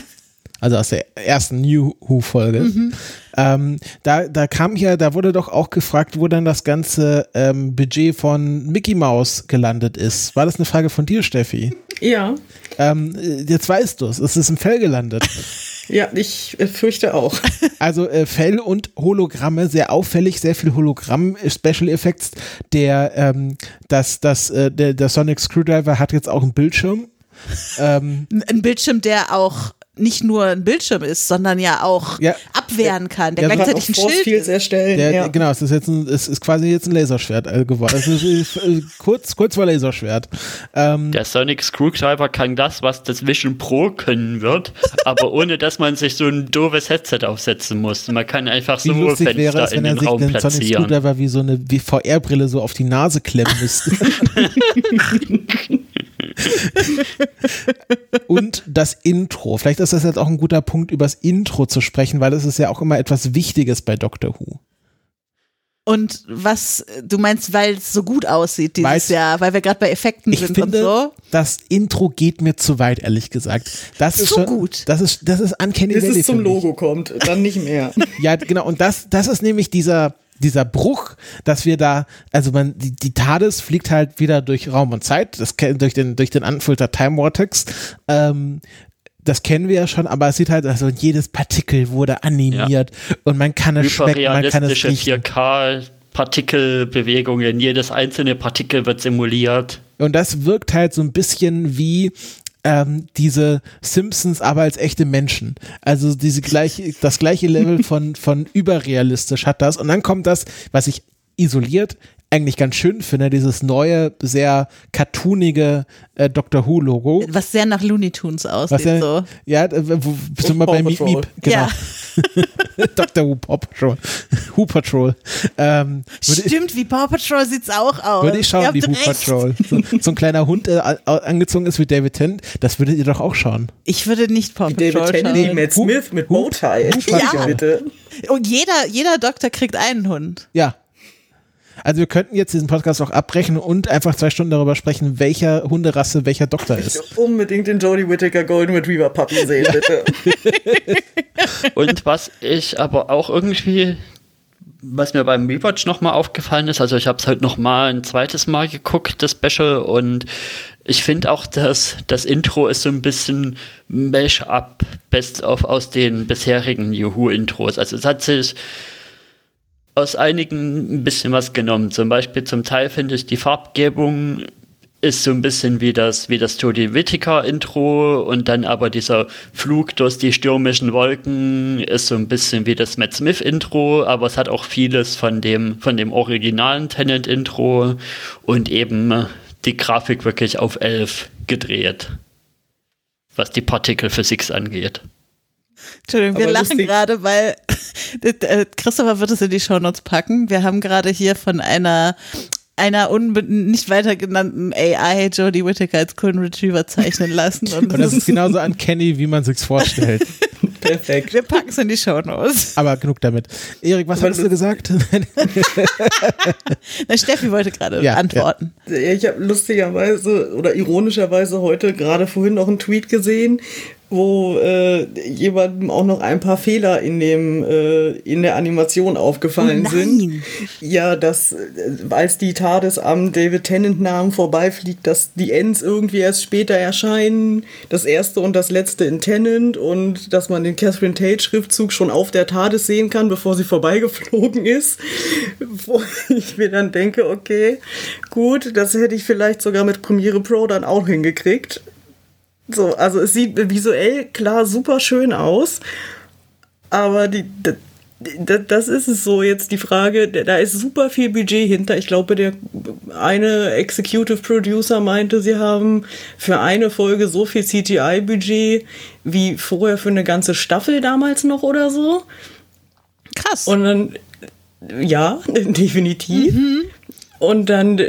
[0.61, 2.61] also aus der ersten New Who-Folge.
[2.61, 2.93] Mhm.
[3.35, 7.75] Ähm, da, da kam ja, da wurde doch auch gefragt, wo dann das ganze ähm,
[7.75, 10.35] Budget von Mickey Mouse gelandet ist.
[10.35, 11.75] War das eine Frage von dir, Steffi?
[11.99, 12.35] Ja.
[12.77, 15.27] Ähm, jetzt weißt du es, es ist im Fell gelandet.
[15.87, 17.35] Ja, ich äh, fürchte auch.
[17.79, 22.31] Also äh, Fell und Hologramme, sehr auffällig, sehr viel Hologramm-Special Effects.
[22.71, 23.57] Der, ähm,
[23.87, 27.07] das, das, äh, der, der Sonic Screwdriver hat jetzt auch einen Bildschirm.
[27.79, 33.09] Ähm, ein Bildschirm, der auch nicht nur ein Bildschirm ist, sondern ja auch ja, abwehren
[33.09, 34.47] kann, der ja, gleichzeitig ein Schild ist.
[34.47, 34.97] erstellen.
[34.97, 35.27] Der, ja.
[35.27, 37.95] Genau, es ist jetzt ein, es ist quasi jetzt ein Laserschwert äh, geworden.
[37.97, 40.29] Es ist, äh, kurz, kurz vor Laserschwert.
[40.73, 44.71] Ähm, der Sonic Screwdriver kann das, was das Vision Pro können wird,
[45.03, 48.07] aber ohne dass man sich so ein doofes Headset aufsetzen muss.
[48.07, 50.53] Man kann einfach so Fenster wäre es, in den Raum den platzieren.
[50.53, 53.91] Sonic Screwdriver wie so eine VR-Brille so auf die Nase klemmen müsste.
[58.27, 59.57] und das Intro.
[59.57, 62.45] Vielleicht ist das jetzt auch ein guter Punkt, über das Intro zu sprechen, weil das
[62.45, 64.59] ist ja auch immer etwas Wichtiges bei Doctor Who.
[65.83, 69.79] Und was, du meinst, weil es so gut aussieht dieses Weil's, Jahr, weil wir gerade
[69.79, 71.13] bei Effekten sind finde, und so?
[71.31, 73.71] Das Intro geht mir zu weit, ehrlich gesagt.
[73.97, 74.83] Das ist, schon, gut.
[74.85, 77.93] Das ist, das ist Uncanny Bis Valley es zum Logo kommt, dann nicht mehr.
[78.21, 78.65] ja, genau.
[78.65, 83.13] Und das, das ist nämlich dieser, dieser Bruch, dass wir da, also man, die, die
[83.13, 87.15] TARDIS fliegt halt wieder durch Raum und Zeit, das durch den, durch den Unfilter Time
[87.15, 87.65] Vortex.
[88.07, 88.61] Ähm,
[89.23, 93.15] das kennen wir ja schon, aber es sieht halt, also jedes Partikel wurde animiert ja.
[93.23, 95.21] und man kann es schmecken, man kann es riechen.
[95.21, 95.83] 4K
[96.13, 99.79] Partikelbewegungen, jedes einzelne Partikel wird simuliert.
[99.97, 102.11] Und das wirkt halt so ein bisschen wie
[102.63, 105.55] ähm, diese Simpsons aber als echte Menschen.
[105.81, 109.77] Also diese gleiche, das gleiche Level von, von überrealistisch hat das.
[109.77, 111.03] Und dann kommt das, was ich
[111.37, 111.97] isoliert
[112.33, 115.85] eigentlich ganz schön finde, dieses neue, sehr cartoonige
[116.15, 117.25] äh, Doctor Who-Logo.
[117.27, 118.85] Was sehr nach Looney Tunes aussieht.
[118.85, 119.23] Ja, so.
[119.45, 121.27] ja wo, bist du mal bei Meep Meep?
[121.41, 121.55] Genau.
[121.55, 121.69] Ja.
[122.95, 123.25] Dr.
[123.25, 123.97] Who Paw Patrol.
[124.55, 125.15] Who Patrol.
[125.57, 128.23] Ähm, Stimmt, ich, wie Paw Patrol sieht's auch aus.
[128.23, 129.55] Würde ich schauen, wie Who Patrol.
[129.69, 133.19] So, so, ein kleiner Hund äh, angezogen ist wie David Tennant, das würdet ihr doch
[133.19, 133.71] auch schauen.
[133.83, 136.89] Ich würde nicht Paw Patrol David Tennant, nee, Matt Smith mit Bowtie.
[137.07, 137.45] Ja.
[137.45, 137.85] Bitte.
[138.29, 140.49] Und jeder, jeder Doktor kriegt einen Hund.
[140.53, 140.75] Ja.
[141.83, 145.63] Also wir könnten jetzt diesen Podcast auch abbrechen und einfach zwei Stunden darüber sprechen, welcher
[145.63, 147.01] Hunderasse welcher Doktor ist.
[147.11, 150.03] Ich unbedingt den Jodie Whittaker Golden Retriever Puppy sehen, bitte.
[151.75, 153.97] und was ich aber auch irgendwie
[154.83, 158.47] was mir beim Rewatch nochmal aufgefallen ist, also ich habe es halt nochmal ein zweites
[158.47, 160.25] Mal geguckt, das Special, und
[160.83, 163.57] ich finde auch, dass das Intro ist so ein bisschen
[163.87, 167.77] Mesh-up, best of aus den bisherigen Juhu-Intros.
[167.77, 168.55] Also es hat sich
[169.95, 171.91] aus einigen ein bisschen was genommen.
[171.91, 174.45] Zum Beispiel zum Teil finde ich die Farbgebung
[175.01, 179.27] ist so ein bisschen wie das, wie das Jodie Whittaker Intro und dann aber dieser
[179.51, 184.27] Flug durch die stürmischen Wolken ist so ein bisschen wie das Matt Smith Intro, aber
[184.27, 187.95] es hat auch vieles von dem, von dem originalen Tenant Intro
[188.43, 189.25] und eben
[189.65, 192.11] die Grafik wirklich auf 11 gedreht,
[193.35, 195.01] was die Partikelphysik angeht.
[196.03, 197.55] Entschuldigung, wir Aber lachen gerade, weil
[198.23, 200.49] äh, Christopher wird es in die Shownotes packen.
[200.49, 202.15] Wir haben gerade hier von einer
[202.81, 207.67] einer nicht weiter genannten AI Jodie Whittaker als Golden Retriever zeichnen lassen.
[207.73, 210.25] Und, und das ist genauso uncanny, wie man sich's vorstellt.
[210.81, 211.33] Perfekt.
[211.33, 212.75] Wir packen es in die Shownotes.
[212.75, 213.47] Aber genug damit.
[213.81, 214.91] Erik, was hast du gesagt?
[217.07, 218.73] Na, Steffi wollte gerade ja, antworten.
[218.87, 218.95] Ja.
[218.95, 223.61] Ich habe lustigerweise oder ironischerweise heute gerade vorhin noch einen Tweet gesehen,
[224.11, 229.85] wo äh, jemandem auch noch ein paar Fehler in dem äh, in der Animation aufgefallen
[229.87, 230.43] oh sind.
[230.81, 231.57] Ja, dass äh,
[232.09, 237.63] als die TARDIS am David Tennant Namen vorbeifliegt, dass die Ends irgendwie erst später erscheinen,
[237.87, 242.11] das erste und das letzte in Tennant und dass man den Catherine Tate Schriftzug schon
[242.11, 244.99] auf der TARDIS sehen kann, bevor sie vorbeigeflogen ist.
[245.85, 247.77] Wo ich mir dann denke, okay,
[248.29, 251.81] gut, das hätte ich vielleicht sogar mit Premiere Pro dann auch hingekriegt.
[252.73, 255.79] So, also es sieht visuell klar super schön aus,
[256.89, 257.45] aber die,
[258.21, 261.97] das ist es so jetzt die Frage, da ist super viel Budget hinter.
[261.97, 262.53] Ich glaube, der
[263.19, 266.05] eine Executive Producer meinte, sie haben
[266.37, 268.85] für eine Folge so viel CGI-Budget
[269.23, 272.23] wie vorher für eine ganze Staffel damals noch oder so.
[273.35, 273.67] Krass.
[273.67, 274.15] Und dann,
[274.99, 276.53] ja, definitiv.
[276.53, 276.83] Mhm.
[277.39, 277.99] Und dann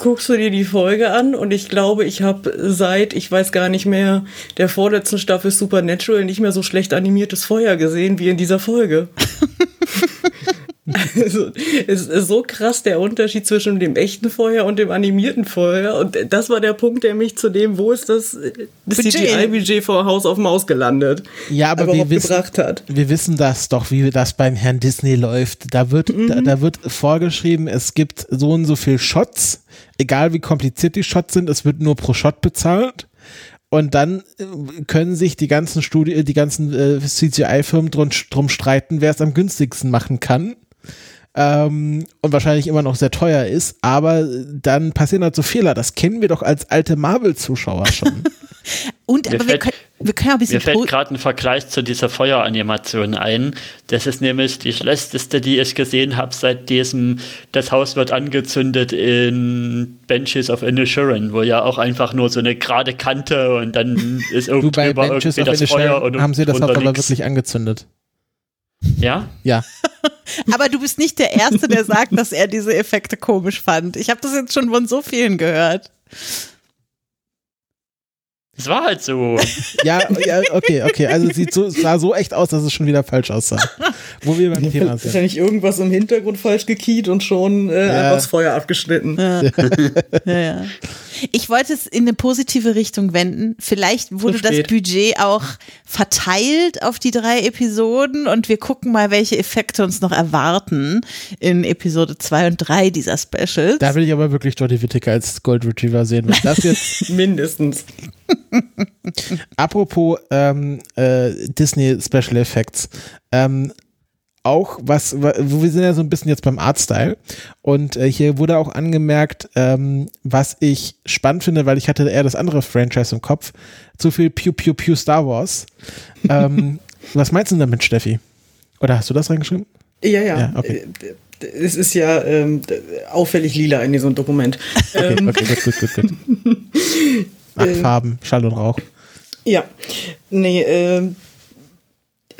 [0.00, 3.68] guckst du dir die Folge an und ich glaube, ich habe seit, ich weiß gar
[3.68, 4.24] nicht mehr,
[4.56, 9.08] der vorletzten Staffel Supernatural nicht mehr so schlecht animiertes Feuer gesehen wie in dieser Folge.
[11.20, 11.50] Also,
[11.86, 15.98] es ist so krass der Unterschied zwischen dem echten Feuer und dem animierten Feuer.
[15.98, 18.36] Und das war der Punkt, der mich zu dem, wo ist das,
[18.86, 22.84] das CGI-Budget vor Haus auf Maus gelandet, Ja, aber wir wissen, gebracht hat.
[22.88, 25.74] wir wissen das doch, wie das beim Herrn Disney läuft.
[25.74, 29.64] Da wird, da, da wird vorgeschrieben, es gibt so und so viel Shots,
[29.98, 33.06] egal wie kompliziert die Shots sind, es wird nur pro Shot bezahlt.
[33.72, 39.00] Und dann äh, können sich die ganzen Studie, die ganzen äh, CGI-Firmen drum, drum streiten,
[39.00, 40.56] wer es am günstigsten machen kann.
[41.34, 44.26] Ähm, und wahrscheinlich immer noch sehr teuer ist, aber
[44.62, 45.74] dann passieren halt so Fehler.
[45.74, 48.24] Das kennen wir doch als alte Marvel-Zuschauer schon.
[49.06, 51.68] Und aber wir fällt- können, wir können auch ein bisschen Mir fällt gerade ein Vergleich
[51.68, 53.54] zu dieser Feueranimation ein.
[53.88, 57.18] Das ist nämlich die schlechteste, die ich gesehen habe seit diesem
[57.52, 62.54] Das Haus wird angezündet in Benches of Inisherin, wo ja auch einfach nur so eine
[62.54, 66.58] gerade Kante und dann ist drüber Benches irgendwie of das Feuer und haben sie das
[66.58, 67.86] drunter aber wirklich angezündet.
[68.98, 69.28] Ja?
[69.42, 69.64] Ja.
[70.52, 73.96] Aber du bist nicht der Erste, der sagt, dass er diese Effekte komisch fand.
[73.96, 75.90] Ich habe das jetzt schon von so vielen gehört.
[78.56, 79.38] Es war halt so.
[79.84, 81.06] Ja, ja, okay, okay.
[81.06, 83.58] Also es sieht so, es sah so echt aus, dass es schon wieder falsch aussah.
[84.22, 85.06] Wo wir beim Thema sind.
[85.06, 87.92] Wahrscheinlich irgendwas im Hintergrund falsch gekiet und schon äh, Ja.
[87.92, 89.16] einfach das Feuer abgeschnitten.
[90.26, 90.64] Ja, ja.
[91.32, 93.56] Ich wollte es in eine positive Richtung wenden.
[93.58, 94.60] Vielleicht wurde das.
[94.68, 95.44] Budget auch
[95.84, 101.00] verteilt auf die drei Episoden und wir gucken mal, welche Effekte uns noch erwarten
[101.38, 103.78] in Episode 2 und 3 dieser Specials.
[103.78, 106.28] Da will ich aber wirklich Jodie Whittaker als Gold Retriever sehen.
[106.28, 107.84] Wenn das jetzt, Mindestens.
[109.56, 112.88] apropos ähm, äh, Disney Special Effects,
[113.32, 113.72] ähm,
[114.42, 117.16] auch was, wa- wir sind ja so ein bisschen jetzt beim Artstyle
[117.62, 122.22] und äh, hier wurde auch angemerkt, ähm, was ich spannend finde, weil ich hatte eher
[122.22, 123.52] das andere Franchise im Kopf,
[123.98, 125.66] zu viel Pew Pew Pew Star Wars.
[126.28, 126.78] ähm,
[127.14, 128.18] was meinst du denn damit, Steffi?
[128.80, 129.66] Oder hast du das reingeschrieben?
[130.02, 130.38] Ja, ja.
[130.38, 130.84] Ja, okay.
[131.02, 132.60] Äh, Es ist ja ähm,
[133.12, 134.58] auffällig lila in diesem Dokument.
[134.94, 136.12] Okay, Ähm, okay, gut, gut, gut, gut.
[137.56, 138.78] Acht Farben, Schall und Rauch.
[139.44, 139.64] Ja,
[140.30, 141.16] nee, ähm,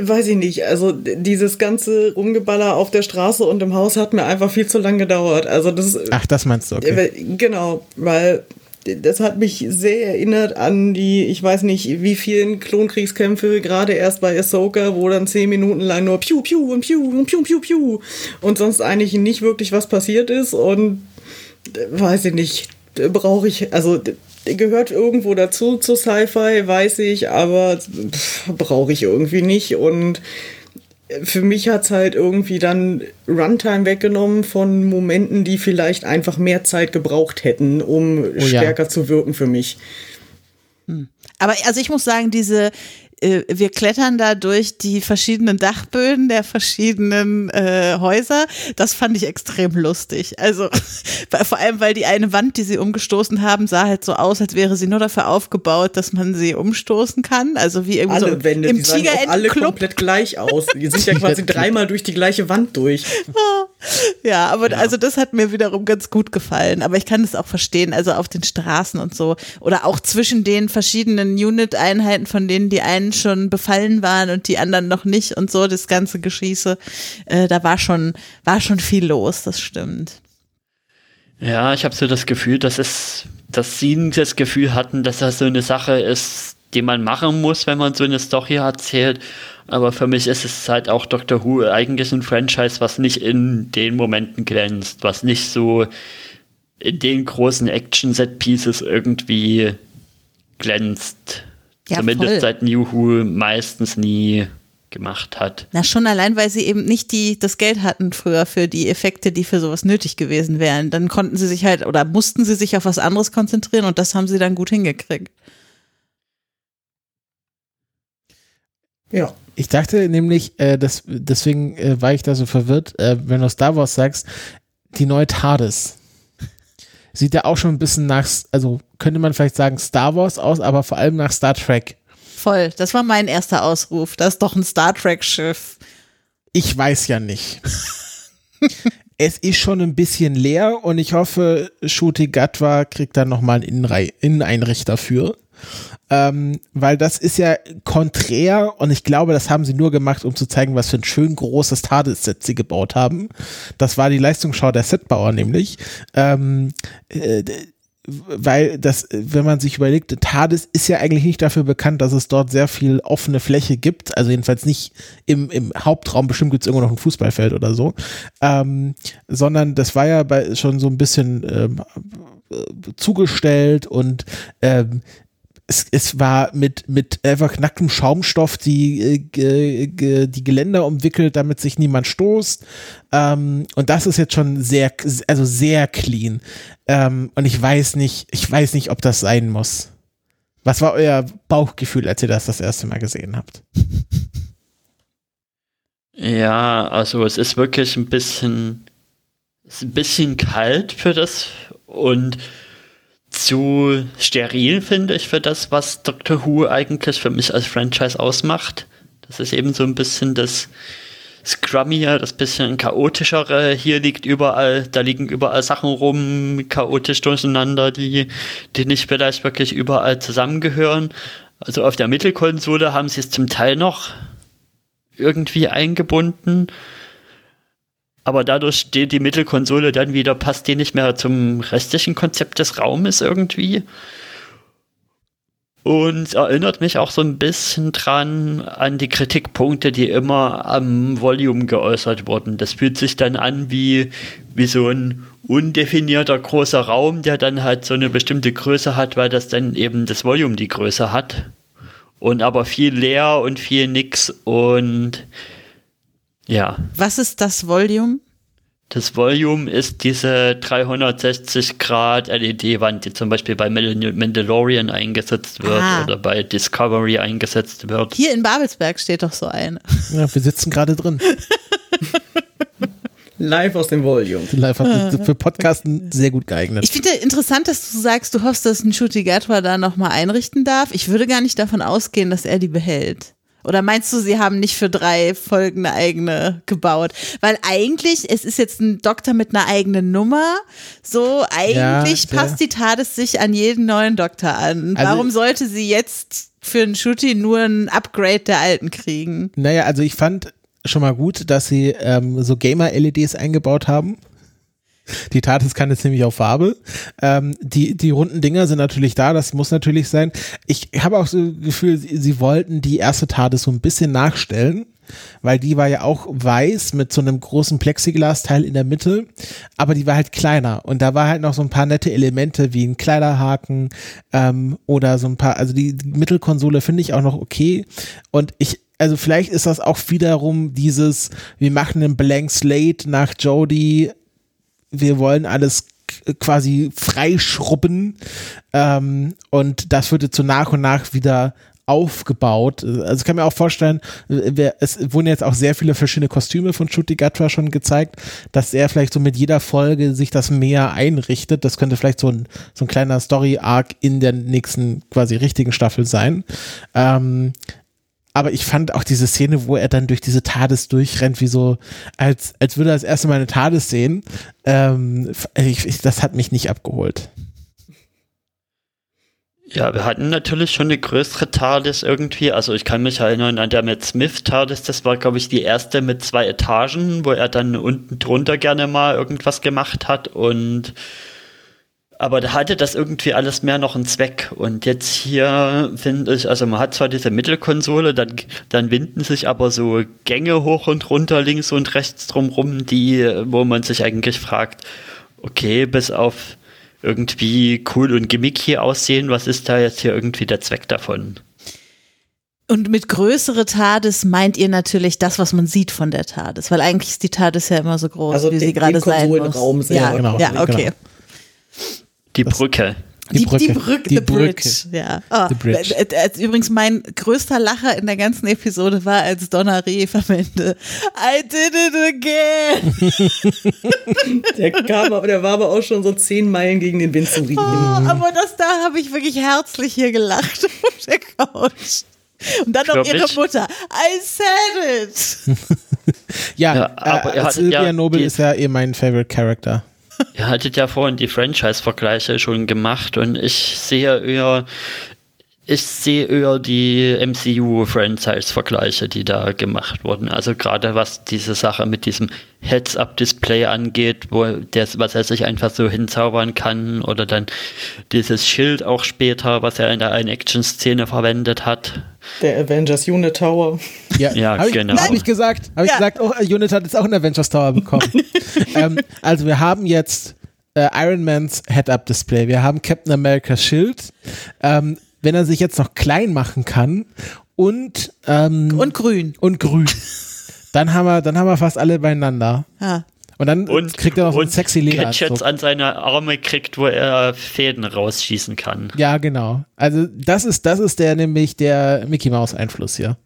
[0.08, 0.64] weiß ich nicht.
[0.64, 4.78] Also dieses ganze Rumgeballer auf der Straße und im Haus hat mir einfach viel zu
[4.78, 5.46] lang gedauert.
[5.46, 7.10] Also das, Ach, das meinst du, okay.
[7.36, 8.44] genau, weil
[8.84, 14.20] das hat mich sehr erinnert an die, ich weiß nicht, wie vielen Klonkriegskämpfe, gerade erst
[14.20, 17.60] bei Ahsoka, wo dann zehn Minuten lang nur Piu, Piu und Piu und Piu, Piu,
[17.60, 17.98] Piu
[18.40, 21.06] und sonst eigentlich nicht wirklich was passiert ist und
[21.76, 22.68] äh, weiß ich nicht,
[23.12, 24.00] brauche ich, also
[24.44, 27.78] gehört irgendwo dazu zu Sci-Fi, weiß ich, aber
[28.46, 30.20] brauche ich irgendwie nicht und
[31.22, 36.92] für mich hat's halt irgendwie dann Runtime weggenommen von Momenten, die vielleicht einfach mehr Zeit
[36.92, 38.46] gebraucht hätten, um ja.
[38.46, 39.78] stärker zu wirken für mich.
[41.38, 42.70] Aber also ich muss sagen, diese,
[43.20, 48.46] wir klettern da durch die verschiedenen Dachböden der verschiedenen äh, Häuser.
[48.76, 50.38] Das fand ich extrem lustig.
[50.38, 50.70] Also
[51.42, 54.54] vor allem, weil die eine Wand, die sie umgestoßen haben, sah halt so aus, als
[54.54, 57.56] wäre sie nur dafür aufgebaut, dass man sie umstoßen kann.
[57.56, 60.66] Also wie irgendwie Alle so Wände, im die sahen auch alle komplett gleich aus.
[60.74, 63.04] Die sind ja quasi dreimal durch die gleiche Wand durch.
[64.22, 66.82] Ja, aber also das hat mir wiederum ganz gut gefallen.
[66.82, 69.36] Aber ich kann es auch verstehen, also auf den Straßen und so.
[69.60, 74.58] Oder auch zwischen den verschiedenen Unit-Einheiten, von denen die einen schon befallen waren und die
[74.58, 76.76] anderen noch nicht und so, das ganze Geschieße.
[77.26, 78.12] Äh, da war schon,
[78.44, 80.20] war schon viel los, das stimmt.
[81.40, 85.38] Ja, ich habe so das Gefühl, dass es, dass sie das Gefühl hatten, dass das
[85.38, 89.20] so eine Sache ist, die man machen muss, wenn man so eine Story erzählt.
[89.70, 93.70] Aber für mich ist es halt auch Doctor Who eigentlich ein Franchise, was nicht in
[93.70, 95.86] den Momenten glänzt, was nicht so
[96.80, 99.74] in den großen Action-Set-Pieces irgendwie
[100.58, 101.44] glänzt.
[101.88, 102.40] Ja, Zumindest voll.
[102.40, 104.48] seit New Who meistens nie
[104.90, 105.68] gemacht hat.
[105.70, 109.30] Na, schon allein, weil sie eben nicht die, das Geld hatten früher für die Effekte,
[109.30, 110.90] die für sowas nötig gewesen wären.
[110.90, 114.16] Dann konnten sie sich halt oder mussten sie sich auf was anderes konzentrieren und das
[114.16, 115.30] haben sie dann gut hingekriegt.
[119.12, 119.32] Ja.
[119.54, 123.48] Ich dachte nämlich, äh, das, deswegen äh, war ich da so verwirrt, äh, wenn du
[123.48, 124.26] Star Wars sagst,
[124.98, 125.96] die neue TARDIS.
[127.12, 130.60] Sieht ja auch schon ein bisschen nach, also könnte man vielleicht sagen Star Wars aus,
[130.60, 131.96] aber vor allem nach Star Trek.
[132.36, 134.16] Voll, das war mein erster Ausruf.
[134.16, 135.78] Das ist doch ein Star Trek-Schiff.
[136.52, 137.60] Ich weiß ja nicht.
[139.18, 143.84] es ist schon ein bisschen leer und ich hoffe, Shuti Gatwa kriegt dann nochmal einen
[144.20, 145.36] Inneneinrichter für.
[146.10, 150.34] Ähm, weil das ist ja konträr und ich glaube, das haben sie nur gemacht, um
[150.34, 153.28] zu zeigen, was für ein schön großes TARDIS-Set sie gebaut haben.
[153.78, 155.78] Das war die Leistungsschau der Setbauer nämlich.
[156.14, 156.72] Ähm,
[157.08, 157.42] äh,
[158.06, 162.28] weil das, wenn man sich überlegt, TARDIS ist ja eigentlich nicht dafür bekannt, dass es
[162.28, 164.92] dort sehr viel offene Fläche gibt, also jedenfalls nicht
[165.26, 167.94] im, im Hauptraum, bestimmt gibt es irgendwo noch ein Fußballfeld oder so,
[168.40, 168.94] ähm,
[169.28, 171.82] sondern das war ja bei, schon so ein bisschen ähm,
[172.96, 174.24] zugestellt und
[174.62, 175.02] ähm,
[175.70, 181.78] es, es war mit, mit einfach nacktem Schaumstoff die, äh, die Geländer umwickelt, damit sich
[181.78, 182.66] niemand stoßt.
[183.12, 184.92] Ähm, und das ist jetzt schon sehr,
[185.28, 186.40] also sehr clean.
[186.88, 189.92] Ähm, und ich weiß nicht, ich weiß nicht, ob das sein muss.
[190.64, 193.62] Was war euer Bauchgefühl, als ihr das das erste Mal gesehen habt?
[196.12, 198.86] Ja, also es ist wirklich ein bisschen,
[199.80, 201.46] ein bisschen kalt für das
[201.86, 202.38] und
[203.30, 208.86] zu steril, finde ich, für das, was Doctor Who eigentlich für mich als Franchise ausmacht.
[209.26, 210.68] Das ist eben so ein bisschen das
[211.44, 213.72] Scrummier, das bisschen chaotischere.
[213.72, 218.28] Hier liegt überall, da liegen überall Sachen rum, chaotisch durcheinander, die,
[218.76, 221.10] die nicht vielleicht wirklich überall zusammengehören.
[221.60, 224.10] Also auf der Mittelkonsole haben sie es zum Teil noch
[225.16, 226.68] irgendwie eingebunden
[228.24, 232.78] aber dadurch steht die Mittelkonsole dann wieder, passt die nicht mehr zum restlichen Konzept des
[232.78, 233.82] Raumes irgendwie.
[235.82, 241.64] Und erinnert mich auch so ein bisschen dran an die Kritikpunkte, die immer am Volume
[241.64, 242.58] geäußert wurden.
[242.58, 244.10] Das fühlt sich dann an wie,
[244.54, 249.30] wie so ein undefinierter großer Raum, der dann halt so eine bestimmte Größe hat, weil
[249.30, 251.46] das dann eben das Volume die Größe hat.
[252.18, 255.26] Und aber viel leer und viel nix und
[256.50, 256.76] ja.
[256.96, 258.18] Was ist das Volume?
[258.90, 266.02] Das Volume ist diese 360 Grad LED-Wand, die zum Beispiel bei Mandalorian eingesetzt wird ah.
[266.02, 268.14] oder bei Discovery eingesetzt wird.
[268.14, 269.78] Hier in Babelsberg steht doch so eine.
[270.12, 271.20] Ja, wir sitzen gerade drin.
[273.38, 274.44] Live aus dem Volume.
[274.52, 276.82] Live für Podcasten sehr gut geeignet.
[276.82, 280.64] Ich finde interessant, dass du sagst, du hoffst, dass ein Shuti Gatwa da nochmal einrichten
[280.64, 280.88] darf.
[280.92, 283.34] Ich würde gar nicht davon ausgehen, dass er die behält.
[283.64, 287.12] Oder meinst du, sie haben nicht für drei Folgen eine eigene gebaut?
[287.40, 290.56] Weil eigentlich, es ist jetzt ein Doktor mit einer eigenen Nummer.
[291.02, 294.96] So, eigentlich ja, passt die TARDIS sich an jeden neuen Doktor an.
[294.96, 299.50] Also Warum sollte sie jetzt für einen Shooty nur ein Upgrade der alten kriegen?
[299.56, 300.52] Naja, also ich fand
[300.84, 304.18] schon mal gut, dass sie ähm, so Gamer-LEDs eingebaut haben.
[305.32, 306.76] Die TARDIS kann jetzt nämlich auf Farbe.
[307.20, 310.32] Ähm, die, die runden Dinger sind natürlich da, das muss natürlich sein.
[310.66, 314.12] Ich habe auch so das Gefühl, sie, sie wollten die erste TARDIS so ein bisschen
[314.12, 314.86] nachstellen
[315.42, 319.26] weil die war ja auch weiß mit so einem großen Plexiglas-Teil in der Mitte,
[319.76, 322.72] aber die war halt kleiner und da war halt noch so ein paar nette Elemente
[322.72, 323.90] wie ein Kleiderhaken
[324.32, 327.84] ähm, oder so ein paar, also die, Mittelkonsole finde ich auch noch okay
[328.30, 333.32] und ich also vielleicht ist das auch wiederum dieses, wir machen einen Blank Slate nach
[333.38, 334.10] Jodie
[334.90, 335.86] wir wollen alles
[336.40, 338.16] quasi freischrubben
[338.72, 341.54] ähm, und das wird jetzt so nach und nach wieder
[341.90, 342.84] aufgebaut.
[342.84, 346.88] Also ich kann mir auch vorstellen, es wurden jetzt auch sehr viele verschiedene Kostüme von
[346.88, 348.14] Shuti Gatwa schon gezeigt,
[348.52, 351.64] dass er vielleicht so mit jeder Folge sich das mehr einrichtet.
[351.64, 356.06] Das könnte vielleicht so ein, so ein kleiner Story-Arc in der nächsten quasi richtigen Staffel
[356.06, 356.44] sein.
[356.94, 357.54] Ähm,
[358.32, 361.78] aber ich fand auch diese Szene, wo er dann durch diese TARDIS durchrennt, wie so,
[362.16, 364.22] als, als würde er das erste Mal eine TARDIS sehen,
[364.64, 367.30] ähm, ich, ich, das hat mich nicht abgeholt.
[369.72, 372.50] Ja, wir hatten natürlich schon eine größere TARDIS irgendwie.
[372.50, 374.82] Also ich kann mich erinnern an der mit Smith TARDIS.
[374.82, 378.88] Das war, glaube ich, die erste mit zwei Etagen, wo er dann unten drunter gerne
[378.88, 380.92] mal irgendwas gemacht hat und
[382.20, 384.52] aber da hatte das irgendwie alles mehr noch einen Zweck.
[384.54, 388.34] Und jetzt hier finde ich, also man hat zwar diese Mittelkonsole, dann,
[388.68, 393.64] dann winden sich aber so Gänge hoch und runter, links und rechts drumrum, die, wo
[393.64, 394.84] man sich eigentlich fragt,
[395.40, 396.58] okay, bis auf
[397.02, 401.40] irgendwie cool und gimmicky aussehen, was ist da jetzt hier irgendwie der Zweck davon?
[402.68, 406.82] Und mit größere TARDIS meint ihr natürlich das, was man sieht von der TARDIS, weil
[406.82, 409.88] eigentlich ist die TARDIS ja immer so groß, also wie den, sie gerade sein muss.
[409.88, 410.84] Ja, genau, ja, okay.
[410.84, 410.96] Genau.
[412.36, 412.96] Die Brücke.
[413.32, 413.66] Die, die, Brücke.
[413.66, 414.08] Die Brücke.
[414.08, 414.68] Die Brücke.
[414.90, 415.22] Ja.
[415.30, 415.94] Oh, the bridge.
[415.94, 420.14] Äh, äh, äh, übrigens, mein größter Lacher in der ganzen Episode war, als Donna Reef
[420.14, 420.76] am Ende
[421.16, 422.82] I did it again.
[424.58, 427.42] der kam, aber der war aber auch schon so zehn Meilen gegen den Wind zu
[427.42, 427.58] riechen.
[427.58, 432.02] Oh, aber das da habe ich wirklich herzlich hier gelacht auf der Couch.
[432.64, 433.68] Und dann noch ihre Mutter.
[433.92, 435.38] I said it.
[436.56, 439.84] ja, ja, aber äh, Sylvia ja, Noble ist ja eh mein Favorite Character.
[440.34, 444.64] Ihr hattet ja vorhin die Franchise-Vergleiche schon gemacht und ich sehe eher
[445.70, 450.28] ich sehe eher die MCU-Franchise-Vergleiche, die da gemacht wurden.
[450.28, 455.70] Also gerade was diese Sache mit diesem Heads-Up-Display angeht, wo der, was er sich einfach
[455.70, 457.46] so hinzaubern kann, oder dann
[458.10, 462.02] dieses Schild auch später, was er in der einen Action-Szene verwendet hat.
[462.42, 463.78] Der Avengers Unit Tower.
[464.18, 464.94] Ja, Ja, hab genau.
[464.94, 465.98] Ich, habe ich gesagt, habe ich Ja.
[465.98, 468.10] gesagt, oh, Unit hat jetzt auch einen Avengers Tower bekommen.
[468.74, 470.34] ähm, also wir haben jetzt
[470.74, 474.12] äh, Iron Mans Head-Up-Display, wir haben Captain America's Schild.
[474.64, 477.06] Ähm, wenn er sich jetzt noch klein machen kann
[477.56, 479.34] und ähm, Und grün.
[479.40, 479.86] und grün,
[480.72, 482.64] dann haben wir, dann haben wir fast alle beieinander.
[482.80, 483.04] Ja.
[483.38, 485.46] Und dann Und, kriegt er noch so einen und sexy Gadgets Lederanzug.
[485.46, 488.92] an seine Arme kriegt, wo er Fäden rausschießen kann.
[488.96, 489.64] Ja, genau.
[489.76, 493.16] Also das ist, das ist der nämlich der Mickey Mouse Einfluss hier.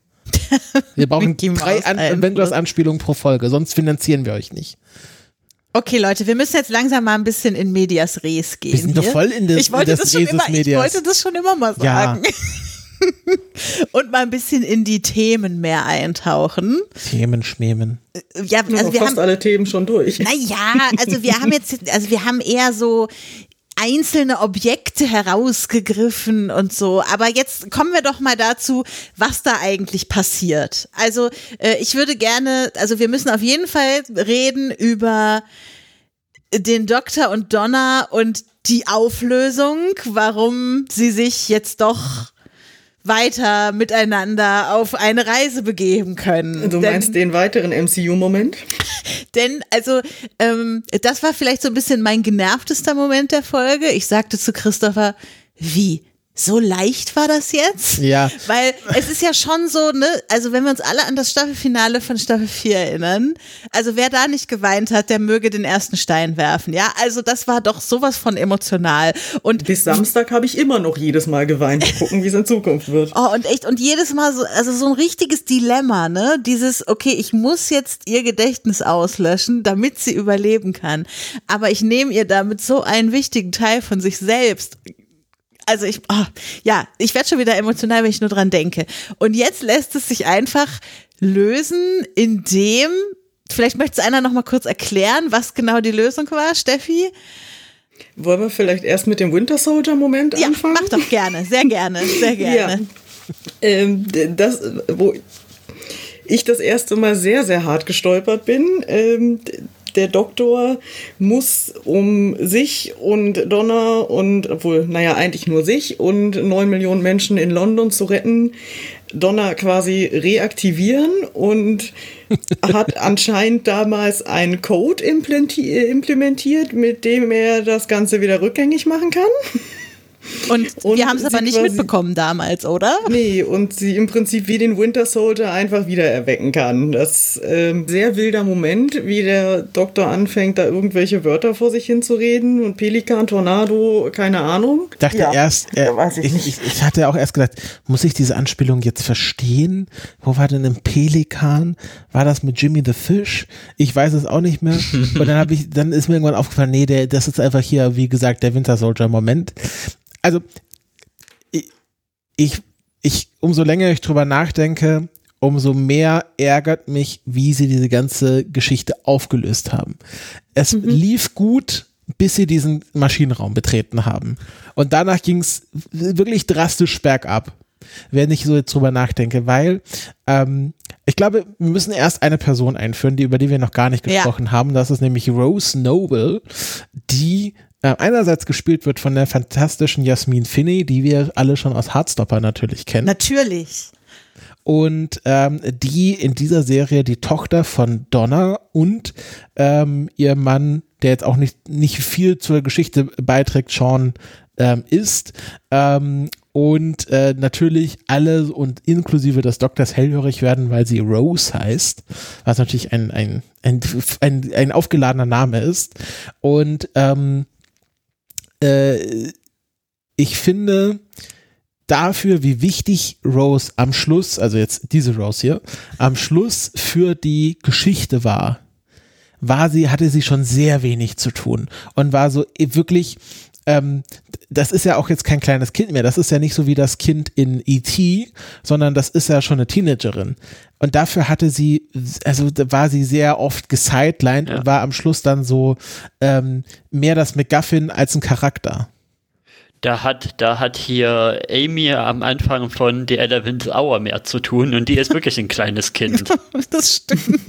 [0.94, 1.98] Wir brauchen drei An.
[1.98, 4.78] Avengers Anspielungen pro Folge, sonst finanzieren wir euch nicht.
[5.76, 8.72] Okay, Leute, wir müssen jetzt langsam mal ein bisschen in Medias Res gehen.
[8.74, 9.10] Wir sind doch hier.
[9.12, 11.56] voll in des- ich wollte in das schon Reses immer, Ich wollte das schon immer
[11.56, 12.14] mal Ja.
[12.14, 12.22] sagen.
[13.92, 16.80] Und mal ein bisschen in die Themen mehr eintauchen.
[17.10, 17.98] Themen schmämen.
[18.44, 20.20] Ja, Also also wir fast haben, alle Themen schon durch.
[20.20, 23.08] naja, also wir haben jetzt, also wir haben eher so
[23.76, 27.02] einzelne Objekte herausgegriffen und so.
[27.02, 28.84] Aber jetzt kommen wir doch mal dazu,
[29.16, 30.88] was da eigentlich passiert.
[30.92, 35.42] Also äh, ich würde gerne, also wir müssen auf jeden Fall reden über
[36.52, 42.32] den Doktor und Donna und die Auflösung, warum sie sich jetzt doch
[43.04, 46.70] weiter miteinander auf eine Reise begeben können.
[46.70, 48.56] Du Denn- meinst den weiteren MCU-Moment?
[49.34, 50.00] denn, also,
[50.38, 53.88] ähm, das war vielleicht so ein bisschen mein genervtester Moment der Folge.
[53.90, 55.14] Ich sagte zu Christopher,
[55.56, 56.02] wie?
[56.36, 57.98] So leicht war das jetzt?
[57.98, 58.28] Ja.
[58.48, 62.00] Weil es ist ja schon so, ne, also wenn wir uns alle an das Staffelfinale
[62.00, 63.34] von Staffel 4 erinnern,
[63.70, 66.92] also wer da nicht geweint hat, der möge den ersten Stein werfen, ja?
[67.00, 69.12] Also das war doch sowas von emotional.
[69.42, 71.84] Und Bis Samstag habe ich immer noch jedes Mal geweint.
[72.00, 73.12] Gucken, wie es in Zukunft wird.
[73.24, 76.36] Oh, und echt, und jedes Mal so, also so ein richtiges Dilemma, ne?
[76.44, 81.06] Dieses, okay, ich muss jetzt ihr Gedächtnis auslöschen, damit sie überleben kann.
[81.46, 84.78] Aber ich nehme ihr damit so einen wichtigen Teil von sich selbst.
[85.66, 86.24] Also ich, oh,
[86.62, 88.86] ja, ich werde schon wieder emotional, wenn ich nur dran denke.
[89.18, 90.68] Und jetzt lässt es sich einfach
[91.20, 92.90] lösen, indem,
[93.50, 97.10] vielleicht möchte es einer noch mal kurz erklären, was genau die Lösung war, Steffi?
[98.16, 100.74] Wollen wir vielleicht erst mit dem Winter Soldier-Moment Ja, anfangen?
[100.80, 102.86] mach doch gerne, sehr gerne, sehr gerne.
[103.62, 104.04] Ähm,
[104.36, 105.14] das, wo
[106.26, 108.84] ich das erste Mal sehr, sehr hart gestolpert bin.
[108.88, 109.40] Ähm,
[109.96, 110.78] der Doktor
[111.18, 117.36] muss um sich und Donna und, obwohl, naja, eigentlich nur sich und neun Millionen Menschen
[117.36, 118.52] in London zu retten,
[119.12, 121.92] Donna quasi reaktivieren und
[122.62, 129.22] hat anscheinend damals einen Code implementiert, mit dem er das Ganze wieder rückgängig machen kann.
[130.48, 132.96] Und, Und wir haben es aber nicht quasi- mitbekommen damals, oder?
[133.10, 136.92] Nee, und sie im Prinzip wie den Winter Soldier einfach wieder erwecken kann.
[136.92, 142.62] Das ähm, sehr wilder Moment, wie der Doktor anfängt, da irgendwelche Wörter vor sich hinzureden
[142.64, 144.88] und Pelikan, Tornado, keine Ahnung.
[144.92, 146.46] Ich dachte Ja, erst, äh, weiß ich ich, nicht.
[146.48, 147.52] ich, ich hatte auch erst gedacht,
[147.86, 149.86] muss ich diese Anspielung jetzt verstehen?
[150.22, 151.76] Wo war denn ein Pelikan?
[152.12, 153.46] War das mit Jimmy the Fish?
[153.76, 154.74] Ich weiß es auch nicht mehr.
[155.18, 157.96] Und dann habe ich, dann ist mir irgendwann aufgefallen, nee, der, das ist einfach hier,
[157.96, 159.52] wie gesagt, der Winter Soldier Moment.
[160.24, 160.40] Also
[161.50, 161.68] ich,
[162.36, 162.62] ich,
[163.02, 165.08] ich, umso länger ich drüber nachdenke,
[165.38, 169.96] umso mehr ärgert mich, wie sie diese ganze Geschichte aufgelöst haben.
[170.54, 171.84] Es lief gut,
[172.16, 174.36] bis sie diesen Maschinenraum betreten haben.
[174.74, 177.52] Und danach ging es wirklich drastisch bergab,
[178.10, 179.82] wenn ich so jetzt drüber nachdenke, weil
[180.26, 180.72] ähm,
[181.04, 184.06] ich glaube, wir müssen erst eine Person einführen, die, über die wir noch gar nicht
[184.06, 184.14] Ja.
[184.22, 184.72] gesprochen haben.
[184.72, 186.40] Das ist nämlich Rose Noble,
[187.10, 187.52] die
[187.84, 192.40] äh, einerseits gespielt wird von der fantastischen Jasmin Finney, die wir alle schon aus Heartstopper
[192.40, 193.90] natürlich kennen Natürlich.
[194.62, 199.12] und ähm, die in dieser Serie die Tochter von Donna und
[199.56, 204.14] ähm, ihr Mann, der jetzt auch nicht, nicht viel zur Geschichte beiträgt, Sean
[204.56, 205.34] ähm, ist.
[205.70, 212.04] Ähm, und äh, natürlich alle und inklusive des Doktors hellhörig werden, weil sie Rose heißt,
[212.44, 213.80] was natürlich ein, ein, ein,
[214.20, 215.96] ein, ein aufgeladener Name ist.
[216.40, 217.44] Und ähm,
[218.64, 219.32] äh,
[220.16, 221.00] ich finde,
[221.86, 225.60] dafür, wie wichtig Rose am Schluss, also jetzt diese Rose hier,
[225.98, 228.60] am Schluss für die Geschichte war,
[229.40, 233.18] war sie, hatte sie schon sehr wenig zu tun und war so wirklich,
[233.66, 234.02] ähm,
[234.50, 236.74] das ist ja auch jetzt kein kleines Kind mehr, das ist ja nicht so wie
[236.74, 238.30] das Kind in E.T.,
[238.62, 240.36] sondern das ist ja schon eine Teenagerin.
[240.78, 241.88] Und dafür hatte sie,
[242.24, 244.56] also war sie sehr oft gesidelined Ja.
[244.58, 245.76] und war am Schluss dann so
[246.20, 248.88] ähm, mehr das McGuffin als ein Charakter.
[249.80, 254.74] da hat, da hat hier Amy am Anfang von The Eleventh Hour mehr zu tun
[254.74, 256.24] und die ist wirklich ein kleines Kind.
[256.70, 257.40] das stimmt.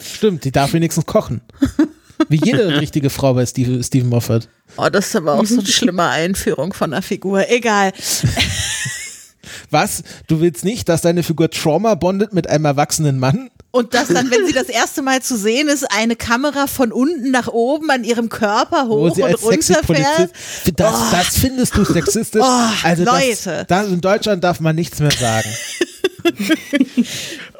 [0.00, 1.40] Stimmt, die darf wenigstens kochen.
[2.28, 4.48] Wie jede richtige Frau bei Steve, Stephen Moffat.
[4.76, 7.48] Oh, das ist aber auch so eine schlimme Einführung von einer Figur.
[7.48, 7.92] Egal.
[9.70, 10.02] Was?
[10.26, 13.50] Du willst nicht, dass deine Figur Trauma bondet mit einem erwachsenen Mann?
[13.70, 17.30] Und dass dann, wenn sie das erste Mal zu sehen ist, eine Kamera von unten
[17.30, 19.86] nach oben an ihrem Körper Wo hoch sie und als runterfährt.
[19.86, 20.32] Polizist.
[20.76, 22.42] Das, das findest du sexistisch?
[22.44, 23.66] Oh, also Leute.
[23.68, 25.50] Das, das in Deutschland darf man nichts mehr sagen.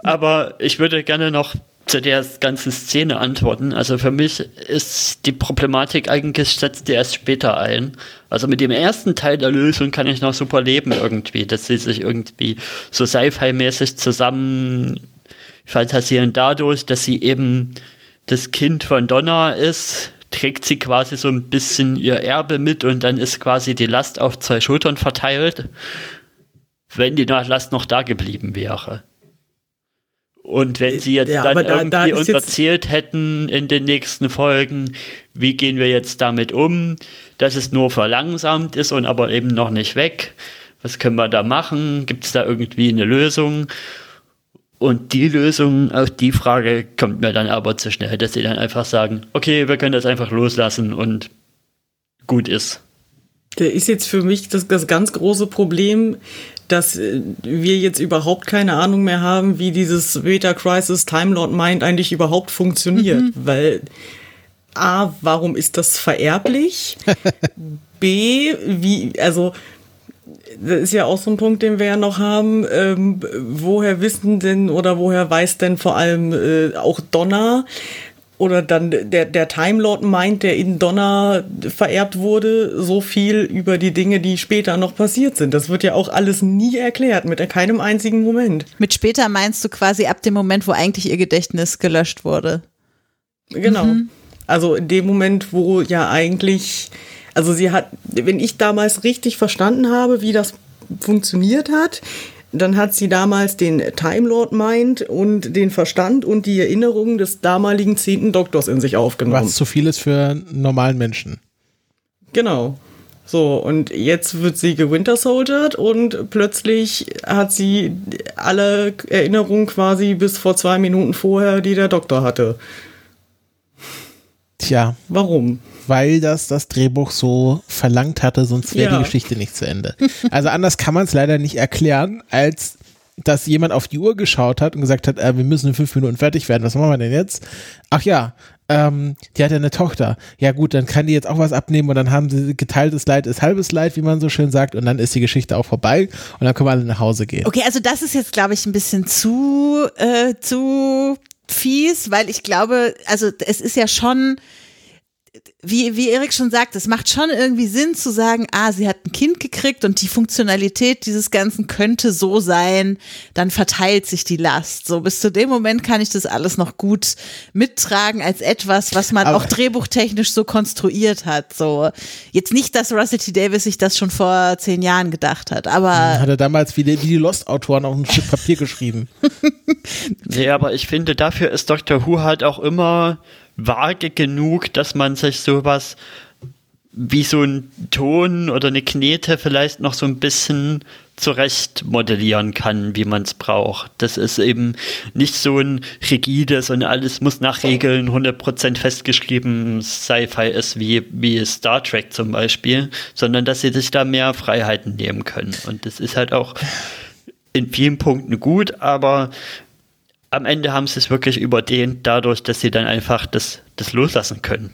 [0.02, 1.54] Aber ich würde gerne noch
[1.86, 3.72] zu der ganzen Szene antworten.
[3.72, 7.92] Also für mich ist die Problematik eigentlich setzt die erst später ein.
[8.28, 11.78] Also mit dem ersten Teil der Lösung kann ich noch super leben irgendwie, dass sie
[11.78, 12.56] sich irgendwie
[12.90, 15.00] so Sci-Fi-mäßig zusammen
[15.64, 17.74] fantasieren dadurch, dass sie eben
[18.26, 23.04] das Kind von Donna ist, trägt sie quasi so ein bisschen ihr Erbe mit und
[23.04, 25.68] dann ist quasi die Last auf zwei Schultern verteilt,
[26.94, 29.04] wenn die Last noch da geblieben wäre.
[30.46, 33.84] Und wenn sie jetzt Ja, dann da- irgendwie da uns jetzt- erzählt hätten in den
[33.84, 34.92] nächsten Folgen,
[35.34, 36.94] wie gehen wir jetzt damit um,
[37.38, 40.34] dass es nur verlangsamt ist und aber eben noch nicht weg.
[40.82, 42.06] Was können wir da machen?
[42.06, 43.66] Gibt es da irgendwie eine Lösung?
[44.78, 48.58] Und die Lösung auf die Frage kommt mir dann aber zu schnell, dass sie dann
[48.58, 51.30] einfach sagen, okay, wir können das einfach loslassen und
[52.28, 52.82] gut ist.
[53.58, 56.16] Der ist jetzt für mich das, das ganz große Problem,
[56.68, 61.52] dass äh, wir jetzt überhaupt keine Ahnung mehr haben, wie dieses Beta Crisis Time Lord
[61.52, 63.22] Mind eigentlich überhaupt funktioniert.
[63.34, 63.82] Weil
[64.74, 66.96] A, warum ist das vererblich?
[68.00, 69.52] B, wie, also
[70.60, 72.66] das ist ja auch so ein Punkt, den wir ja noch haben.
[72.70, 77.64] Ähm, woher wissen denn oder woher weiß denn vor allem äh, auch Donner
[78.38, 83.78] oder dann der, der Time Lord meint, der in Donner vererbt wurde, so viel über
[83.78, 85.54] die Dinge, die später noch passiert sind.
[85.54, 88.66] Das wird ja auch alles nie erklärt, mit keinem einzigen Moment.
[88.78, 92.62] Mit später meinst du quasi ab dem Moment, wo eigentlich ihr Gedächtnis gelöscht wurde.
[93.50, 93.86] Genau.
[94.46, 96.90] Also in dem Moment, wo ja eigentlich,
[97.34, 100.54] also sie hat, wenn ich damals richtig verstanden habe, wie das
[101.00, 102.02] funktioniert hat,
[102.60, 107.40] dann hat sie damals den Time Lord Mind und den Verstand und die Erinnerungen des
[107.40, 109.44] damaligen zehnten Doktors in sich aufgenommen.
[109.44, 111.40] Was zu viel ist für einen normalen Menschen.
[112.32, 112.78] Genau.
[113.24, 117.92] So, und jetzt wird sie gewinter soldiert und plötzlich hat sie
[118.36, 122.56] alle Erinnerungen quasi bis vor zwei Minuten vorher, die der Doktor hatte.
[124.58, 125.58] Tja, Warum?
[125.88, 128.98] Weil das das Drehbuch so verlangt hatte, sonst wäre Ja.
[128.98, 129.94] die Geschichte nicht zu Ende.
[130.30, 132.78] Also anders kann man es leider nicht erklären, als
[133.24, 135.94] dass jemand auf die Uhr geschaut hat und gesagt hat, äh, wir müssen in fünf
[135.94, 136.62] Minuten fertig werden.
[136.64, 137.46] Was machen wir denn jetzt?
[137.88, 138.34] Ach ja,
[138.68, 140.18] ähm, die hat ja eine Tochter.
[140.38, 143.26] Ja gut, dann kann die jetzt auch was abnehmen und dann haben sie geteiltes Leid
[143.26, 146.08] ist halbes Leid, wie man so schön sagt, und dann ist die Geschichte auch vorbei
[146.38, 147.46] und dann können wir alle nach Hause gehen.
[147.46, 151.16] Okay, also das ist jetzt, glaube ich, ein bisschen zu, äh, zu
[151.48, 154.36] fies, weil ich glaube, also es ist ja schon,
[155.62, 158.96] wie, wie Erik schon sagt, es macht schon irgendwie Sinn zu sagen, ah, sie hat
[159.06, 162.98] ein Kind gekriegt und die Funktionalität dieses Ganzen könnte so sein,
[163.34, 164.86] dann verteilt sich die Last.
[164.86, 167.16] So bis zu dem Moment kann ich das alles noch gut
[167.52, 171.52] mittragen als etwas, was man Aber- auch drehbuchtechnisch so konstruiert hat.
[171.52, 171.90] So
[172.32, 173.32] jetzt nicht, dass Russell T.
[173.32, 177.00] Davis sich das schon vor zehn Jahren gedacht hat, aber Hat er damals wie die,
[177.02, 179.08] wie die Lost-Autoren auf ein Stück Papier geschrieben.
[180.24, 183.18] Nee, aber ich finde, dafür ist Doctor Who halt auch immer
[183.56, 185.96] vage genug, dass man sich sowas
[186.98, 190.82] wie so ein Ton oder eine Knete vielleicht noch so ein bisschen
[191.16, 193.90] zurecht modellieren kann, wie man es braucht.
[193.98, 194.76] Das ist eben
[195.12, 195.80] nicht so ein
[196.10, 202.32] rigides und alles muss nach Regeln 100% festgeschrieben Sci-Fi ist, wie, wie Star Trek zum
[202.32, 205.54] Beispiel, sondern dass sie sich da mehr Freiheiten nehmen können.
[205.66, 206.54] Und das ist halt auch
[207.52, 209.30] in vielen Punkten gut, aber
[210.30, 214.42] am Ende haben sie es wirklich überdehnt, dadurch, dass sie dann einfach das, das loslassen
[214.42, 214.72] können.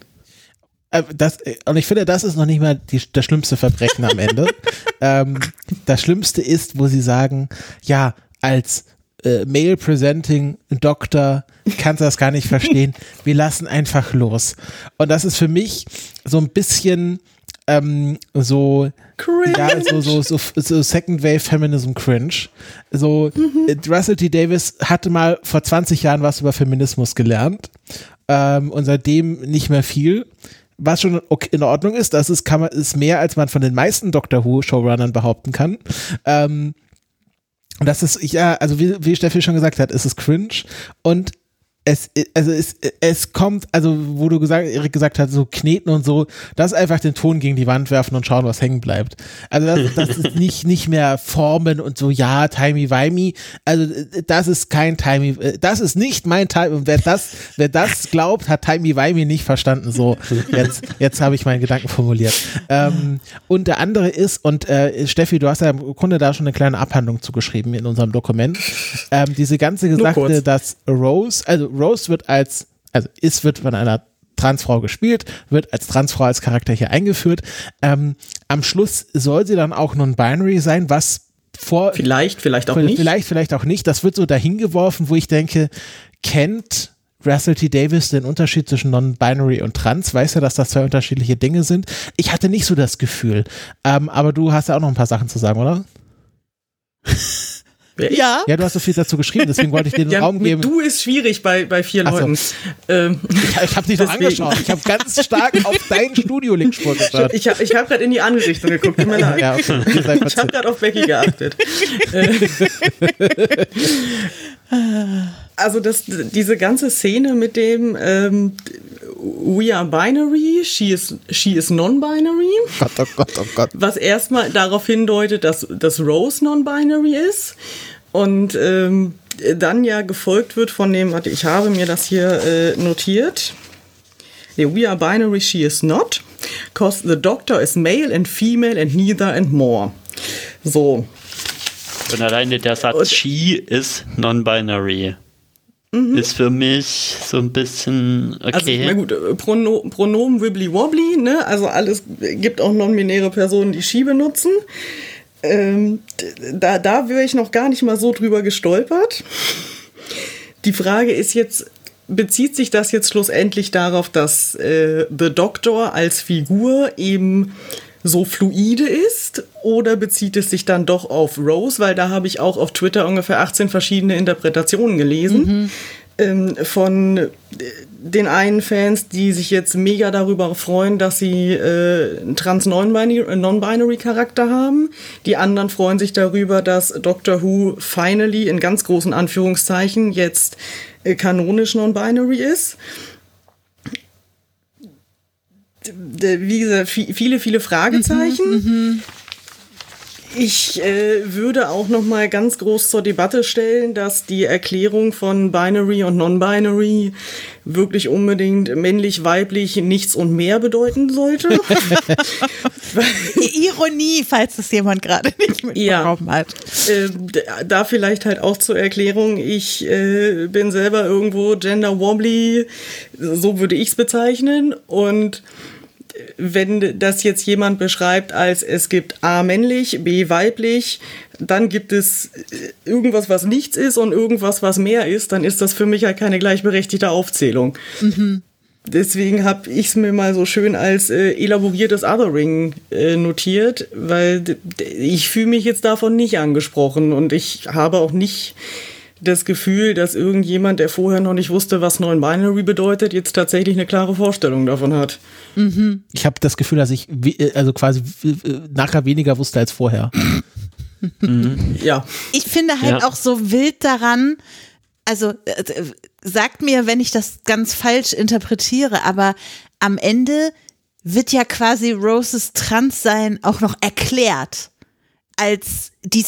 [0.91, 4.05] Äh, Das, äh, und ich finde, das ist noch nicht mal die, das schlimmste Verbrechen
[4.05, 4.47] am Ende.
[5.01, 5.39] ähm,
[5.85, 7.49] das Schlimmste ist, wo sie sagen,
[7.83, 8.85] ja, als
[9.23, 11.45] äh, Male Presenting Doktor
[11.77, 12.93] kannst du das gar nicht verstehen.
[13.23, 14.55] Wir lassen einfach los.
[14.97, 15.85] Und das ist für mich
[16.25, 17.19] so ein bisschen
[17.67, 19.53] ähm, so Cringe.
[19.57, 22.49] ja, so, so, so, so Second Wave Feminism Cringe.
[22.91, 23.31] So,
[23.67, 24.29] äh, Russell T.
[24.29, 27.69] Davis hatte mal vor 20 Jahren was über Feminismus gelernt
[28.27, 30.25] ähm, und seitdem nicht mehr viel.
[30.77, 33.61] Was schon okay, in Ordnung ist, das ist, kann man, ist mehr, als man von
[33.61, 35.77] den meisten Doctor Who Showrunnern behaupten kann.
[36.25, 36.73] Ähm,
[37.79, 40.63] und das ist, ja, also wie, wie Steffi schon gesagt hat, ist es cringe.
[41.01, 41.31] Und
[41.85, 46.05] es, also es, es kommt, also wo du gesagt, Erik gesagt hast, so kneten und
[46.05, 49.17] so, das einfach den Ton gegen die Wand werfen und schauen, was hängen bleibt.
[49.49, 53.33] Also das, das ist nicht, nicht mehr Formen und so, ja, timey-wimey.
[53.65, 53.87] Also
[54.27, 56.75] das ist kein timey, das ist nicht mein Timey.
[56.75, 59.91] Und wer das, wer das glaubt, hat timey-wimey nicht verstanden.
[59.91, 60.17] So,
[60.51, 62.33] jetzt, jetzt habe ich meinen Gedanken formuliert.
[62.69, 63.19] Ähm,
[63.49, 66.53] und der andere ist, und äh, Steffi, du hast ja im Grunde da schon eine
[66.53, 68.57] kleine Abhandlung zugeschrieben in unserem Dokument.
[69.11, 74.05] Ähm, diese ganze Gesagte, dass Rose, also Rose wird als, also ist, wird von einer
[74.35, 77.41] Transfrau gespielt, wird als Transfrau als Charakter hier eingeführt.
[77.81, 78.15] Ähm,
[78.47, 81.93] am Schluss soll sie dann auch non-binary sein, was vor.
[81.93, 82.97] Vielleicht, vielleicht auch nicht.
[82.97, 83.87] Vielleicht, vielleicht auch nicht.
[83.87, 85.69] Das wird so dahingeworfen, wo ich denke,
[86.23, 86.93] kennt
[87.25, 87.69] Russell T.
[87.69, 90.13] Davis den Unterschied zwischen Non-Binary und Trans?
[90.13, 91.85] Weiß er, dass das zwei unterschiedliche Dinge sind?
[92.17, 93.45] Ich hatte nicht so das Gefühl.
[93.83, 95.85] Ähm, aber du hast ja auch noch ein paar Sachen zu sagen, oder?
[97.99, 98.43] Ja.
[98.47, 100.45] Ja, du hast so viel dazu geschrieben, deswegen wollte ich dir den Ja, Raum mit
[100.45, 100.61] geben.
[100.63, 102.19] du ist schwierig bei, bei vier Ach so.
[102.21, 102.39] Leuten.
[102.87, 104.09] Ähm, Ich, ich habe dich Deswegen.
[104.25, 104.57] angeschaut.
[104.61, 107.33] Ich habe ganz stark auf deinen Studio-Link-Spur geschaut.
[107.33, 108.97] ich habe ich hab gerade in die andere Richtung geguckt.
[108.97, 109.39] Tut mir leid.
[109.39, 109.83] Ja, okay.
[110.25, 111.55] Ich habe gerade auf Becky geachtet.
[114.71, 114.77] Äh,
[115.55, 118.53] also das, diese ganze Szene mit dem ähm,
[119.15, 122.49] We are binary, she is, she is non-binary,
[122.79, 123.69] Gott, oh Gott, oh Gott.
[123.73, 127.55] was erstmal darauf hindeutet, dass, dass Rose non-binary ist
[128.11, 129.13] und ähm,
[129.55, 133.53] dann ja gefolgt wird von dem, warte, ich habe mir das hier äh, notiert.
[134.57, 136.21] Nee, we are binary, she is not.
[136.73, 139.91] Cause the doctor is male and female and neither and more.
[140.63, 141.05] So.
[142.11, 145.15] Und alleine der Satz Und- she ist non-binary
[145.93, 148.83] ist für mich so ein bisschen Also, okay.
[148.85, 151.45] na gut, äh, Prono Pronomen wibbly wobbly, ne?
[151.45, 154.51] Also alles gibt auch non-binäre Personen, die she benutzen.
[155.43, 155.99] Ähm,
[156.53, 159.23] da, da wäre ich noch gar nicht mal so drüber gestolpert.
[160.65, 161.69] Die Frage ist jetzt,
[162.07, 167.53] bezieht sich das jetzt schlussendlich darauf, dass äh, The Doctor als Figur eben
[168.03, 172.39] so fluide ist oder bezieht es sich dann doch auf Rose, weil da habe ich
[172.39, 175.71] auch auf Twitter ungefähr 18 verschiedene Interpretationen gelesen
[176.17, 177.29] ähm, von äh,
[177.89, 183.97] den einen Fans, die sich jetzt mega darüber freuen, dass sie äh, einen trans-non-binary non-binary
[183.97, 184.89] Charakter haben.
[185.25, 190.57] Die anderen freuen sich darüber, dass Doctor Who finally in ganz großen Anführungszeichen jetzt
[191.03, 192.77] äh, kanonisch non-binary ist.
[195.95, 199.01] Wie gesagt, vi- viele, viele Fragezeichen.
[200.35, 205.51] Ich äh, würde auch noch mal ganz groß zur Debatte stellen, dass die Erklärung von
[205.51, 207.13] Binary und Non-Binary
[207.65, 211.49] wirklich unbedingt männlich, weiblich, nichts und mehr bedeuten sollte.
[213.35, 216.47] Ironie, falls es jemand gerade nicht mitbekommen hat.
[216.89, 217.09] äh,
[217.65, 222.65] da vielleicht halt auch zur Erklärung, ich äh, bin selber irgendwo gender wobbly,
[223.19, 224.73] so würde ich es bezeichnen.
[224.87, 225.43] Und
[226.37, 230.99] wenn das jetzt jemand beschreibt als es gibt A männlich, B weiblich,
[231.39, 235.61] dann gibt es äh, irgendwas, was nichts ist und irgendwas, was mehr ist, dann ist
[235.61, 237.77] das für mich halt keine gleichberechtigte Aufzählung.
[238.85, 244.57] Deswegen habe ich es mir mal so schön als äh, elaboriertes Othering äh, notiert, weil
[244.77, 248.55] ich fühle mich jetzt davon nicht angesprochen und ich habe auch nicht
[249.23, 253.85] das Gefühl, dass irgendjemand, der vorher noch nicht wusste, was Non-Binary bedeutet, jetzt tatsächlich eine
[253.85, 255.19] klare Vorstellung davon hat.
[256.13, 258.01] Ich habe das Gefühl, dass ich äh, also quasi
[258.73, 260.11] nachher weniger wusste als vorher.
[261.81, 263.07] Ja, Ich finde halt Ja.
[263.07, 264.37] auch so wild daran,
[265.05, 265.63] also äh,
[266.23, 269.35] sagt mir, wenn ich das ganz falsch interpretiere, aber
[269.79, 270.51] am Ende
[271.03, 274.69] wird ja quasi Roses Transsein auch noch erklärt.
[275.35, 276.23] Als die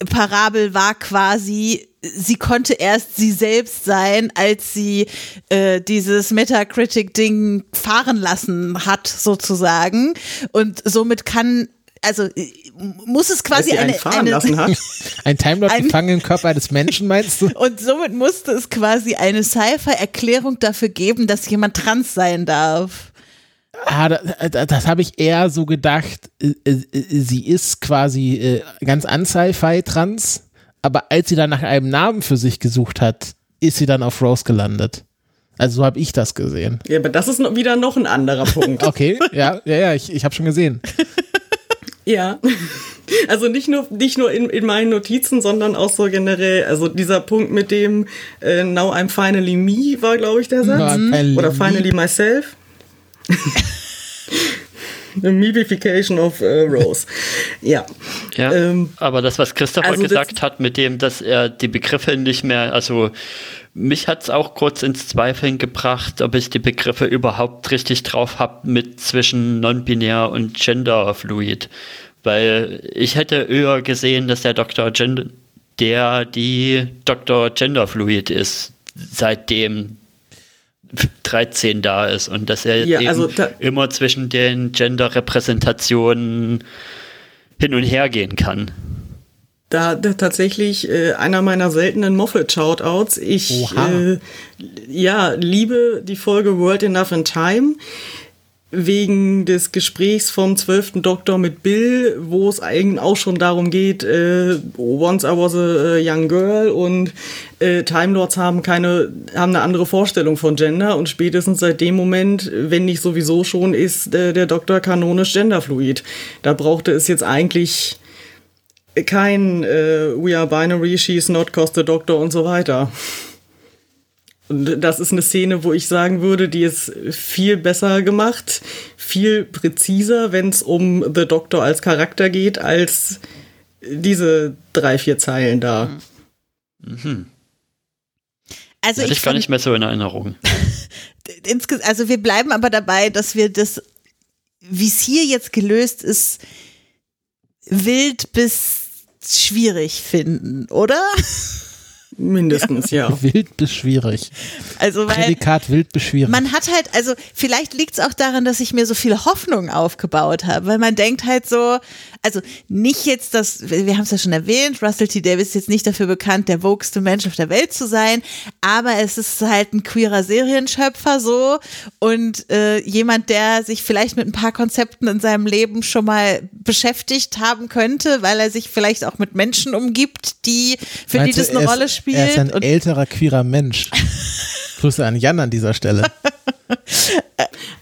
[0.00, 5.06] Sci-Fi-Parabel war quasi, sie konnte erst sie selbst sein, als sie
[5.48, 10.14] äh, dieses Metacritic-Ding fahren lassen hat, sozusagen.
[10.52, 11.68] Und somit kann,
[12.02, 12.52] also äh,
[13.04, 14.70] muss es quasi eine, fahren eine lassen hat.
[15.24, 17.50] Ein Timelord Ein- gefangen im Körper eines Menschen, meinst du?
[17.54, 23.09] und somit musste es quasi eine Sci-Fi-Erklärung dafür geben, dass jemand trans sein darf.
[23.86, 24.18] Ah, da,
[24.48, 29.24] da, das habe ich eher so gedacht, äh, äh, sie ist quasi äh, ganz an
[29.24, 30.44] Sci-Fi trans,
[30.82, 34.20] aber als sie dann nach einem Namen für sich gesucht hat, ist sie dann auf
[34.22, 35.04] Rose gelandet.
[35.58, 36.78] Also so habe ich das gesehen.
[36.88, 38.82] Ja, aber das ist wieder noch ein anderer Punkt.
[38.86, 40.80] Okay, ja, ja, ja, ich, ich habe schon gesehen.
[42.06, 42.40] Ja.
[43.28, 46.64] Also nicht nur, nicht nur in, in meinen Notizen, sondern auch so generell.
[46.64, 48.06] Also dieser Punkt mit dem
[48.40, 50.98] äh, Now I'm finally me war, glaube ich, der Satz.
[51.36, 52.56] Oder finally myself.
[55.22, 57.06] Mebification of äh, Rose.
[57.60, 57.84] ja.
[58.34, 62.16] Ja, ähm, aber das, was Christopher also gesagt hat, mit dem, dass er die Begriffe
[62.16, 63.10] nicht mehr, also
[63.74, 68.38] mich hat es auch kurz ins Zweifeln gebracht, ob ich die Begriffe überhaupt richtig drauf
[68.38, 71.68] habe mit zwischen non-binär und genderfluid.
[72.22, 74.90] Weil ich hätte eher gesehen, dass der Dr.
[74.90, 75.32] Gen
[75.78, 77.48] der die Dr.
[77.50, 79.96] Genderfluid ist, seitdem
[81.22, 86.64] 13 da ist und dass er ja, also da immer zwischen den Gender-Repräsentationen
[87.60, 88.70] hin und her gehen kann.
[89.68, 93.18] Da, da tatsächlich äh, einer meiner seltenen Moffat-Shoutouts.
[93.18, 94.18] Ich äh,
[94.88, 97.74] ja, liebe die Folge World Enough in Time
[98.72, 104.04] wegen des Gesprächs vom zwölften Doktor mit Bill, wo es eigentlich auch schon darum geht,
[104.04, 107.12] äh, once I was a young girl und
[107.58, 111.96] äh, Time Lords haben keine, haben eine andere Vorstellung von Gender und spätestens seit dem
[111.96, 116.04] Moment, wenn nicht sowieso schon, ist äh, der Doktor kanonisch genderfluid.
[116.42, 117.96] Da brauchte es jetzt eigentlich
[119.06, 122.90] kein äh, We are binary, she's not cost the doctor und so weiter.
[124.50, 128.62] Und das ist eine Szene, wo ich sagen würde, die ist viel besser gemacht,
[128.96, 133.20] viel präziser, wenn es um The Doctor als Charakter geht, als
[133.80, 135.88] diese drei, vier Zeilen da.
[136.80, 137.26] Mhm.
[138.80, 140.34] Also Hatte ich, ich gar nicht mehr so in Erinnerung.
[141.84, 143.80] also wir bleiben aber dabei, dass wir das,
[144.58, 146.40] wie es hier jetzt gelöst ist,
[147.66, 148.80] wild bis
[149.24, 151.00] schwierig finden, oder?
[152.20, 153.10] Mindestens, ja.
[153.22, 154.30] Wild bis schwierig.
[154.78, 156.30] Also, weil Prädikat wild bis schwierig.
[156.30, 159.70] Man hat halt, also vielleicht liegt es auch daran, dass ich mir so viel Hoffnung
[159.70, 161.78] aufgebaut habe, weil man denkt halt so,
[162.22, 165.22] also nicht jetzt das, wir haben es ja schon erwähnt, Russell T.
[165.22, 168.22] Davis ist jetzt nicht dafür bekannt, der wogeste Mensch auf der Welt zu sein,
[168.60, 171.58] aber es ist halt ein queerer Serienschöpfer so
[171.98, 176.48] und äh, jemand, der sich vielleicht mit ein paar Konzepten in seinem Leben schon mal
[176.52, 180.76] beschäftigt haben könnte, weil er sich vielleicht auch mit Menschen umgibt, die
[181.06, 182.09] für Meinst die das eine Rolle spielt.
[182.14, 183.90] Er ist ein älterer queerer Mensch.
[184.80, 186.04] Grüße an Jan an dieser Stelle.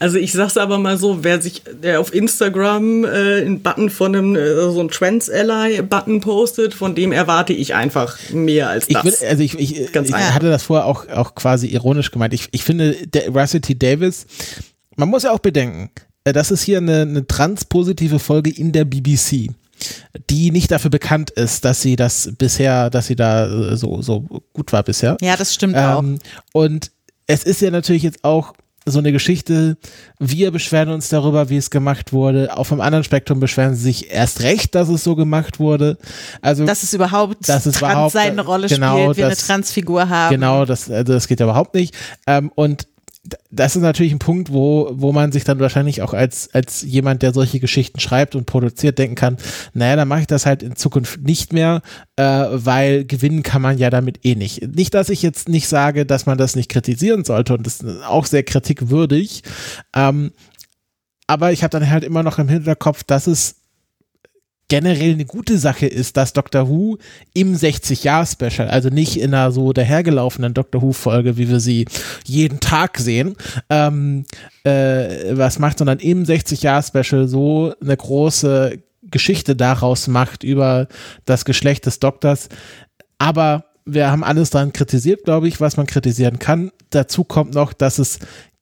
[0.00, 4.14] Also ich sag's aber mal so, wer sich der auf Instagram äh, einen Button von
[4.14, 8.86] einem äh, so ein Trans Ally Button postet, von dem erwarte ich einfach mehr als
[8.86, 9.04] das.
[9.04, 12.32] Ich will, also ich, ich, ich hatte das vorher auch, auch quasi ironisch gemeint.
[12.32, 13.74] Ich, ich finde, der T.
[13.74, 14.26] Davis,
[14.96, 15.90] man muss ja auch bedenken,
[16.24, 19.50] äh, das ist hier eine, eine transpositive Folge in der BBC
[20.30, 24.24] die nicht dafür bekannt ist, dass sie das bisher, dass sie da äh, so, so
[24.52, 25.16] gut war bisher.
[25.20, 26.04] Ja, das stimmt ähm, auch.
[26.52, 26.90] Und
[27.26, 28.54] es ist ja natürlich jetzt auch
[28.90, 29.76] so eine Geschichte,
[30.18, 32.56] wir beschweren uns darüber, wie es gemacht wurde.
[32.56, 35.98] Auf dem anderen Spektrum beschweren sie sich erst recht, dass es so gemacht wurde.
[36.40, 40.08] Also, dass es überhaupt, dass es überhaupt seine Rolle genau, spielt, wir das, eine Transfigur
[40.08, 40.34] haben.
[40.34, 41.94] Genau, das, also das geht ja überhaupt nicht.
[42.26, 42.86] Ähm, und
[43.50, 47.22] das ist natürlich ein Punkt, wo, wo man sich dann wahrscheinlich auch als, als jemand,
[47.22, 49.36] der solche Geschichten schreibt und produziert, denken kann,
[49.74, 51.82] naja, dann mache ich das halt in Zukunft nicht mehr,
[52.16, 54.74] äh, weil gewinnen kann man ja damit eh nicht.
[54.74, 58.04] Nicht, dass ich jetzt nicht sage, dass man das nicht kritisieren sollte und das ist
[58.04, 59.42] auch sehr kritikwürdig,
[59.94, 60.32] ähm,
[61.26, 63.57] aber ich habe dann halt immer noch im Hinterkopf, dass es
[64.68, 66.98] generell eine gute Sache ist, dass Doctor Who
[67.32, 71.86] im 60-Jahr-Special, also nicht in einer so dahergelaufenen Doctor Who-Folge, wie wir sie
[72.24, 73.34] jeden Tag sehen,
[73.70, 74.24] ähm,
[74.64, 78.78] äh, was macht, sondern im 60-Jahr-Special so eine große
[79.10, 80.86] Geschichte daraus macht über
[81.24, 82.50] das Geschlecht des Doktors.
[83.18, 86.70] Aber wir haben alles daran kritisiert, glaube ich, was man kritisieren kann.
[86.90, 88.18] Dazu kommt noch, dass es